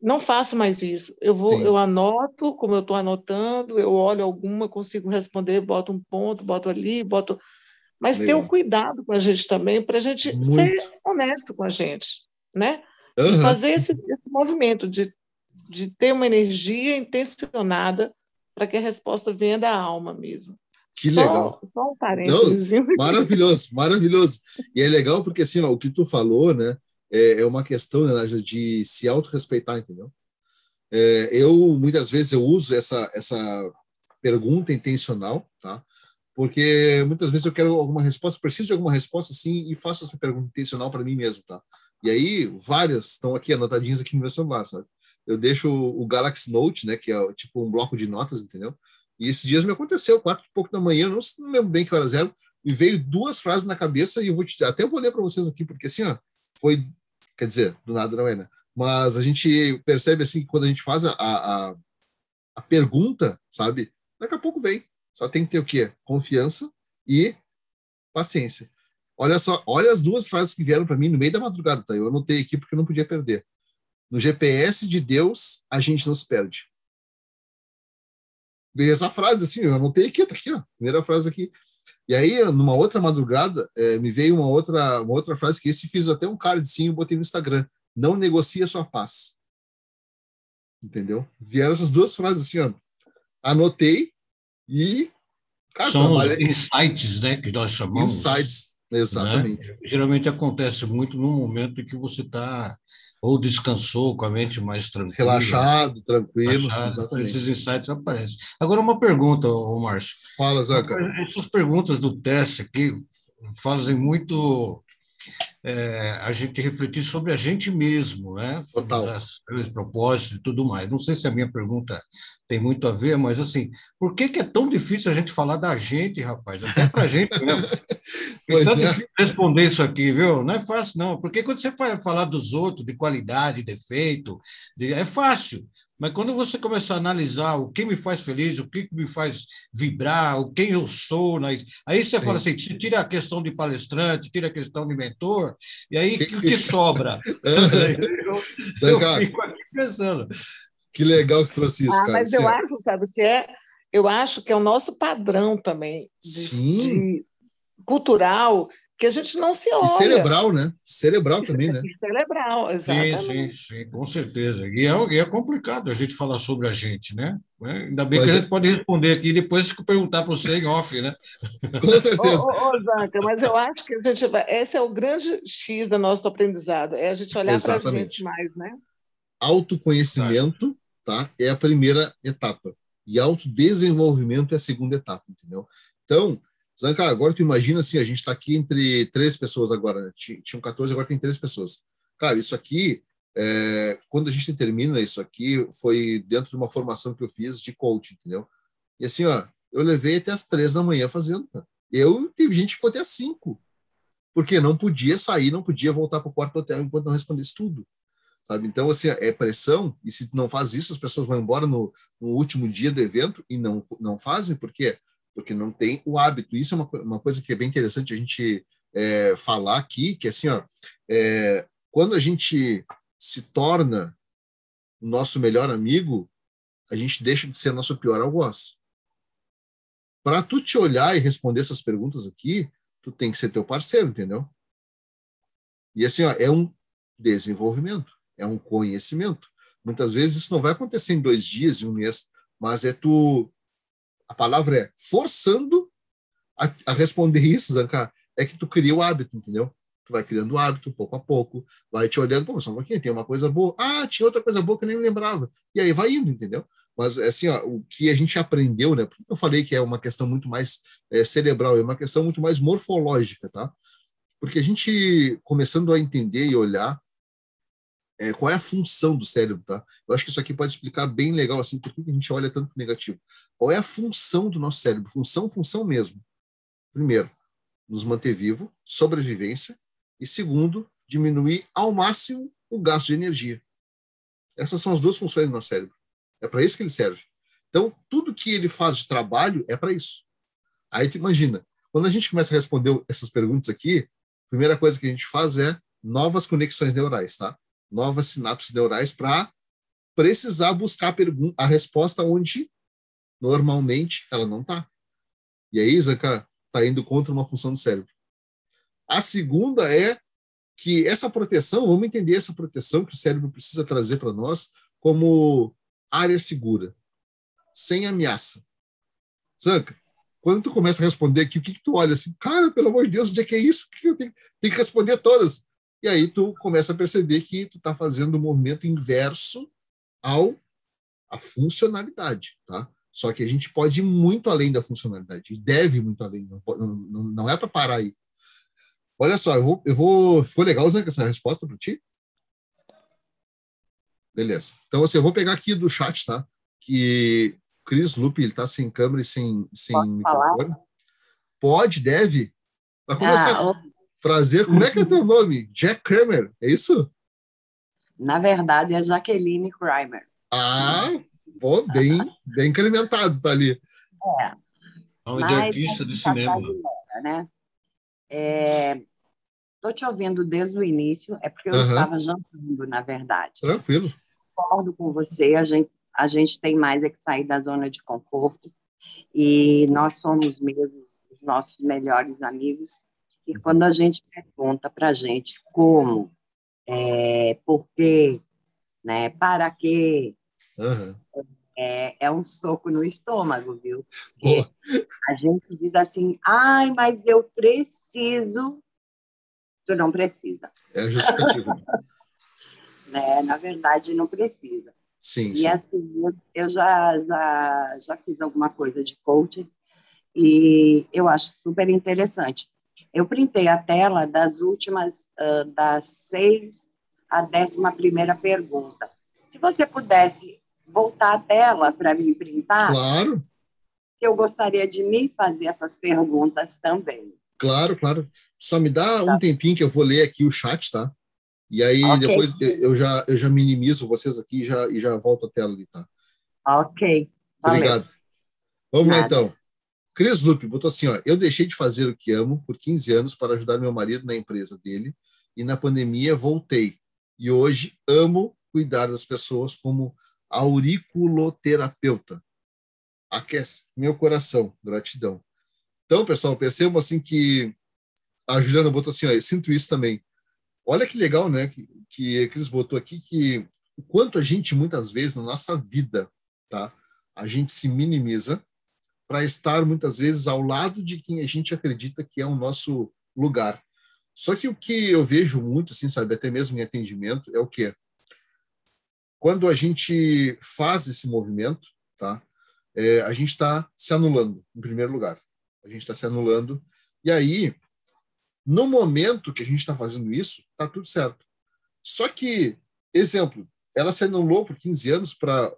[0.00, 1.16] não faço mais isso.
[1.20, 1.64] Eu vou, Sim.
[1.64, 6.68] eu anoto, como eu estou anotando, eu olho alguma, consigo responder, boto um ponto, boto
[6.68, 7.40] ali, boto.
[7.98, 8.38] Mas Legal.
[8.38, 10.52] ter um cuidado com a gente também, para a gente Muito.
[10.52, 12.20] ser honesto com a gente,
[12.54, 12.82] né?
[13.18, 13.38] Uhum.
[13.38, 15.12] E fazer esse, esse movimento de,
[15.68, 18.14] de ter uma energia intencionada
[18.56, 20.58] para que a resposta venha da alma mesmo.
[20.98, 21.60] Que legal.
[21.72, 22.72] Só, um parênteses.
[22.72, 24.40] Não, maravilhoso, maravilhoso.
[24.74, 26.76] E é legal porque assim, ó, o que tu falou, né?
[27.10, 30.12] é, é uma questão né, de se autorrespeitar, entendeu?
[30.90, 33.36] É, eu, muitas vezes, eu uso essa, essa
[34.22, 35.82] pergunta intencional, tá?
[36.34, 40.18] Porque muitas vezes eu quero alguma resposta, preciso de alguma resposta, assim, e faço essa
[40.18, 41.62] pergunta intencional para mim mesmo, tá?
[42.02, 44.86] E aí, várias estão aqui anotadinhas aqui no meu celular, sabe?
[45.26, 48.74] Eu deixo o Galaxy Note, né, que é tipo um bloco de notas, entendeu?
[49.18, 51.94] E esses dias me aconteceu, quatro e pouco da manhã, não, não lembro bem que
[51.94, 52.32] horas eram,
[52.64, 55.46] me veio duas frases na cabeça e eu vou te, até vou ler para vocês
[55.46, 56.18] aqui, porque assim, ó,
[56.58, 56.86] foi,
[57.36, 58.48] quer dizer, do nada não é, né?
[58.74, 61.76] Mas a gente percebe assim que quando a gente faz a, a,
[62.56, 63.90] a pergunta, sabe?
[64.20, 64.84] Daqui a pouco vem.
[65.14, 65.92] Só tem que ter o quê?
[66.04, 66.70] Confiança
[67.06, 67.34] e
[68.12, 68.70] paciência.
[69.16, 71.94] Olha só, olha as duas frases que vieram para mim no meio da madrugada, tá?
[71.94, 73.46] Eu anotei aqui porque eu não podia perder.
[74.10, 76.68] No GPS de Deus, a gente não se perde.
[78.74, 80.62] Veio essa frase assim, eu anotei aqui, tá aqui, ó.
[80.76, 81.50] Primeira frase aqui.
[82.08, 85.88] E aí, numa outra madrugada, é, me veio uma outra, uma outra frase que esse
[85.88, 87.66] fiz até um card sim, eu botei no Instagram.
[87.96, 89.34] Não negocie a sua paz.
[90.82, 91.26] Entendeu?
[91.40, 92.72] Vieram essas duas frases assim, ó.
[93.42, 94.12] Anotei
[94.68, 95.10] e.
[95.74, 96.46] Cara, São trabalhei...
[96.46, 97.38] insights, né?
[97.38, 98.14] Que nós chamamos.
[98.14, 99.66] Insights, exatamente.
[99.66, 99.78] Né?
[99.84, 102.78] Geralmente acontece muito no momento em que você está
[103.26, 105.32] ou descansou com a mente mais tranquila.
[105.32, 106.68] Relaxado, tranquilo.
[106.68, 107.26] Relaxado, exatamente.
[107.26, 108.36] Esses insights aparecem.
[108.60, 109.48] Agora, uma pergunta,
[109.82, 110.14] Márcio.
[110.36, 110.94] Fala, Zanca.
[111.20, 112.92] Essas perguntas do teste aqui
[113.64, 114.80] fazem muito
[115.64, 118.64] é, a gente refletir sobre a gente mesmo, né?
[118.72, 119.04] Total.
[119.50, 120.88] Os propósitos e tudo mais.
[120.88, 122.00] Não sei se a minha pergunta
[122.48, 125.56] tem muito a ver, mas assim, por que, que é tão difícil a gente falar
[125.56, 126.62] da gente, rapaz?
[126.62, 127.66] Até para a gente mesmo.
[128.46, 128.74] pois é.
[128.74, 130.44] difícil responder isso aqui, viu?
[130.44, 131.20] Não é fácil, não.
[131.20, 134.40] Porque quando você vai falar dos outros, de qualidade, defeito,
[134.76, 134.92] de...
[134.92, 135.66] é fácil.
[136.00, 139.46] Mas quando você começar a analisar o que me faz feliz, o que me faz
[139.72, 141.58] vibrar, o quem eu sou, né?
[141.86, 142.24] aí você Sim.
[142.24, 145.56] fala assim, você tira a questão de palestrante, tira a questão de mentor,
[145.90, 147.18] e aí o que, que, que, sobra?
[148.82, 150.28] eu, eu fico aqui pensando.
[150.92, 152.12] Que legal que trouxe isso, ah, cara.
[152.12, 153.46] Mas eu acho, sabe o que é?
[153.92, 156.78] Eu acho que é o nosso padrão também de, Sim.
[156.78, 157.26] De
[157.84, 158.68] cultural
[158.98, 159.84] que a gente não se olha.
[159.84, 160.72] E cerebral, né?
[160.84, 161.82] Cerebral também, né?
[162.00, 163.26] Cerebral, exatamente.
[163.26, 164.66] Sim, sim, sim, com certeza.
[164.66, 167.38] E é, e é complicado a gente falar sobre a gente, né?
[167.62, 168.48] É, ainda bem mas que a gente é...
[168.48, 171.14] pode responder aqui depois que perguntar para você em off, né?
[171.80, 172.42] Com certeza.
[172.42, 174.44] ô, ô, ô, Zanca, mas eu acho que a gente vai.
[174.48, 178.22] Esse é o grande X do nosso aprendizado, é a gente olhar para a gente
[178.22, 178.72] mais, né?
[179.38, 180.74] Autoconhecimento,
[181.04, 181.28] tá?
[181.38, 182.74] É a primeira etapa.
[183.06, 185.66] E autodesenvolvimento é a segunda etapa, entendeu?
[186.04, 186.40] Então,
[186.78, 190.12] Zanca, agora tu imagina assim, a gente está aqui entre três pessoas agora, né?
[190.14, 191.82] tinham 14, agora tem três pessoas.
[192.18, 193.02] Cara, isso aqui,
[193.34, 197.60] é, quando a gente termina isso aqui, foi dentro de uma formação que eu fiz
[197.60, 198.46] de coaching, entendeu?
[199.00, 201.66] E assim, ó, eu levei até as três da manhã fazendo, cara.
[201.90, 203.60] Eu, teve gente que ficou até as cinco,
[204.34, 207.86] porque não podia sair, não podia voltar para o quarto hotel enquanto não respondesse tudo,
[208.44, 208.66] sabe?
[208.66, 212.28] Então, assim, é pressão, e se não faz isso, as pessoas vão embora no, no
[212.28, 214.98] último dia do evento e não, não fazem, por quê?
[215.36, 216.56] Porque não tem o hábito.
[216.56, 220.26] Isso é uma, uma coisa que é bem interessante a gente é, falar aqui, que
[220.26, 220.64] assim, ó,
[221.10, 222.86] é, quando a gente
[223.18, 224.18] se torna
[224.98, 226.28] o nosso melhor amigo,
[226.90, 228.78] a gente deixa de ser nosso pior algoz.
[230.24, 232.70] Para tu te olhar e responder essas perguntas aqui,
[233.02, 234.48] tu tem que ser teu parceiro, entendeu?
[235.94, 236.72] E assim, ó, é um
[237.18, 239.50] desenvolvimento, é um conhecimento.
[239.84, 243.52] Muitas vezes isso não vai acontecer em dois dias, em um mês, mas é tu
[244.28, 245.90] a palavra é forçando
[246.58, 249.74] a, a responder isso, Zanca, é que tu cria o hábito, entendeu?
[250.04, 253.00] Tu vai criando o hábito pouco a pouco, vai te olhando, pô, só um pouquinho,
[253.00, 253.74] tem uma coisa boa.
[253.78, 255.50] Ah, tinha outra coisa boa que eu nem lembrava.
[255.74, 256.64] E aí vai indo, entendeu?
[256.96, 259.04] Mas, assim, ó, o que a gente aprendeu, né?
[259.04, 260.80] Porque eu falei que é uma questão muito mais
[261.10, 263.70] é, cerebral, é uma questão muito mais morfológica, tá?
[264.40, 267.00] Porque a gente, começando a entender e olhar
[268.18, 269.84] é, qual é a função do cérebro, tá?
[270.08, 272.50] Eu acho que isso aqui pode explicar bem legal, assim, por que a gente olha
[272.50, 273.20] tanto negativo.
[273.56, 275.10] Qual é a função do nosso cérebro?
[275.10, 276.22] Função, função mesmo.
[276.92, 277.30] Primeiro,
[277.88, 279.78] nos manter vivo, sobrevivência,
[280.18, 283.62] e segundo, diminuir ao máximo o gasto de energia.
[284.56, 285.94] Essas são as duas funções do nosso cérebro.
[286.40, 287.22] É para isso que ele serve.
[287.68, 290.24] Então, tudo que ele faz de trabalho é para isso.
[290.90, 294.98] Aí tu imagina, quando a gente começa a responder essas perguntas aqui, a primeira coisa
[294.98, 297.58] que a gente faz é novas conexões neurais, tá?
[297.90, 299.52] Novas sinapses neurais para
[300.14, 302.70] precisar buscar a, a, resposta onde
[303.40, 304.88] normalmente ela não está.
[305.72, 308.12] E aí, Zanca, está indo contra uma função do cérebro.
[309.08, 310.18] A segunda é
[310.76, 315.74] que essa proteção, vamos entender essa proteção que o cérebro precisa trazer para nós como
[316.10, 316.94] área segura,
[317.74, 318.64] sem ameaça.
[319.62, 319.96] Zanca,
[320.40, 322.34] quando tu começa a responder aqui, o que, que tu olha assim?
[322.38, 323.86] Cara, pelo amor de Deus, onde é que é isso?
[323.86, 324.34] O que, que eu tenho?
[324.60, 325.65] Tem que responder todas.
[326.02, 329.70] E aí tu começa a perceber que tu está fazendo o um movimento inverso
[330.22, 330.54] ao
[331.30, 332.88] a funcionalidade, tá?
[333.10, 336.46] Só que a gente pode ir muito além da funcionalidade, e deve ir muito além,
[336.46, 338.14] não, não, não é para parar aí.
[339.18, 340.44] Olha só, eu vou, eu vou.
[340.44, 342.02] Ficou legal, Zé, essa resposta para ti?
[344.34, 344.72] Beleza.
[344.86, 346.46] Então, assim, eu vou pegar aqui do chat, tá?
[346.82, 350.68] Que Cris Lupe, ele tá sem câmera e sem, sem microfone.
[350.68, 350.80] Falar?
[351.58, 352.52] Pode, deve.
[353.06, 353.82] Para começar, ah,
[354.26, 354.66] prazer.
[354.66, 355.66] Como é que é teu nome?
[355.68, 357.10] Jack Kramer, é isso?
[358.18, 360.26] Na verdade, é Jaqueline Kramer.
[360.52, 361.10] Ah,
[361.60, 363.80] Pô, bem, bem incrementado, tá ali.
[364.40, 364.52] É.
[365.26, 366.60] É um idealista de cinema.
[367.22, 367.46] Né?
[368.28, 371.80] Estou é, te ouvindo desde o início, é porque eu uhum.
[371.80, 373.60] estava jantando, na verdade.
[373.60, 374.12] Tranquilo.
[374.54, 378.02] Concordo com você, a gente, a gente tem mais é que sair da zona de
[378.02, 378.72] conforto
[379.34, 383.00] e nós somos mesmo os nossos melhores amigos.
[383.46, 386.32] E quando a gente pergunta para a gente como,
[386.86, 388.40] é, por quê,
[389.04, 390.34] né, para quê,
[390.78, 391.16] Uhum.
[391.78, 394.06] É, é um soco no estômago, viu?
[395.28, 398.82] a gente diz assim, ai, mas eu preciso.
[399.86, 400.68] Tu não precisa.
[400.94, 401.70] É justificativo.
[403.08, 403.42] né?
[403.42, 404.92] Na verdade, não precisa.
[405.20, 405.66] Sim, e sim.
[405.66, 406.22] assim,
[406.54, 409.68] eu já, já, já fiz alguma coisa de coaching
[410.34, 412.68] e eu acho super interessante.
[413.16, 416.90] Eu printei a tela das últimas, uh, das seis
[417.30, 419.08] à décima primeira pergunta.
[419.48, 422.92] Se você pudesse voltar a tela para me printar.
[422.92, 423.42] Claro.
[424.20, 427.32] Eu gostaria de me fazer essas perguntas também.
[427.58, 428.28] Claro, claro.
[428.58, 429.34] Só me dá tá.
[429.34, 431.10] um tempinho que eu vou ler aqui o chat, tá?
[431.70, 432.18] E aí okay.
[432.18, 435.72] depois eu já, eu já minimizo vocês aqui e já, e já volto a tela
[435.72, 436.06] ali, tá?
[436.66, 437.30] Ok.
[437.62, 437.78] Valeu.
[437.78, 438.10] Obrigado.
[438.92, 439.20] Vamos Nada.
[439.20, 439.65] lá, então.
[440.16, 443.34] Cris Lupe botou assim, ó, eu deixei de fazer o que amo por 15 anos
[443.34, 445.14] para ajudar meu marido na empresa dele
[445.54, 446.98] e na pandemia voltei.
[447.38, 450.16] E hoje amo cuidar das pessoas como
[450.48, 452.42] auriculoterapeuta.
[453.30, 455.44] Aquece meu coração, gratidão.
[456.06, 457.76] Então, pessoal, percebam assim que
[458.48, 460.24] a Juliana botou assim, ó, eu sinto isso também.
[460.86, 465.10] Olha que legal, né, que, que eles botou aqui que o quanto a gente muitas
[465.10, 466.26] vezes na nossa vida,
[466.70, 466.90] tá?
[467.34, 468.64] A gente se minimiza
[469.28, 473.12] para estar muitas vezes ao lado de quem a gente acredita que é o nosso
[473.36, 473.82] lugar.
[474.34, 477.66] Só que o que eu vejo muito, assim, sabe, até mesmo em atendimento, é o
[477.66, 477.94] quê?
[479.38, 481.88] Quando a gente faz esse movimento,
[482.18, 482.42] tá?
[482.94, 485.38] É, a gente está se anulando, em primeiro lugar.
[485.84, 486.82] A gente está se anulando.
[487.24, 487.74] E aí,
[488.64, 491.44] no momento que a gente está fazendo isso, tá tudo certo.
[492.02, 492.76] Só que,
[493.12, 495.76] exemplo, ela se anulou por 15 anos para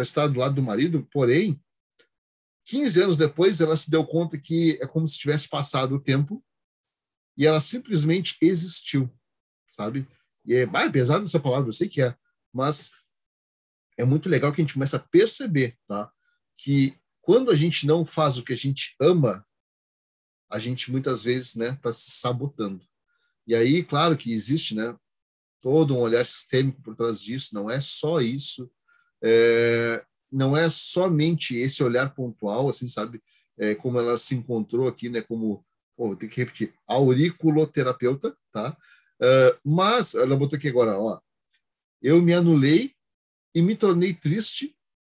[0.00, 1.60] estar do lado do marido, porém,
[2.66, 6.44] 15 anos depois, ela se deu conta que é como se tivesse passado o tempo
[7.36, 9.10] e ela simplesmente existiu,
[9.68, 10.06] sabe?
[10.44, 12.16] E é, é pesado essa palavra, eu sei que é,
[12.52, 12.90] mas
[13.98, 16.10] é muito legal que a gente começa a perceber, tá?
[16.56, 19.46] Que quando a gente não faz o que a gente ama,
[20.50, 22.86] a gente muitas vezes, né, está se sabotando.
[23.46, 24.96] E aí, claro que existe, né,
[25.60, 27.54] todo um olhar sistêmico por trás disso.
[27.54, 28.70] Não é só isso,
[29.22, 33.22] é, não é somente esse olhar pontual, assim, sabe?
[33.58, 35.64] É, como ela se encontrou aqui, né, como
[35.96, 38.76] pô, vou ter que repetir, auriculoterapeuta, tá?
[39.20, 41.20] Uh, mas ela botou aqui agora, ó,
[42.00, 42.92] eu me anulei
[43.54, 44.74] e me tornei triste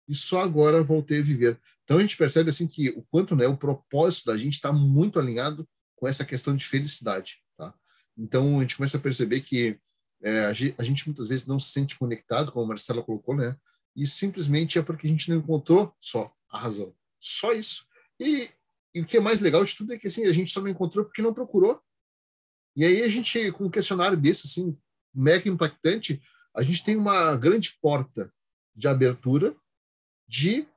[0.07, 1.59] e só agora voltei a viver.
[1.83, 5.19] Então a gente percebe assim que o quanto né, o propósito da gente está muito
[5.19, 7.37] alinhado com essa questão de felicidade.
[7.57, 7.73] Tá?
[8.17, 9.79] Então a gente começa a perceber que
[10.21, 13.57] é, a, gente, muitas vezes não se sente conectado, como a Marcela colocou, né?
[13.95, 16.93] E simplesmente é porque a gente não encontrou só a razão.
[17.19, 17.85] Só isso.
[18.19, 18.49] E,
[18.93, 20.69] e o que é mais legal de tudo é que assim, a gente só não
[20.69, 21.81] encontrou porque não procurou.
[22.75, 24.77] E aí a gente, com um questionário desse, assim,
[25.13, 26.21] mega impactante,
[26.55, 28.33] a gente tem uma grande porta
[28.75, 29.55] de abertura
[30.27, 30.67] de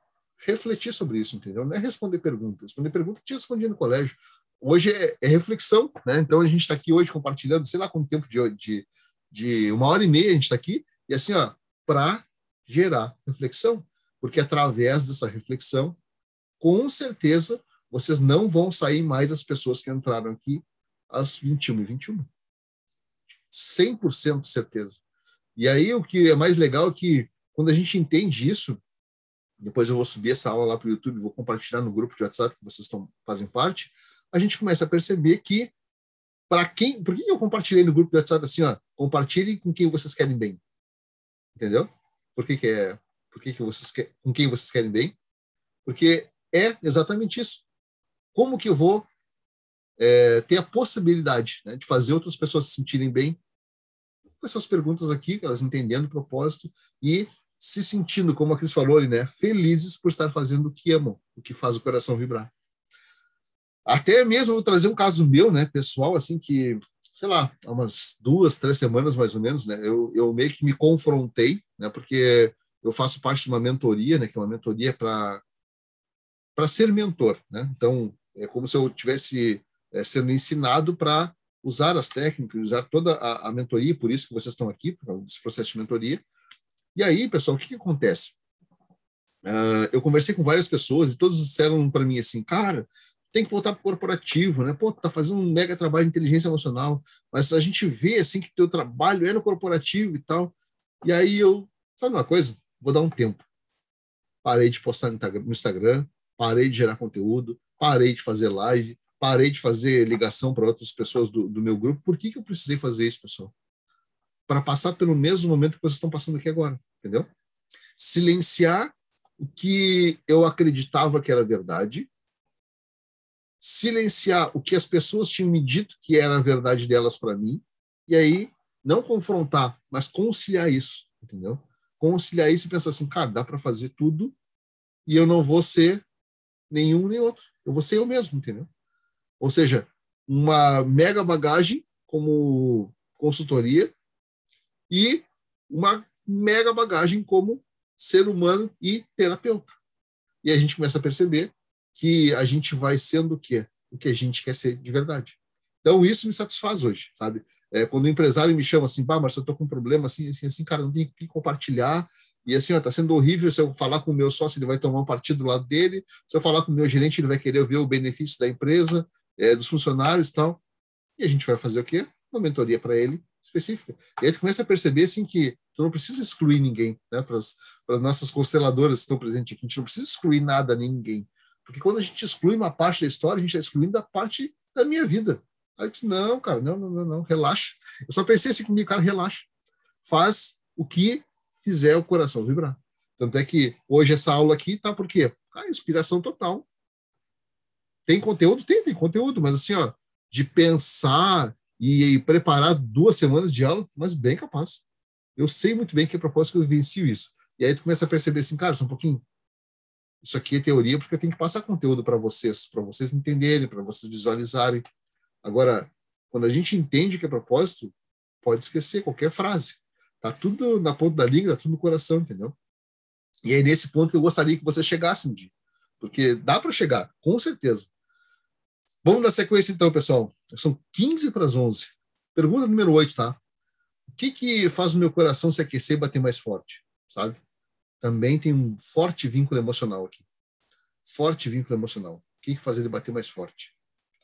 [0.45, 1.65] refletir sobre isso, entendeu?
[1.65, 2.69] Não é responder perguntas.
[2.69, 4.15] Responder perguntas tinha respondido no colégio.
[4.61, 6.19] Hoje é, é reflexão, né?
[6.19, 8.87] Então a gente está aqui hoje compartilhando, sei lá quanto tempo de, de,
[9.31, 11.53] de uma hora e meia a gente está aqui, e assim, ó,
[11.85, 12.23] para
[12.67, 13.83] gerar reflexão,
[14.19, 15.95] porque através dessa reflexão,
[16.59, 20.61] com certeza, vocês não vão sair mais as pessoas que entraram aqui
[21.09, 22.25] às 21 e 21.
[23.51, 24.99] 100% de certeza.
[25.55, 28.79] E aí o que é mais legal é que quando a gente entende isso,
[29.57, 32.23] depois eu vou subir essa aula lá para o YouTube, vou compartilhar no grupo de
[32.23, 33.91] WhatsApp que vocês estão, fazem parte,
[34.31, 35.71] a gente começa a perceber que
[36.49, 39.89] para quem, por que eu compartilhei no grupo de WhatsApp assim, ó, compartilhem com quem
[39.89, 40.61] vocês querem bem.
[41.55, 41.89] Entendeu?
[42.37, 42.99] Por que, que é,
[43.31, 45.17] por que, que vocês quer, com quem vocês querem bem?
[45.83, 47.63] Porque é exatamente isso.
[48.31, 49.03] Como que eu vou
[49.97, 53.33] é, ter a possibilidade né, de fazer outras pessoas se sentirem bem
[54.39, 57.27] com essas perguntas aqui, elas entendendo o propósito e
[57.59, 61.19] se sentindo, como a Cris falou ali, né, felizes por estar fazendo o que amam,
[61.35, 62.53] o que faz o coração vibrar.
[63.83, 66.79] Até mesmo vou trazer um caso meu, né, pessoal, assim, que,
[67.15, 70.63] sei lá, há umas duas, três semanas mais ou menos, né, eu, eu meio que
[70.63, 74.93] me confrontei, né, porque eu faço parte de uma mentoria, né, que é uma mentoria
[74.93, 75.41] para
[76.55, 77.69] para ser mentor, né?
[77.77, 79.61] Então, é como se eu tivesse
[79.93, 81.31] é, sendo ensinado para
[81.63, 85.39] usar as técnicas, usar toda a, a, mentoria, por isso que vocês estão aqui, esse
[85.39, 86.19] processo de mentoria,
[86.95, 88.31] e aí, pessoal, o que, que acontece?
[89.43, 92.87] Uh, eu conversei com várias pessoas e todos disseram para mim assim, cara,
[93.31, 94.73] tem que voltar para o corporativo, né?
[94.73, 98.53] Pô, tá fazendo um mega trabalho de inteligência emocional, mas a gente vê assim que
[98.55, 100.53] teu trabalho é no corporativo e tal.
[101.05, 102.57] E aí eu, sabe uma coisa?
[102.79, 103.43] Vou dar um tempo.
[104.43, 106.07] Parei de postar no Instagram,
[106.37, 111.29] parei de gerar conteúdo, parei de fazer live, parei de fazer ligação para outras pessoas
[111.29, 112.01] do, do meu grupo.
[112.03, 113.53] Por que, que eu precisei fazer isso, pessoal?
[114.47, 117.25] Para passar pelo mesmo momento que vocês estão passando aqui agora entendeu?
[117.97, 118.93] Silenciar
[119.37, 122.09] o que eu acreditava que era verdade,
[123.59, 127.61] silenciar o que as pessoas tinham me dito que era a verdade delas para mim,
[128.07, 128.51] e aí
[128.87, 131.61] não confrontar, mas conciliar isso, entendeu?
[131.99, 134.33] Conciliar isso e pensar assim, cara, dá para fazer tudo
[135.05, 136.07] e eu não vou ser
[136.71, 137.43] nenhum nem outro.
[137.65, 138.65] Eu vou ser eu mesmo, entendeu?
[139.41, 139.85] Ou seja,
[140.25, 143.93] uma mega bagagem como consultoria
[144.89, 145.21] e
[145.69, 147.61] uma mega bagagem como
[147.97, 149.73] ser humano e terapeuta.
[150.45, 151.51] E a gente começa a perceber
[151.93, 153.67] que a gente vai sendo o quê?
[153.91, 155.37] O que a gente quer ser de verdade.
[155.81, 157.45] Então, isso me satisfaz hoje, sabe?
[157.71, 160.27] É, quando o empresário me chama assim, bah, mas eu tô com um problema assim,
[160.29, 162.07] assim, assim, cara, não tem o que compartilhar.
[162.45, 164.79] E assim, ó, tá sendo horrível se eu falar com o meu sócio, ele vai
[164.79, 166.05] tomar um partido do lado dele.
[166.25, 169.05] Se eu falar com o meu gerente, ele vai querer ver o benefício da empresa,
[169.37, 170.61] é, dos funcionários e tal.
[171.19, 172.07] E a gente vai fazer o quê?
[172.31, 173.95] Uma mentoria para ele específica.
[174.21, 177.21] E aí tu começa a perceber assim que tu não precisa excluir ninguém, né?
[177.21, 181.27] Para as nossas consteladoras que estão presentes aqui, a gente não precisa excluir nada ninguém.
[181.65, 184.53] Porque quando a gente exclui uma parte da história, a gente está excluindo a parte
[184.75, 185.41] da minha vida.
[185.77, 187.73] Aí eu disse, não, cara, não, não, não, não, relaxa.
[188.01, 189.43] Eu só pensei assim comigo, cara, relaxa.
[190.01, 191.23] Faz o que
[191.63, 192.77] fizer o coração vibrar.
[193.17, 195.31] Tanto é que hoje essa aula aqui tá por quê?
[195.67, 196.67] Inspiração total.
[198.05, 198.63] Tem conteúdo?
[198.63, 199.91] Tem, tem conteúdo, mas assim, ó,
[200.31, 204.83] de pensar e, e, preparar duas semanas de aula, mas bem capaz.
[205.35, 207.31] Eu sei muito bem que é propósito que eu vivencio isso.
[207.59, 209.21] E aí tu começa a perceber assim, cara, só um pouquinho.
[210.23, 213.67] Isso aqui é teoria porque eu tenho que passar conteúdo para vocês, para vocês entenderem,
[213.67, 214.81] para vocês visualizarem.
[215.47, 215.89] Agora,
[216.29, 217.93] quando a gente entende que é propósito,
[218.41, 219.77] pode esquecer qualquer frase.
[220.19, 222.53] Tá tudo na ponta da língua, tá tudo no coração, entendeu?
[223.45, 225.49] E é nesse ponto que eu gostaria que você chegasse um dia.
[225.99, 227.87] Porque dá para chegar, com certeza.
[229.03, 230.35] Vamos dar sequência então, pessoal.
[230.57, 231.87] São 15 para as 11.
[232.35, 233.39] Pergunta número 8, tá?
[234.09, 236.83] O que, que faz o meu coração se aquecer e bater mais forte?
[237.09, 237.37] Sabe?
[238.01, 240.25] Também tem um forte vínculo emocional aqui.
[241.01, 242.15] Forte vínculo emocional.
[242.15, 243.73] O que, que faz ele bater mais forte?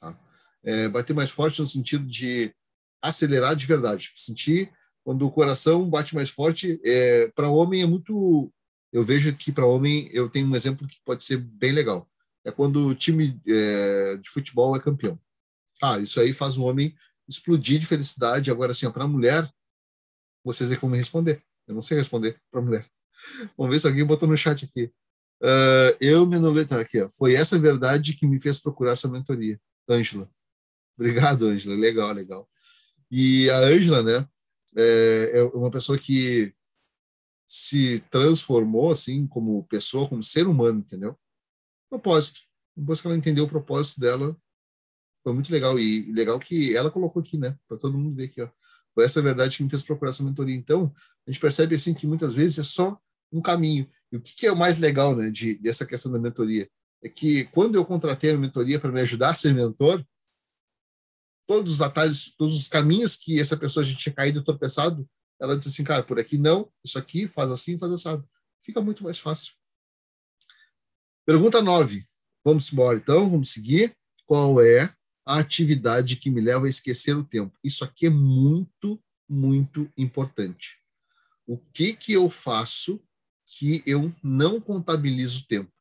[0.02, 0.18] Tá?
[0.64, 2.54] É, bater mais forte no sentido de
[3.02, 4.12] acelerar de verdade.
[4.16, 4.72] Sentir
[5.04, 6.80] quando o coração bate mais forte.
[6.86, 8.52] É, para homem é muito.
[8.92, 12.08] Eu vejo que para homem eu tenho um exemplo que pode ser bem legal
[12.46, 15.20] é quando o time é, de futebol é campeão.
[15.82, 16.96] Ah, isso aí faz o homem
[17.28, 18.52] explodir de felicidade.
[18.52, 19.50] Agora, assim, para a mulher,
[20.44, 21.42] vocês é que vão me responder.
[21.68, 22.86] Eu não sei responder para mulher.
[23.58, 24.92] Vamos ver se alguém botou no chat aqui.
[25.42, 29.60] Uh, eu, Menoleta, aqui, ó, foi essa verdade que me fez procurar sua mentoria.
[29.90, 30.30] Ângela.
[30.98, 31.76] Obrigado, Ângela.
[31.76, 32.50] Legal, legal.
[33.10, 34.28] E a Ângela, né,
[34.76, 36.54] é, é uma pessoa que
[37.48, 41.18] se transformou, assim, como pessoa, como ser humano, entendeu?
[41.94, 42.42] propósito.
[42.76, 44.36] Depois que ela entendeu o propósito dela,
[45.22, 45.78] foi muito legal.
[45.80, 47.56] E legal que ela colocou aqui, né?
[47.68, 48.50] Para todo mundo ver aqui, ó.
[48.94, 50.56] Foi essa verdade que me fez procurar essa mentoria.
[50.56, 50.92] Então,
[51.28, 53.00] a gente percebe assim que muitas vezes é só
[53.32, 53.88] um caminho.
[54.12, 56.70] E o que, que é o mais legal né, de, dessa questão da mentoria?
[57.04, 60.06] É que quando eu contratei a mentoria para me ajudar a ser mentor,
[61.46, 65.08] todos os atalhos, todos os caminhos que essa pessoa já tinha caído tropeçado,
[65.40, 68.28] ela disse assim, cara, por aqui não, isso aqui, faz assim, faz assado.
[68.62, 69.54] Fica muito mais fácil.
[71.26, 72.04] Pergunta 9.
[72.46, 73.96] Vamos embora, então, vamos seguir.
[74.26, 74.94] Qual é
[75.26, 77.58] a atividade que me leva a esquecer o tempo?
[77.64, 80.78] Isso aqui é muito, muito importante.
[81.46, 83.02] O que que eu faço
[83.46, 85.72] que eu não contabilizo o tempo?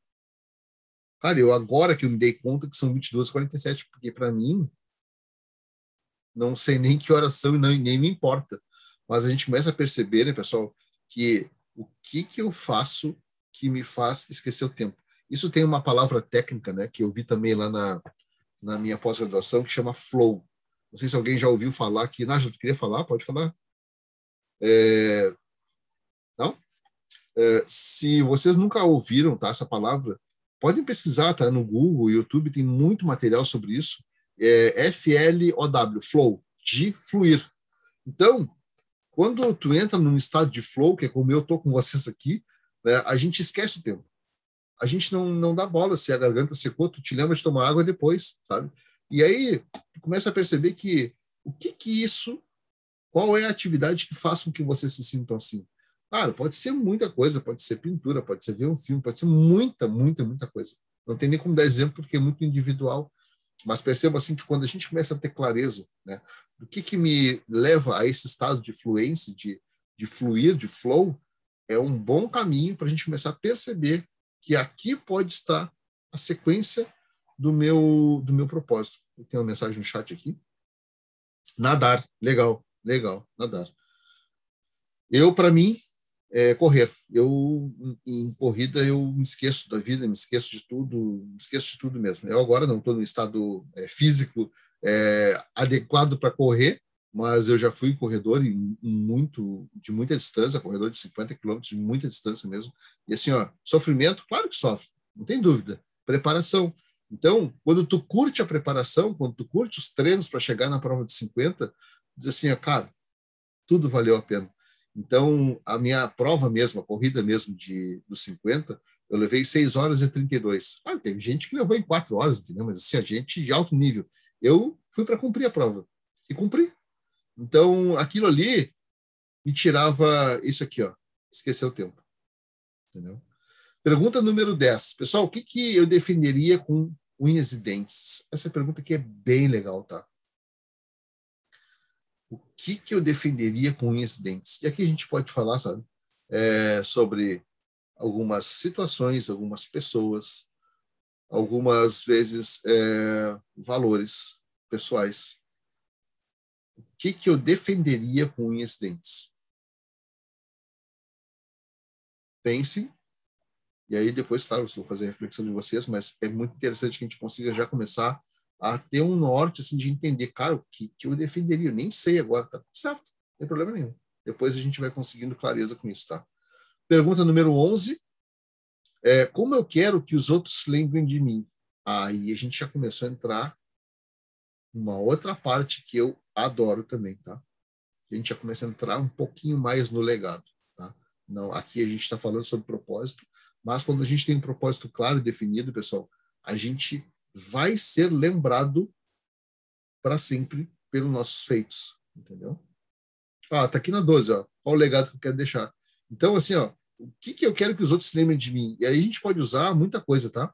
[1.20, 4.68] Cara, eu agora que eu me dei conta que são 22h47, porque para mim,
[6.34, 8.60] não sei nem que horas são e nem, me importa.
[9.08, 10.74] Mas a gente começa a perceber, né, pessoal,
[11.08, 13.16] que o que que eu faço
[13.52, 14.96] que me faz esquecer o tempo?
[15.30, 18.02] Isso tem uma palavra técnica, né, que eu vi também lá na,
[18.62, 20.44] na minha pós-graduação, que chama flow.
[20.92, 22.26] Não sei se alguém já ouviu falar aqui.
[22.26, 23.04] Nádia, tu queria falar?
[23.04, 23.54] Pode falar.
[24.60, 25.34] É...
[26.38, 26.56] Não?
[27.36, 30.20] É, se vocês nunca ouviram tá, essa palavra,
[30.60, 34.04] podem pesquisar tá, no Google, YouTube, tem muito material sobre isso.
[34.44, 37.48] É F-L-O-W, flow, de fluir.
[38.06, 38.50] Então,
[39.10, 42.42] quando tu entra num estado de flow, que é como eu estou com vocês aqui,
[42.84, 44.04] né, a gente esquece o tempo.
[44.80, 47.68] A gente não, não dá bola se a garganta secou, tu te lembra de tomar
[47.68, 48.70] água depois, sabe?
[49.10, 49.62] E aí,
[49.92, 51.14] tu começa a perceber que
[51.44, 52.42] o que que isso,
[53.10, 55.66] qual é a atividade que faz com que você se sinta assim?
[56.10, 59.26] Claro, pode ser muita coisa, pode ser pintura, pode ser ver um filme, pode ser
[59.26, 60.74] muita, muita, muita coisa.
[61.06, 63.10] Não tem nem como dar exemplo porque é muito individual.
[63.64, 66.20] Mas perceba assim que quando a gente começa a ter clareza, né,
[66.58, 69.60] do que que me leva a esse estado de fluência, de,
[69.98, 71.20] de fluir, de flow,
[71.68, 74.06] é um bom caminho para a gente começar a perceber
[74.40, 75.72] que aqui pode estar
[76.10, 76.92] a sequência
[77.38, 78.98] do meu do meu propósito.
[79.28, 80.36] Tem uma mensagem no chat aqui.
[81.56, 83.68] Nadar, legal, legal, nadar.
[85.10, 85.76] Eu para mim
[86.32, 86.90] é correr.
[87.12, 87.70] Eu
[88.06, 92.00] em corrida eu me esqueço da vida, me esqueço de tudo, me esqueço de tudo
[92.00, 92.28] mesmo.
[92.28, 94.50] Eu agora não estou no estado é, físico
[94.82, 96.80] é, adequado para correr,
[97.12, 101.76] mas eu já fui corredor em, muito de muita distância, corredor de 50 quilômetros de
[101.76, 102.72] muita distância mesmo.
[103.06, 105.78] E assim, ó, sofrimento, claro que sofre, não tem dúvida.
[106.06, 106.74] Preparação.
[107.10, 111.04] Então, quando tu curte a preparação, quando tu curte os treinos para chegar na prova
[111.04, 111.72] de 50,
[112.16, 112.90] diz assim, ó, cara,
[113.66, 114.50] tudo valeu a pena.
[114.94, 120.02] Então, a minha prova mesmo, a corrida mesmo de dos 50, eu levei 6 horas
[120.02, 120.80] e 32.
[120.84, 122.66] Ah, teve gente que levou em 4 horas, entendeu?
[122.66, 124.08] Mas assim, a gente de alto nível.
[124.40, 125.86] Eu fui para cumprir a prova
[126.28, 126.72] e cumpri.
[127.36, 128.74] Então, aquilo ali
[129.44, 130.94] me tirava isso aqui, ó,
[131.30, 132.02] esquecer o tempo.
[132.90, 133.20] Entendeu?
[133.82, 134.94] Pergunta número 10.
[134.94, 138.26] Pessoal, o que, que eu defenderia com unhas e dentes?
[138.30, 140.06] Essa pergunta aqui é bem legal, tá?
[142.32, 144.18] O que, que eu defenderia com unhas
[144.62, 145.84] e aqui a gente pode falar, sabe,
[146.30, 147.44] é, sobre
[147.96, 150.48] algumas situações, algumas pessoas,
[151.28, 154.38] algumas vezes é, valores
[154.70, 155.42] pessoais
[156.76, 159.30] o que, que eu defenderia com e dentes?
[162.42, 162.92] Pensem,
[163.88, 167.04] e aí depois, claro, vou fazer a reflexão de vocês, mas é muito interessante que
[167.04, 168.22] a gente consiga já começar
[168.62, 171.70] a ter um norte assim, de entender, cara, o que, que eu defenderia?
[171.70, 173.92] Eu nem sei agora, tá certo, não tem problema nenhum.
[174.24, 176.24] Depois a gente vai conseguindo clareza com isso, tá?
[176.88, 178.00] Pergunta número 11.
[179.02, 181.44] É, como eu quero que os outros lembrem de mim?
[181.84, 183.58] Aí a gente já começou a entrar
[184.72, 187.42] uma outra parte que eu adoro também, tá?
[188.12, 190.44] A gente já começa a entrar um pouquinho mais no legado,
[190.76, 190.94] tá?
[191.26, 193.26] Não, aqui a gente está falando sobre propósito,
[193.64, 196.08] mas quando a gente tem um propósito claro e definido, pessoal,
[196.44, 197.04] a gente
[197.34, 198.92] vai ser lembrado
[200.02, 202.58] para sempre pelos nossos feitos, entendeu?
[203.50, 204.46] Ah, tá aqui na 12, ó.
[204.62, 205.72] Qual o legado que eu quero deixar?
[206.10, 208.76] Então, assim, ó, o que, que eu quero que os outros se lembrem de mim?
[208.80, 210.52] E aí a gente pode usar muita coisa, tá?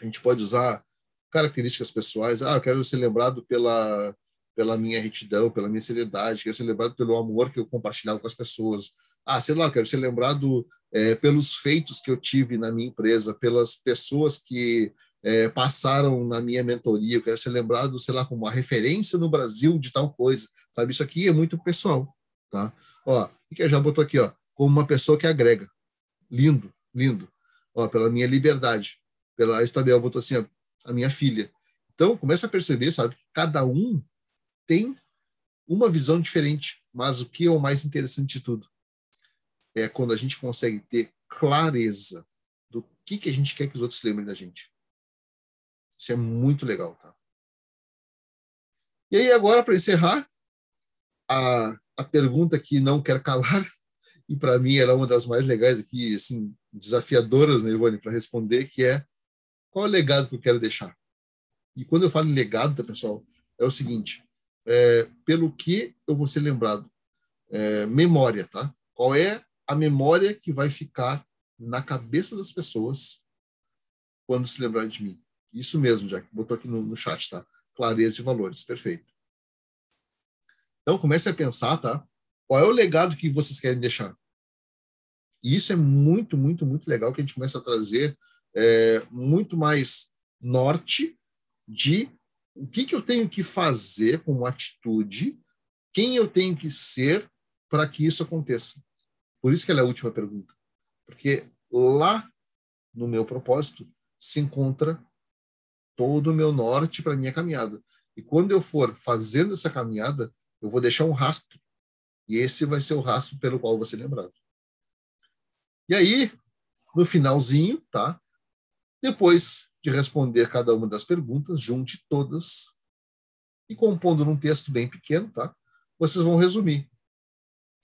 [0.00, 0.84] A gente pode usar
[1.30, 2.42] características pessoais.
[2.42, 4.14] Ah, eu quero ser lembrado pela,
[4.56, 8.26] pela minha retidão, pela minha seriedade, quero ser lembrado pelo amor que eu compartilhava com
[8.26, 8.90] as pessoas.
[9.24, 13.34] Ah, sei lá, quero ser lembrado é, pelos feitos que eu tive na minha empresa,
[13.34, 14.92] pelas pessoas que
[15.22, 19.28] é, passaram na minha mentoria, eu quero ser lembrado, sei lá, como uma referência no
[19.28, 20.92] Brasil de tal coisa, sabe?
[20.92, 22.16] Isso aqui é muito pessoal,
[22.50, 22.72] tá?
[23.04, 25.70] Ó, o que já botou aqui, ó, como uma pessoa que agrega.
[26.30, 27.30] Lindo, lindo.
[27.74, 28.98] Ó, pela minha liberdade.
[29.36, 30.44] Pela a botou assim, ó,
[30.84, 31.50] a minha filha.
[31.94, 34.02] Então, começa a perceber, sabe, que cada um
[34.66, 34.96] tem
[35.66, 38.68] uma visão diferente, mas o que é o mais interessante de tudo
[39.74, 42.26] é quando a gente consegue ter clareza
[42.68, 44.70] do que, que a gente quer que os outros lembrem da gente.
[46.00, 47.14] Isso é muito legal, tá?
[49.10, 50.26] E aí, agora, para encerrar,
[51.28, 53.68] a, a pergunta que não quer calar,
[54.26, 58.64] e para mim era uma das mais legais aqui, assim, desafiadoras, né, Ivone, para responder,
[58.70, 59.04] que é
[59.68, 60.96] qual é o legado que eu quero deixar?
[61.76, 63.22] E quando eu falo em legado, tá, pessoal,
[63.58, 64.24] é o seguinte,
[64.64, 66.90] é, pelo que eu vou ser lembrado?
[67.50, 68.74] É, memória, tá?
[68.94, 71.26] Qual é a memória que vai ficar
[71.58, 73.22] na cabeça das pessoas
[74.26, 75.22] quando se lembrarem de mim?
[75.52, 77.44] Isso mesmo, já botou aqui no, no chat, tá?
[77.74, 79.12] Clareza e valores, perfeito.
[80.82, 82.06] Então comece a pensar, tá?
[82.46, 84.16] Qual é o legado que vocês querem deixar?
[85.42, 88.18] E isso é muito, muito, muito legal que a gente começa a trazer
[88.54, 90.10] é, muito mais
[90.40, 91.18] norte
[91.66, 92.10] de
[92.54, 95.40] o que, que eu tenho que fazer como atitude,
[95.92, 97.30] quem eu tenho que ser
[97.68, 98.82] para que isso aconteça.
[99.40, 100.54] Por isso que ela é a última pergunta.
[101.06, 102.28] Porque lá
[102.92, 105.02] no meu propósito se encontra
[106.00, 107.78] todo o meu norte para minha caminhada.
[108.16, 110.32] E quando eu for fazendo essa caminhada,
[110.62, 111.60] eu vou deixar um rastro.
[112.26, 114.32] E esse vai ser o rastro pelo qual você lembrado.
[115.86, 116.32] E aí,
[116.96, 118.18] no finalzinho, tá?
[119.02, 122.72] Depois de responder cada uma das perguntas, junte todas
[123.68, 125.54] e compondo num texto bem pequeno, tá?
[125.98, 126.90] Vocês vão resumir,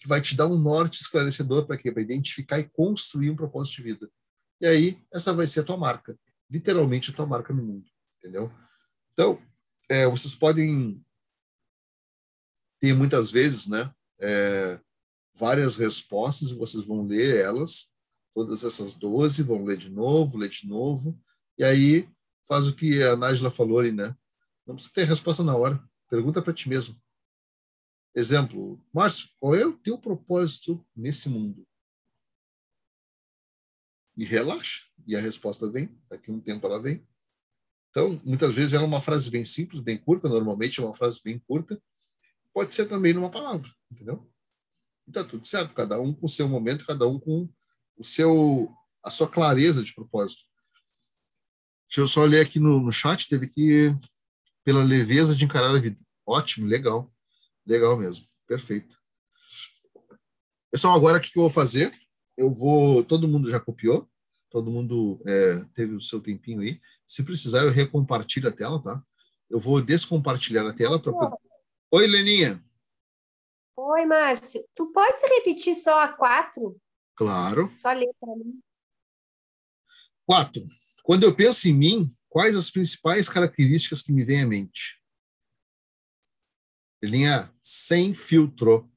[0.00, 1.92] que vai te dar um norte esclarecedor para quê?
[1.92, 4.10] Para identificar e construir um propósito de vida.
[4.58, 6.18] E aí, essa vai ser a tua marca,
[6.48, 7.90] literalmente a tua marca no mundo,
[8.26, 8.52] entendeu?
[9.12, 9.40] Então,
[9.88, 11.02] é, vocês podem
[12.80, 14.80] ter muitas vezes, né, é,
[15.34, 17.92] várias respostas vocês vão ler elas,
[18.34, 21.18] todas essas 12, vão ler de novo, ler de novo,
[21.56, 22.08] e aí
[22.46, 24.14] faz o que a Nájila falou ali, né?
[24.66, 27.00] Não precisa ter resposta na hora, pergunta para ti mesmo.
[28.14, 31.66] Exemplo, Márcio, qual é o teu propósito nesse mundo?
[34.16, 37.06] E relaxa, e a resposta vem, daqui a um tempo ela vem.
[37.96, 41.18] Então, muitas vezes ela é uma frase bem simples, bem curta, normalmente é uma frase
[41.24, 41.82] bem curta,
[42.52, 44.30] pode ser também numa palavra, entendeu?
[45.08, 47.48] E tá tudo certo, cada um com o seu momento, cada um com
[47.96, 48.70] o seu
[49.02, 50.42] a sua clareza de propósito.
[51.88, 53.96] Deixa eu só ler aqui no, no chat, teve que
[54.62, 55.98] pela leveza de encarar a vida.
[56.26, 57.10] Ótimo, legal.
[57.64, 58.26] Legal mesmo.
[58.46, 58.94] Perfeito.
[60.70, 61.98] Pessoal, agora o que eu vou fazer?
[62.36, 63.02] Eu vou.
[63.04, 64.06] Todo mundo já copiou?
[64.50, 66.78] Todo mundo é, teve o seu tempinho aí.
[67.06, 69.02] Se precisar, eu recompartilho a tela, tá?
[69.48, 71.12] Eu vou descompartilhar a tela para
[71.92, 72.62] Oi, Leninha.
[73.76, 74.66] Oi, Márcio.
[74.74, 76.80] Tu pode repetir só a quatro?
[77.14, 77.72] Claro.
[77.78, 78.60] Só ler para mim.
[80.24, 80.66] Quatro.
[81.04, 85.00] Quando eu penso em mim, quais as principais características que me vêm à mente?
[87.02, 88.90] Linha sem filtro.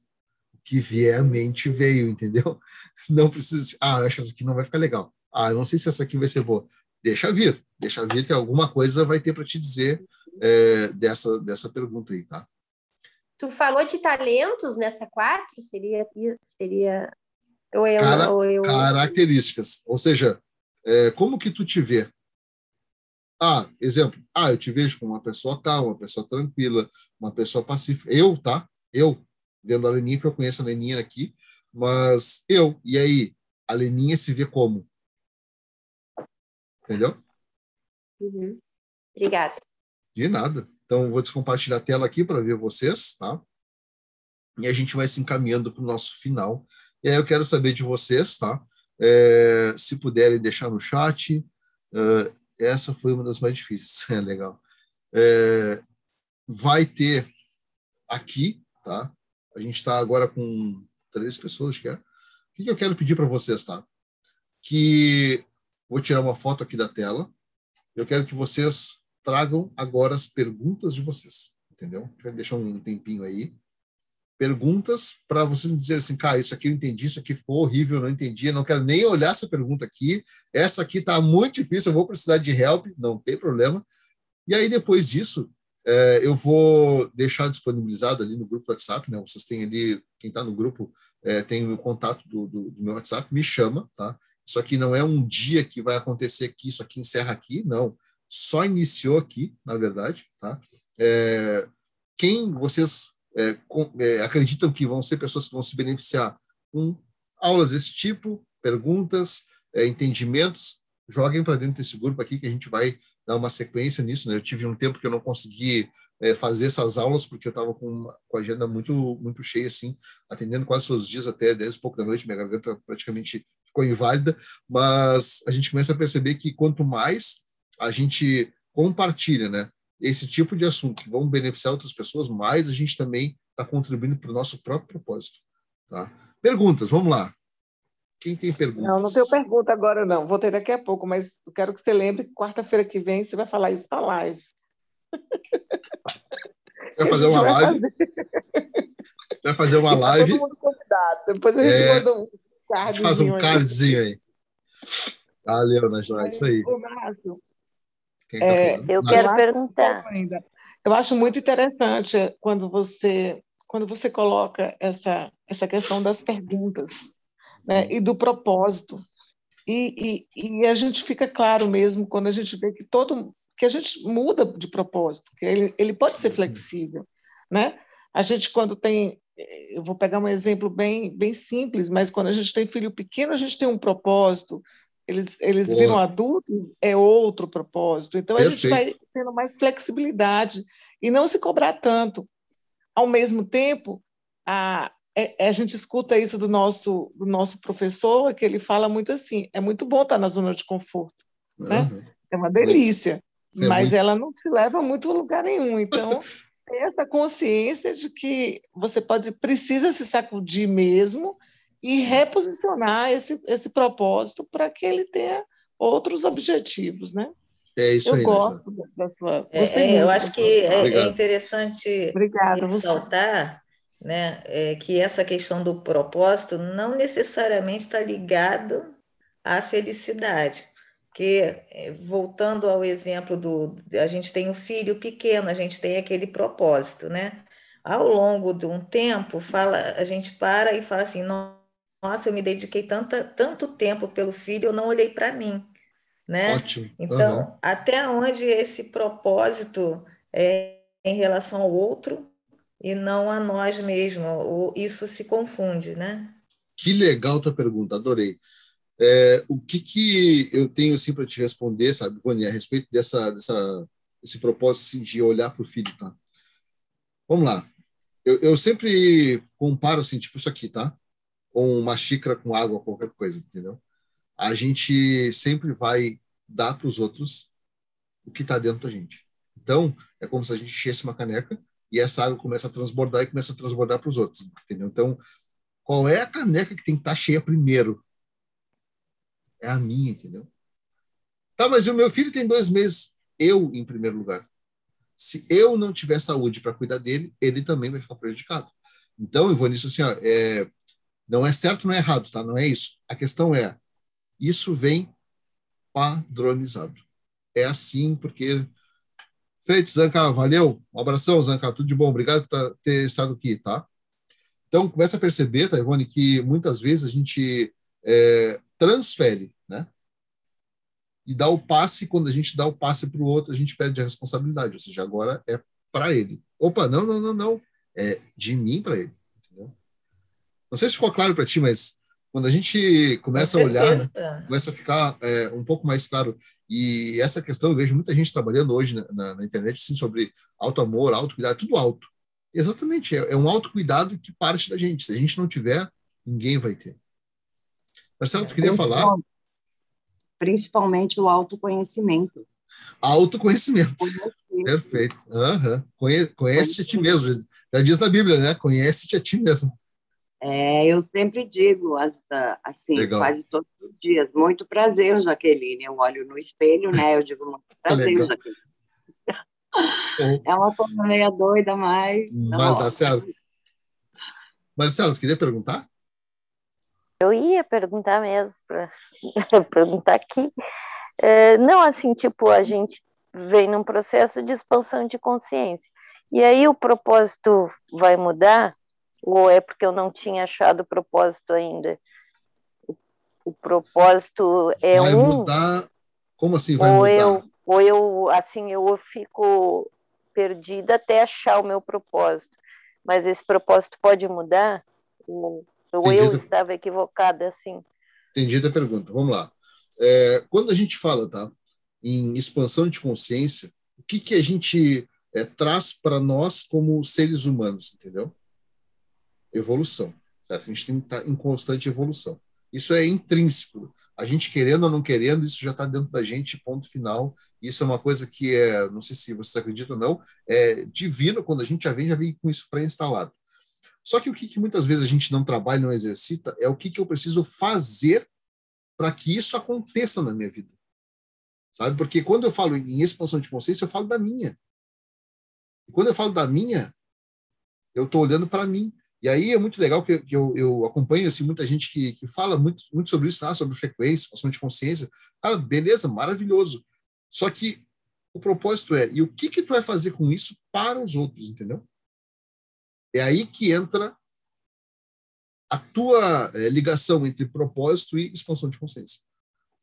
[0.52, 2.60] O que vier à mente veio, entendeu?
[3.08, 3.76] Não precisa.
[3.80, 5.14] Ah, acho que essa aqui não vai ficar legal.
[5.32, 6.68] Ah, não sei se essa aqui vai ser boa.
[7.02, 10.04] Deixa vir, deixa vir que alguma coisa vai ter para te dizer
[10.40, 12.46] é, dessa, dessa pergunta aí, tá?
[13.38, 15.62] Tu falou de talentos nessa quatro?
[15.62, 16.06] Seria.
[16.42, 17.10] seria
[17.74, 18.62] ou eu, Cara, ou eu...
[18.62, 19.82] Características.
[19.86, 20.38] Ou seja,
[20.84, 22.10] é, como que tu te vê?
[23.42, 24.22] Ah, exemplo.
[24.34, 28.12] Ah, eu te vejo como uma pessoa calma, uma pessoa tranquila, uma pessoa pacífica.
[28.12, 28.68] Eu, tá?
[28.92, 29.24] Eu,
[29.64, 31.34] vendo a Leninha, que eu conheço a Leninha aqui,
[31.72, 32.78] mas eu.
[32.84, 33.32] E aí,
[33.66, 34.86] a Leninha se vê como?
[36.90, 37.16] Entendeu?
[38.20, 38.58] Uhum.
[39.14, 39.54] Obrigada.
[40.12, 40.68] De nada.
[40.84, 43.40] Então, vou descompartilhar a tela aqui para ver vocês, tá?
[44.58, 46.66] E a gente vai se encaminhando para o nosso final.
[47.04, 48.60] E aí eu quero saber de vocês, tá?
[49.00, 51.38] É, se puderem deixar no chat.
[51.92, 54.08] Uh, essa foi uma das mais difíceis.
[54.10, 54.60] É legal.
[55.14, 55.80] É,
[56.48, 57.24] vai ter
[58.08, 59.14] aqui, tá?
[59.56, 61.92] A gente está agora com três pessoas, que é.
[61.92, 62.00] O
[62.52, 63.86] que, que eu quero pedir para vocês, tá?
[64.60, 65.44] Que
[65.90, 67.28] vou tirar uma foto aqui da tela.
[67.96, 72.08] Eu quero que vocês tragam agora as perguntas de vocês, entendeu?
[72.22, 73.52] Vou deixar um tempinho aí.
[74.38, 78.08] Perguntas para vocês dizer assim, cara, isso aqui eu entendi, isso aqui ficou horrível, não
[78.08, 80.24] entendi, não quero nem olhar essa pergunta aqui.
[80.54, 83.84] Essa aqui está muito difícil, eu vou precisar de help, não tem problema.
[84.46, 85.50] E aí, depois disso,
[85.86, 89.20] é, eu vou deixar disponibilizado ali no grupo do WhatsApp, né?
[89.26, 90.90] Vocês têm ali, quem está no grupo
[91.22, 94.18] é, tem o contato do, do, do meu WhatsApp, me chama, tá?
[94.50, 97.96] Isso aqui não é um dia que vai acontecer aqui, isso aqui encerra aqui, não
[98.28, 100.60] só iniciou aqui, na verdade, tá?
[100.98, 101.68] É,
[102.18, 106.36] quem vocês é, com, é, acreditam que vão ser pessoas que vão se beneficiar
[106.72, 106.96] com
[107.38, 112.68] aulas desse tipo, perguntas, é, entendimentos, joguem para dentro desse grupo aqui que a gente
[112.68, 114.28] vai dar uma sequência nisso.
[114.28, 114.34] Né?
[114.34, 115.88] Eu tive um tempo que eu não consegui
[116.20, 119.96] é, fazer essas aulas porque eu estava com, com a agenda muito muito cheia, assim,
[120.28, 123.84] atendendo quase todos os dias até 10 e pouco da noite, minha garganta praticamente ficou
[123.84, 124.36] inválida,
[124.68, 127.36] mas a gente começa a perceber que quanto mais
[127.78, 129.70] a gente compartilha, né,
[130.00, 134.16] esse tipo de assunto que vão beneficiar outras pessoas, mais a gente também está contribuindo
[134.16, 135.38] para o nosso próprio propósito.
[135.88, 136.10] Tá?
[136.42, 137.34] Perguntas, vamos lá.
[138.18, 138.88] Quem tem perguntas?
[138.88, 140.26] Não, não tenho pergunta agora, não.
[140.26, 143.24] Vou ter daqui a pouco, mas eu quero que você lembre que quarta-feira que vem
[143.24, 144.42] você vai falar isso na live.
[146.96, 147.80] Vai fazer uma vai live.
[149.42, 150.32] Vai fazer uma live.
[150.32, 151.20] Todo mundo convidado.
[151.28, 152.28] Depois a gente É, manda um
[152.72, 154.20] A gente faz um cardzinho aí.
[155.44, 156.62] Valeu, Najla, isso aí.
[156.62, 156.70] Tá
[158.32, 158.76] É?
[158.88, 159.08] Eu Najla.
[159.08, 160.04] quero acho perguntar.
[160.84, 166.92] Eu acho muito interessante quando você quando você coloca essa essa questão das perguntas,
[167.66, 168.98] né, e do propósito.
[169.66, 173.66] E, e, e a gente fica claro mesmo quando a gente vê que todo que
[173.66, 177.06] a gente muda de propósito, que ele, ele pode ser flexível,
[177.50, 177.78] né?
[178.14, 179.20] A gente quando tem
[179.70, 183.32] eu vou pegar um exemplo bem bem simples, mas quando a gente tem filho pequeno,
[183.32, 184.62] a gente tem um propósito.
[185.06, 185.78] Eles, eles Boa.
[185.78, 188.16] viram adultos, é outro propósito.
[188.16, 190.62] Então, a gente vai tendo mais flexibilidade
[191.02, 192.28] e não se cobrar tanto.
[192.94, 194.00] Ao mesmo tempo,
[194.46, 199.12] a, é- a gente escuta isso do nosso, do nosso professor, que ele fala muito
[199.12, 201.24] assim: é muito bom estar na zona de conforto,
[201.58, 201.88] né?
[201.90, 202.02] Uhum.
[202.30, 203.22] é uma delícia,
[203.60, 203.94] É mas muito.
[203.96, 205.78] ela não te leva a muito lugar nenhum.
[205.78, 206.20] Então,
[206.70, 211.36] ter essa consciência de que você pode precisa se sacudir mesmo
[211.82, 215.44] e reposicionar esse, esse propósito para que ele tenha
[215.78, 217.28] outros objetivos, né?
[217.76, 219.48] É isso eu aí, gosto da da sua.
[219.50, 221.10] É, é, eu acho que é, é Obrigado.
[221.10, 222.66] interessante Obrigada.
[222.66, 222.74] você.
[222.76, 223.62] ressaltar
[224.00, 228.94] né, é, que essa questão do propósito não necessariamente está ligado
[229.44, 230.66] à felicidade.
[231.10, 233.76] Porque, é, voltando ao exemplo do.
[234.00, 237.44] A gente tem um filho pequeno, a gente tem aquele propósito, né?
[237.84, 241.22] Ao longo de um tempo, fala, a gente para e fala assim:
[242.02, 245.64] nossa, eu me dediquei tanta, tanto tempo pelo filho, eu não olhei para mim,
[246.28, 246.54] né?
[246.54, 246.90] Ótimo.
[246.98, 247.58] Então, Aham.
[247.62, 252.30] até onde esse propósito é em relação ao outro
[252.82, 256.34] e não a nós mesmos, isso se confunde, né?
[256.76, 258.38] Que legal tua pergunta, adorei.
[259.00, 263.30] É, o que que eu tenho assim para te responder, sabe, Vani, a respeito dessa,
[263.32, 263.88] dessa
[264.22, 266.14] esse propósito assim, de olhar para o filho, tá?
[267.28, 267.66] Vamos lá.
[268.24, 270.94] Eu, eu sempre comparo assim, tipo isso aqui, tá?
[271.50, 273.80] Com uma xícara com água, qualquer coisa, entendeu?
[274.36, 277.50] A gente sempre vai dar para os outros
[278.24, 279.26] o que está dentro da gente.
[279.56, 281.58] Então, é como se a gente enchesse uma caneca
[281.90, 284.88] e essa água começa a transbordar e começa a transbordar para os outros, entendeu?
[284.88, 285.18] Então,
[285.84, 288.04] qual é a caneca que tem que estar cheia primeiro?
[289.60, 290.46] É a minha, entendeu?
[291.56, 293.12] Tá, mas o meu filho tem dois meses.
[293.38, 294.48] Eu, em primeiro lugar.
[295.16, 298.70] Se eu não tiver saúde para cuidar dele, ele também vai ficar prejudicado.
[299.18, 300.70] Então, eu vou nisso assim, ó, é,
[301.28, 302.42] não é certo, não é errado, tá?
[302.42, 302.96] Não é isso.
[303.06, 303.76] A questão é,
[304.38, 305.14] isso vem
[305.92, 306.94] padronizado.
[307.54, 308.66] É assim, porque.
[309.60, 310.82] Feito, Zanca, valeu.
[310.92, 312.08] Um abração, Zanca, tudo de bom.
[312.08, 313.86] Obrigado por tá- ter estado aqui, tá?
[314.68, 317.74] Então, começa a perceber, tá, Ivone, que muitas vezes a gente
[318.04, 319.86] é, transfere, né?
[321.26, 323.76] E dá o passe, quando a gente dá o passe para o outro, a gente
[323.76, 325.60] perde a responsabilidade, ou seja, agora é
[325.92, 326.42] para ele.
[326.58, 327.60] Opa, não, não, não, não.
[327.96, 329.12] É de mim para ele.
[329.44, 329.70] Entendeu?
[330.70, 331.98] Não sei se ficou claro para ti, mas
[332.32, 334.10] quando a gente começa a olhar, né,
[334.46, 336.38] começa a ficar é, um pouco mais claro.
[336.68, 340.32] E essa questão, eu vejo muita gente trabalhando hoje na, na- na internet assim, sobre
[340.58, 342.08] auto-amor, autocuidado, tudo alto.
[342.54, 345.04] Exatamente, é, é um autocuidado que parte da gente.
[345.04, 345.88] Se a gente não tiver,
[346.24, 346.96] ninguém vai ter.
[348.20, 349.16] Marcelo, tu queria falar?
[350.38, 352.46] Principalmente o autoconhecimento.
[353.00, 353.94] Autoconhecimento.
[354.64, 355.16] Perfeito.
[355.32, 355.84] Aham.
[355.96, 357.42] Conhe, conhece a ti mesmo.
[357.72, 358.54] Já diz na Bíblia, né?
[358.54, 359.72] Conhece-te a ti mesmo.
[360.42, 362.10] É, eu sempre digo, ah,
[362.64, 363.20] assim, Legal.
[363.20, 365.84] quase todos os dias, muito prazer, Jaqueline.
[365.84, 367.16] Eu olho no espelho, né?
[367.16, 368.28] Eu digo, muito prazer, Legal.
[368.28, 368.56] Jaqueline.
[370.44, 372.30] É uma coisa meia doida, mas.
[372.32, 373.26] Mas dá certo.
[374.76, 375.89] Marcelo, tu queria perguntar?
[377.22, 378.90] Eu ia perguntar mesmo, para
[379.70, 380.50] perguntar aqui.
[381.18, 383.02] É, não, assim, tipo, a gente
[383.32, 385.86] vem num processo de expansão de consciência.
[386.32, 388.74] E aí o propósito vai mudar?
[389.22, 391.98] Ou é porque eu não tinha achado o propósito ainda?
[392.88, 392.96] O,
[393.44, 395.88] o propósito é vai um, mudar.
[396.36, 397.10] Como assim vai ou mudar?
[397.10, 399.90] eu, ou eu, assim, eu fico
[400.32, 402.56] perdida até achar o meu propósito.
[403.04, 404.82] Mas esse propósito pode mudar?
[405.92, 407.82] Ou, eu estava equivocada, assim?
[408.30, 409.12] Entendi a pergunta.
[409.12, 409.50] Vamos lá.
[410.00, 411.50] É, quando a gente fala, tá,
[412.02, 417.44] em expansão de consciência, o que que a gente é, traz para nós como seres
[417.44, 418.34] humanos, entendeu?
[419.52, 420.64] Evolução, certo?
[420.64, 422.40] A gente tem que estar em constante evolução.
[422.72, 423.92] Isso é intrínseco.
[424.16, 427.34] A gente querendo ou não querendo, isso já está dentro da gente, ponto final.
[427.60, 431.42] Isso é uma coisa que é, não sei se vocês acreditam ou não, é divino
[431.42, 433.32] quando a gente já vem, já vem com isso pré-instalado.
[434.04, 436.76] Só que o que, que muitas vezes a gente não trabalha, não exercita, é o
[436.76, 438.28] que, que eu preciso fazer
[438.96, 440.70] para que isso aconteça na minha vida.
[441.72, 441.96] Sabe?
[441.96, 444.58] Porque quando eu falo em expansão de consciência, eu falo da minha.
[445.88, 446.94] E quando eu falo da minha,
[447.94, 448.92] eu estou olhando para mim.
[449.22, 452.26] E aí é muito legal que, que eu, eu, acompanho assim, muita gente que, que
[452.26, 455.10] fala muito, muito sobre isso, ah, sobre frequência, expansão de consciência.
[455.42, 456.84] Cara, beleza, maravilhoso.
[457.30, 457.84] Só que
[458.32, 461.48] o propósito é, e o que que tu vai fazer com isso para os outros,
[461.48, 461.86] entendeu?
[463.14, 464.16] É aí que entra
[465.70, 469.20] a tua é, ligação entre propósito e expansão de consciência.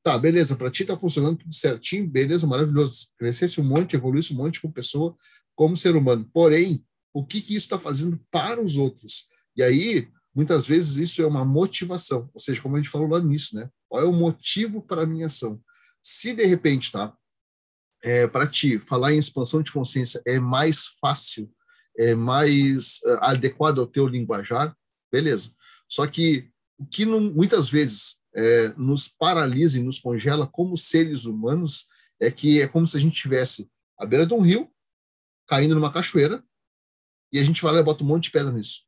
[0.04, 3.08] Tá, beleza, para ti tá funcionando tudo certinho, beleza, maravilhoso.
[3.18, 5.16] Crescesse um monte, evoluísse um monte como pessoa,
[5.56, 6.30] como ser humano.
[6.34, 9.28] Porém, o que que isso está fazendo para os outros?
[9.56, 12.30] E aí, muitas vezes, isso é uma motivação.
[12.34, 13.70] Ou seja, como a gente falou lá nisso, né?
[13.90, 15.62] Qual é o motivo para a minha ação?
[16.02, 17.14] Se, de repente, tá?
[18.04, 21.52] É, para ti, falar em expansão de consciência é mais fácil,
[21.98, 24.76] é mais uh, adequado ao teu linguajar,
[25.12, 25.52] beleza.
[25.88, 31.26] Só que o que não, muitas vezes é, nos paralisa e nos congela como seres
[31.26, 31.88] humanos
[32.20, 34.72] é que é como se a gente estivesse à beira de um rio,
[35.48, 36.44] caindo numa cachoeira,
[37.34, 38.86] e a gente vai lá e bota um monte de pedra nisso.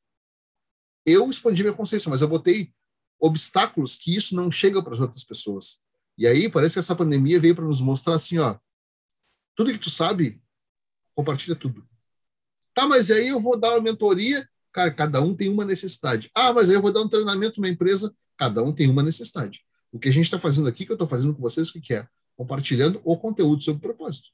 [1.06, 2.72] Eu expandi minha consciência, mas eu botei
[3.20, 5.82] obstáculos que isso não chega para as outras pessoas.
[6.18, 8.58] E aí parece que essa pandemia veio para nos mostrar assim, ó,
[9.56, 10.42] tudo que tu sabe,
[11.16, 11.89] compartilha tudo.
[12.80, 16.30] Tá, mas aí eu vou dar uma mentoria, cara, cada um tem uma necessidade.
[16.34, 19.66] Ah, mas aí eu vou dar um treinamento numa empresa, Cada um tem uma necessidade.
[19.92, 21.94] O que a gente está fazendo aqui, que eu estou fazendo com vocês, o que
[21.94, 22.08] é?
[22.38, 24.30] Compartilhando o conteúdo sobre propósito.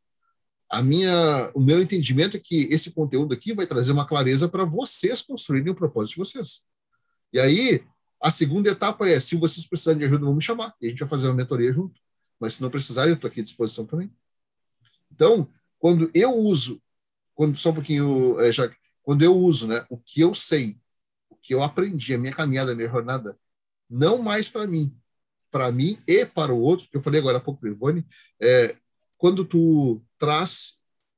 [0.70, 4.64] A minha, o meu entendimento é que esse conteúdo aqui vai trazer uma clareza para
[4.64, 6.62] vocês construírem o propósito de vocês.
[7.34, 7.84] E aí,
[8.22, 10.76] a segunda etapa é, se vocês precisarem de ajuda, vamos me chamar.
[10.80, 12.00] E a gente vai fazer uma mentoria junto.
[12.40, 14.12] Mas se não precisarem, eu estou aqui à disposição também.
[15.12, 15.50] Então,
[15.80, 16.80] quando eu uso,
[17.36, 18.72] quando só um pouquinho, é, já,
[19.04, 20.78] quando eu uso, né, o que eu sei,
[21.30, 23.38] o que eu aprendi, a minha caminhada, a minha jornada,
[23.90, 24.96] não mais para mim,
[25.52, 28.06] para mim e para o outro, que eu falei agora há pouco Ivone,
[28.42, 28.76] é,
[29.18, 30.76] quando tu traz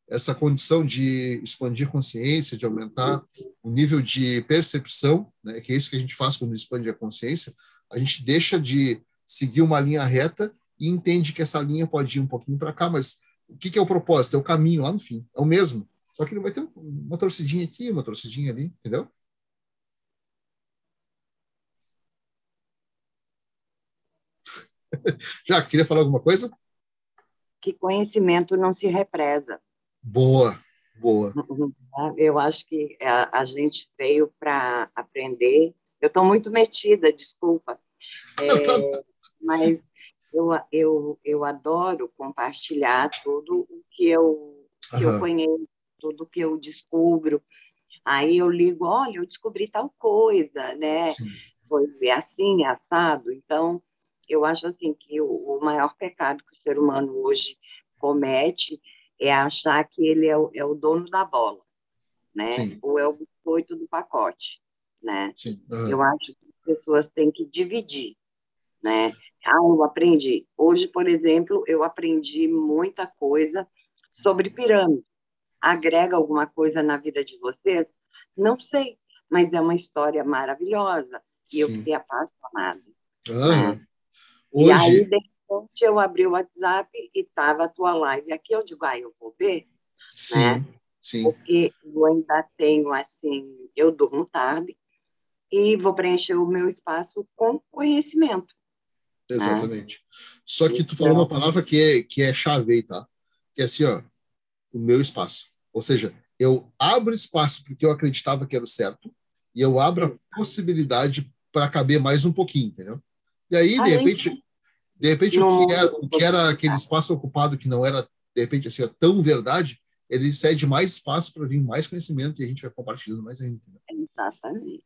[0.09, 3.23] essa condição de expandir consciência, de aumentar
[3.61, 6.93] o nível de percepção, né, que é isso que a gente faz quando expande a
[6.93, 7.53] consciência,
[7.91, 12.21] a gente deixa de seguir uma linha reta e entende que essa linha pode ir
[12.21, 13.19] um pouquinho para cá, mas
[13.49, 14.35] o que, que, é o propósito?
[14.35, 15.87] É o caminho lá no fim, é o mesmo,
[16.17, 19.07] só que não vai ter uma torcidinha aqui, uma torcidinha ali, entendeu?
[25.45, 26.49] Já queria falar alguma coisa?
[27.61, 29.61] Que conhecimento não se represa.
[30.01, 30.59] Boa,
[30.95, 31.31] boa.
[32.17, 35.75] Eu acho que a, a gente veio para aprender.
[36.01, 37.79] Eu estou muito metida, desculpa.
[38.39, 39.03] É,
[39.41, 39.79] mas
[40.33, 45.67] eu, eu, eu adoro compartilhar tudo o que eu, que eu conheço,
[45.99, 47.41] tudo que eu descubro.
[48.03, 51.11] Aí eu ligo, olha, eu descobri tal coisa, né?
[51.11, 51.25] Sim.
[51.67, 53.31] Foi assim, assado.
[53.31, 53.81] Então,
[54.27, 57.57] eu acho assim que o, maior pecado que o ser humano hoje
[57.97, 58.79] comete
[59.19, 61.61] é achar que ele é o, é o dono da bola,
[62.33, 62.51] né?
[62.51, 62.79] Sim.
[62.81, 64.61] Ou é o biscoito do pacote,
[65.01, 65.33] né?
[65.69, 65.89] Uhum.
[65.89, 68.15] Eu acho que as pessoas têm que dividir,
[68.83, 69.11] né?
[69.45, 70.45] Ah, eu aprendi.
[70.57, 73.67] Hoje, por exemplo, eu aprendi muita coisa
[74.11, 75.05] sobre pirâmide.
[75.61, 77.87] Agrega alguma coisa na vida de vocês?
[78.35, 78.97] Não sei,
[79.29, 81.21] mas é uma história maravilhosa
[81.51, 81.61] e Sim.
[81.61, 82.81] eu fiquei apaixonada.
[83.29, 83.71] Uhum.
[83.71, 83.87] Né?
[84.51, 84.69] Hoje...
[84.69, 88.53] E aí, de repente, eu abri o WhatsApp e estava a tua live aqui.
[88.53, 89.67] Eu digo, ah, eu vou ver.
[90.15, 90.65] Sim, né?
[91.01, 91.23] sim.
[91.23, 94.77] Porque eu ainda tenho, assim, eu durmo tarde
[95.51, 98.53] e vou preencher o meu espaço com conhecimento.
[99.29, 99.35] Né?
[99.37, 99.97] Exatamente.
[99.97, 100.17] Né?
[100.45, 103.07] Só que tu falou uma então palavra que é, que é chave tá?
[103.53, 104.01] Que é assim, ó,
[104.77, 105.47] o meu espaço.
[105.73, 109.13] Ou seja, eu abro espaço porque eu acreditava que era o certo
[109.53, 113.01] e eu abro a possibilidade para caber mais um pouquinho, entendeu?
[113.49, 114.43] E aí, de repente,
[114.95, 118.03] de repente, o que, era, o que era aquele espaço ocupado que não era,
[118.35, 122.47] de repente, assim, tão verdade, ele cede mais espaço para vir mais conhecimento e a
[122.47, 123.61] gente vai compartilhando mais ainda.
[123.89, 124.83] Exatamente.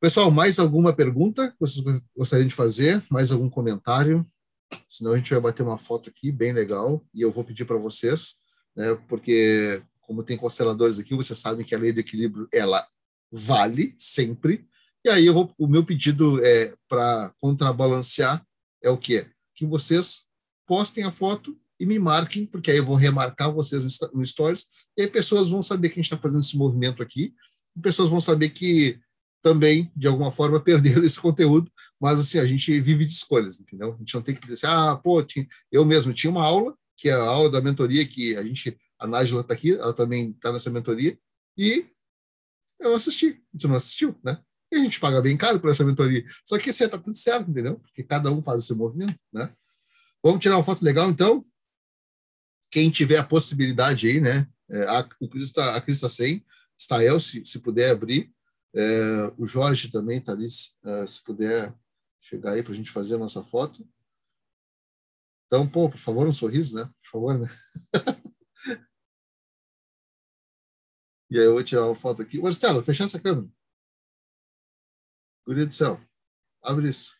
[0.00, 1.84] Pessoal, mais alguma pergunta que vocês
[2.16, 3.02] gostariam de fazer?
[3.08, 4.26] Mais algum comentário?
[4.88, 7.76] Senão a gente vai bater uma foto aqui, bem legal, e eu vou pedir para
[7.76, 8.34] vocês,
[8.76, 12.86] né, porque como tem consteladores aqui, vocês sabem que a lei do equilíbrio, ela
[13.30, 14.66] vale sempre,
[15.04, 18.44] e aí eu vou, o meu pedido é para contrabalancear
[18.82, 19.26] é o quê?
[19.54, 20.22] Que vocês
[20.66, 24.66] postem a foto e me marquem, porque aí eu vou remarcar vocês no Stories,
[24.96, 27.34] e aí pessoas vão saber que a gente está fazendo esse movimento aqui,
[27.80, 29.00] pessoas vão saber que
[29.42, 31.70] também, de alguma forma, perderam esse conteúdo,
[32.00, 33.94] mas assim, a gente vive de escolhas, entendeu?
[33.94, 35.24] A gente não tem que dizer assim, ah, pô,
[35.70, 39.06] eu mesmo tinha uma aula, que é a aula da mentoria, que a gente, a
[39.06, 41.18] Nájila está aqui, ela também está nessa mentoria,
[41.56, 41.86] e
[42.80, 44.40] Eu assisti, tu não assistiu, né?
[44.72, 46.24] E a gente paga bem caro por essa mentoria.
[46.44, 47.78] Só que isso aí tá tudo certo, entendeu?
[47.78, 49.52] Porque cada um faz o seu movimento, né?
[50.22, 51.44] Vamos tirar uma foto legal, então?
[52.70, 54.48] Quem tiver a possibilidade aí, né?
[54.70, 56.44] É, a, o Cris está, a Cris está sem,
[56.78, 58.32] Stael, se, se puder abrir.
[58.74, 60.46] É, o Jorge também está ali,
[60.84, 61.74] é, se puder
[62.20, 63.86] chegar aí para a gente fazer a nossa foto.
[65.46, 66.84] Então, pô, por favor, um sorriso, né?
[66.84, 67.46] Por favor, né?
[71.30, 72.40] e aí eu vou tirar uma foto aqui.
[72.40, 73.48] Marcelo, fechar essa câmera.
[75.46, 76.00] Guria do céu.
[76.62, 77.14] Abre isso.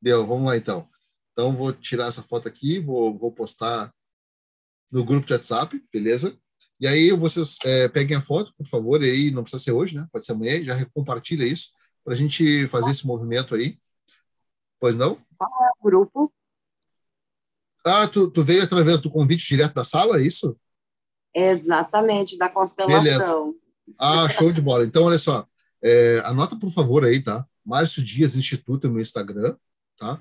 [0.00, 0.88] Deu, vamos lá então.
[1.32, 3.94] Então, vou tirar essa foto aqui, vou, vou postar
[4.90, 6.40] no grupo de WhatsApp, beleza?
[6.80, 9.96] E aí vocês é, peguem a foto, por favor, e aí não precisa ser hoje,
[9.96, 10.06] né?
[10.12, 11.70] Pode ser amanhã, já compartilha isso
[12.04, 13.78] para a gente fazer esse movimento aí.
[14.78, 15.18] Pois não?
[15.36, 16.32] Qual é o grupo?
[17.84, 20.56] Ah, tu, tu veio através do convite direto da sala, é isso?
[21.34, 23.02] Exatamente, da constelação.
[23.02, 23.54] Beleza.
[23.98, 24.84] Ah, show de bola.
[24.84, 25.46] Então, olha só,
[25.82, 27.46] é, anota por favor aí, tá?
[27.64, 29.56] Márcio Dias Instituto é o meu Instagram,
[29.98, 30.20] tá?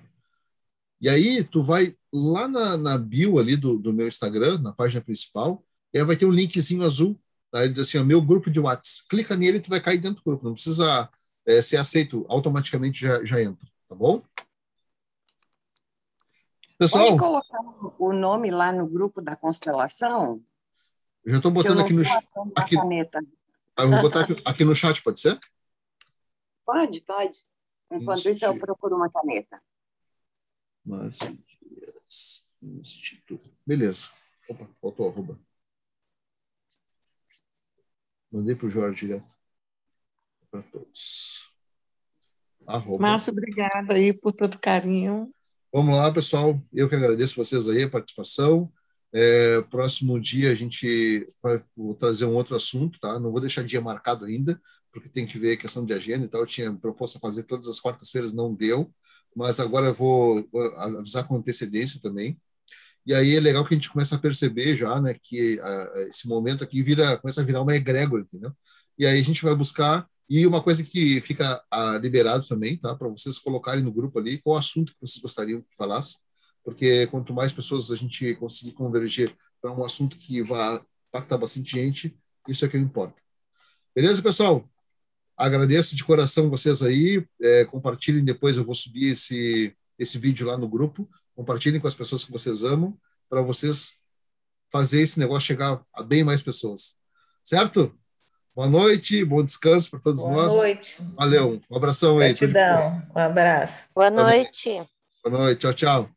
[0.99, 5.01] E aí tu vai lá na, na bio ali do, do meu Instagram, na página
[5.01, 5.63] principal,
[5.93, 7.19] e aí vai ter um linkzinho azul,
[7.51, 7.63] tá?
[7.63, 9.07] Ele diz assim, ó, meu grupo de WhatsApp.
[9.09, 11.09] Clica nele e tu vai cair dentro do grupo, não precisa
[11.45, 14.23] é, ser aceito, automaticamente já, já entra, tá bom?
[16.77, 17.59] Pessoal, Pode colocar
[17.97, 20.43] o nome lá no grupo da constelação?
[21.25, 22.03] Eu já estou botando aqui no
[22.55, 23.19] aqui, caneta.
[23.75, 25.39] Ah, eu vou botar aqui, aqui, no chat, pode ser?
[26.65, 27.39] Pode, pode.
[27.91, 29.61] Enquanto isso, isso eu procuro uma caneta.
[32.61, 33.51] Instituto.
[33.65, 34.09] Beleza.
[34.47, 35.39] Opa, faltou arroba.
[38.31, 39.35] Mandei para o Jorge direto.
[40.51, 41.49] Para todos.
[42.65, 43.01] Arroba.
[43.01, 45.31] Márcio, obrigada aí por todo carinho.
[45.73, 46.61] Vamos lá, pessoal.
[46.73, 48.71] Eu que agradeço vocês aí a participação.
[49.13, 51.59] É, próximo dia a gente vai
[51.97, 53.19] trazer um outro assunto, tá?
[53.19, 56.27] Não vou deixar dia marcado ainda, porque tem que ver a questão de agenda e
[56.27, 56.41] tal.
[56.41, 58.91] Eu tinha proposto fazer todas as quartas-feiras, não deu,
[59.35, 62.37] mas agora eu vou avisar com antecedência também.
[63.07, 66.27] E aí é legal que a gente começa a perceber já, né, que a, esse
[66.27, 68.51] momento aqui vira, começa a virar uma egrégora, entendeu?
[68.99, 72.93] E aí a gente vai buscar e uma coisa que fica ah, liberado também, tá,
[72.95, 76.17] para vocês colocarem no grupo ali qual assunto que vocês gostariam que falasse
[76.67, 81.71] porque quanto mais pessoas a gente conseguir converger para um assunto que vai impactar bastante
[81.71, 82.13] gente,
[82.45, 83.15] isso é que importa.
[83.95, 84.69] Beleza, pessoal?
[85.37, 87.25] Agradeço de coração vocês aí.
[87.41, 91.09] É, compartilhem depois, eu vou subir esse, esse vídeo lá no grupo.
[91.37, 92.97] Compartilhem com as pessoas que vocês amam,
[93.29, 93.93] para vocês
[94.71, 96.97] fazer esse negócio chegar a bem mais pessoas.
[97.43, 97.95] Certo?
[98.55, 100.51] Boa noite, bom descanso para todos Boa nós.
[100.51, 100.97] Boa noite.
[101.15, 102.33] Valeu, um abração aí.
[102.33, 103.85] Gratidão, um abraço.
[103.93, 104.81] Boa noite.
[105.23, 106.16] Boa noite, tchau, tchau.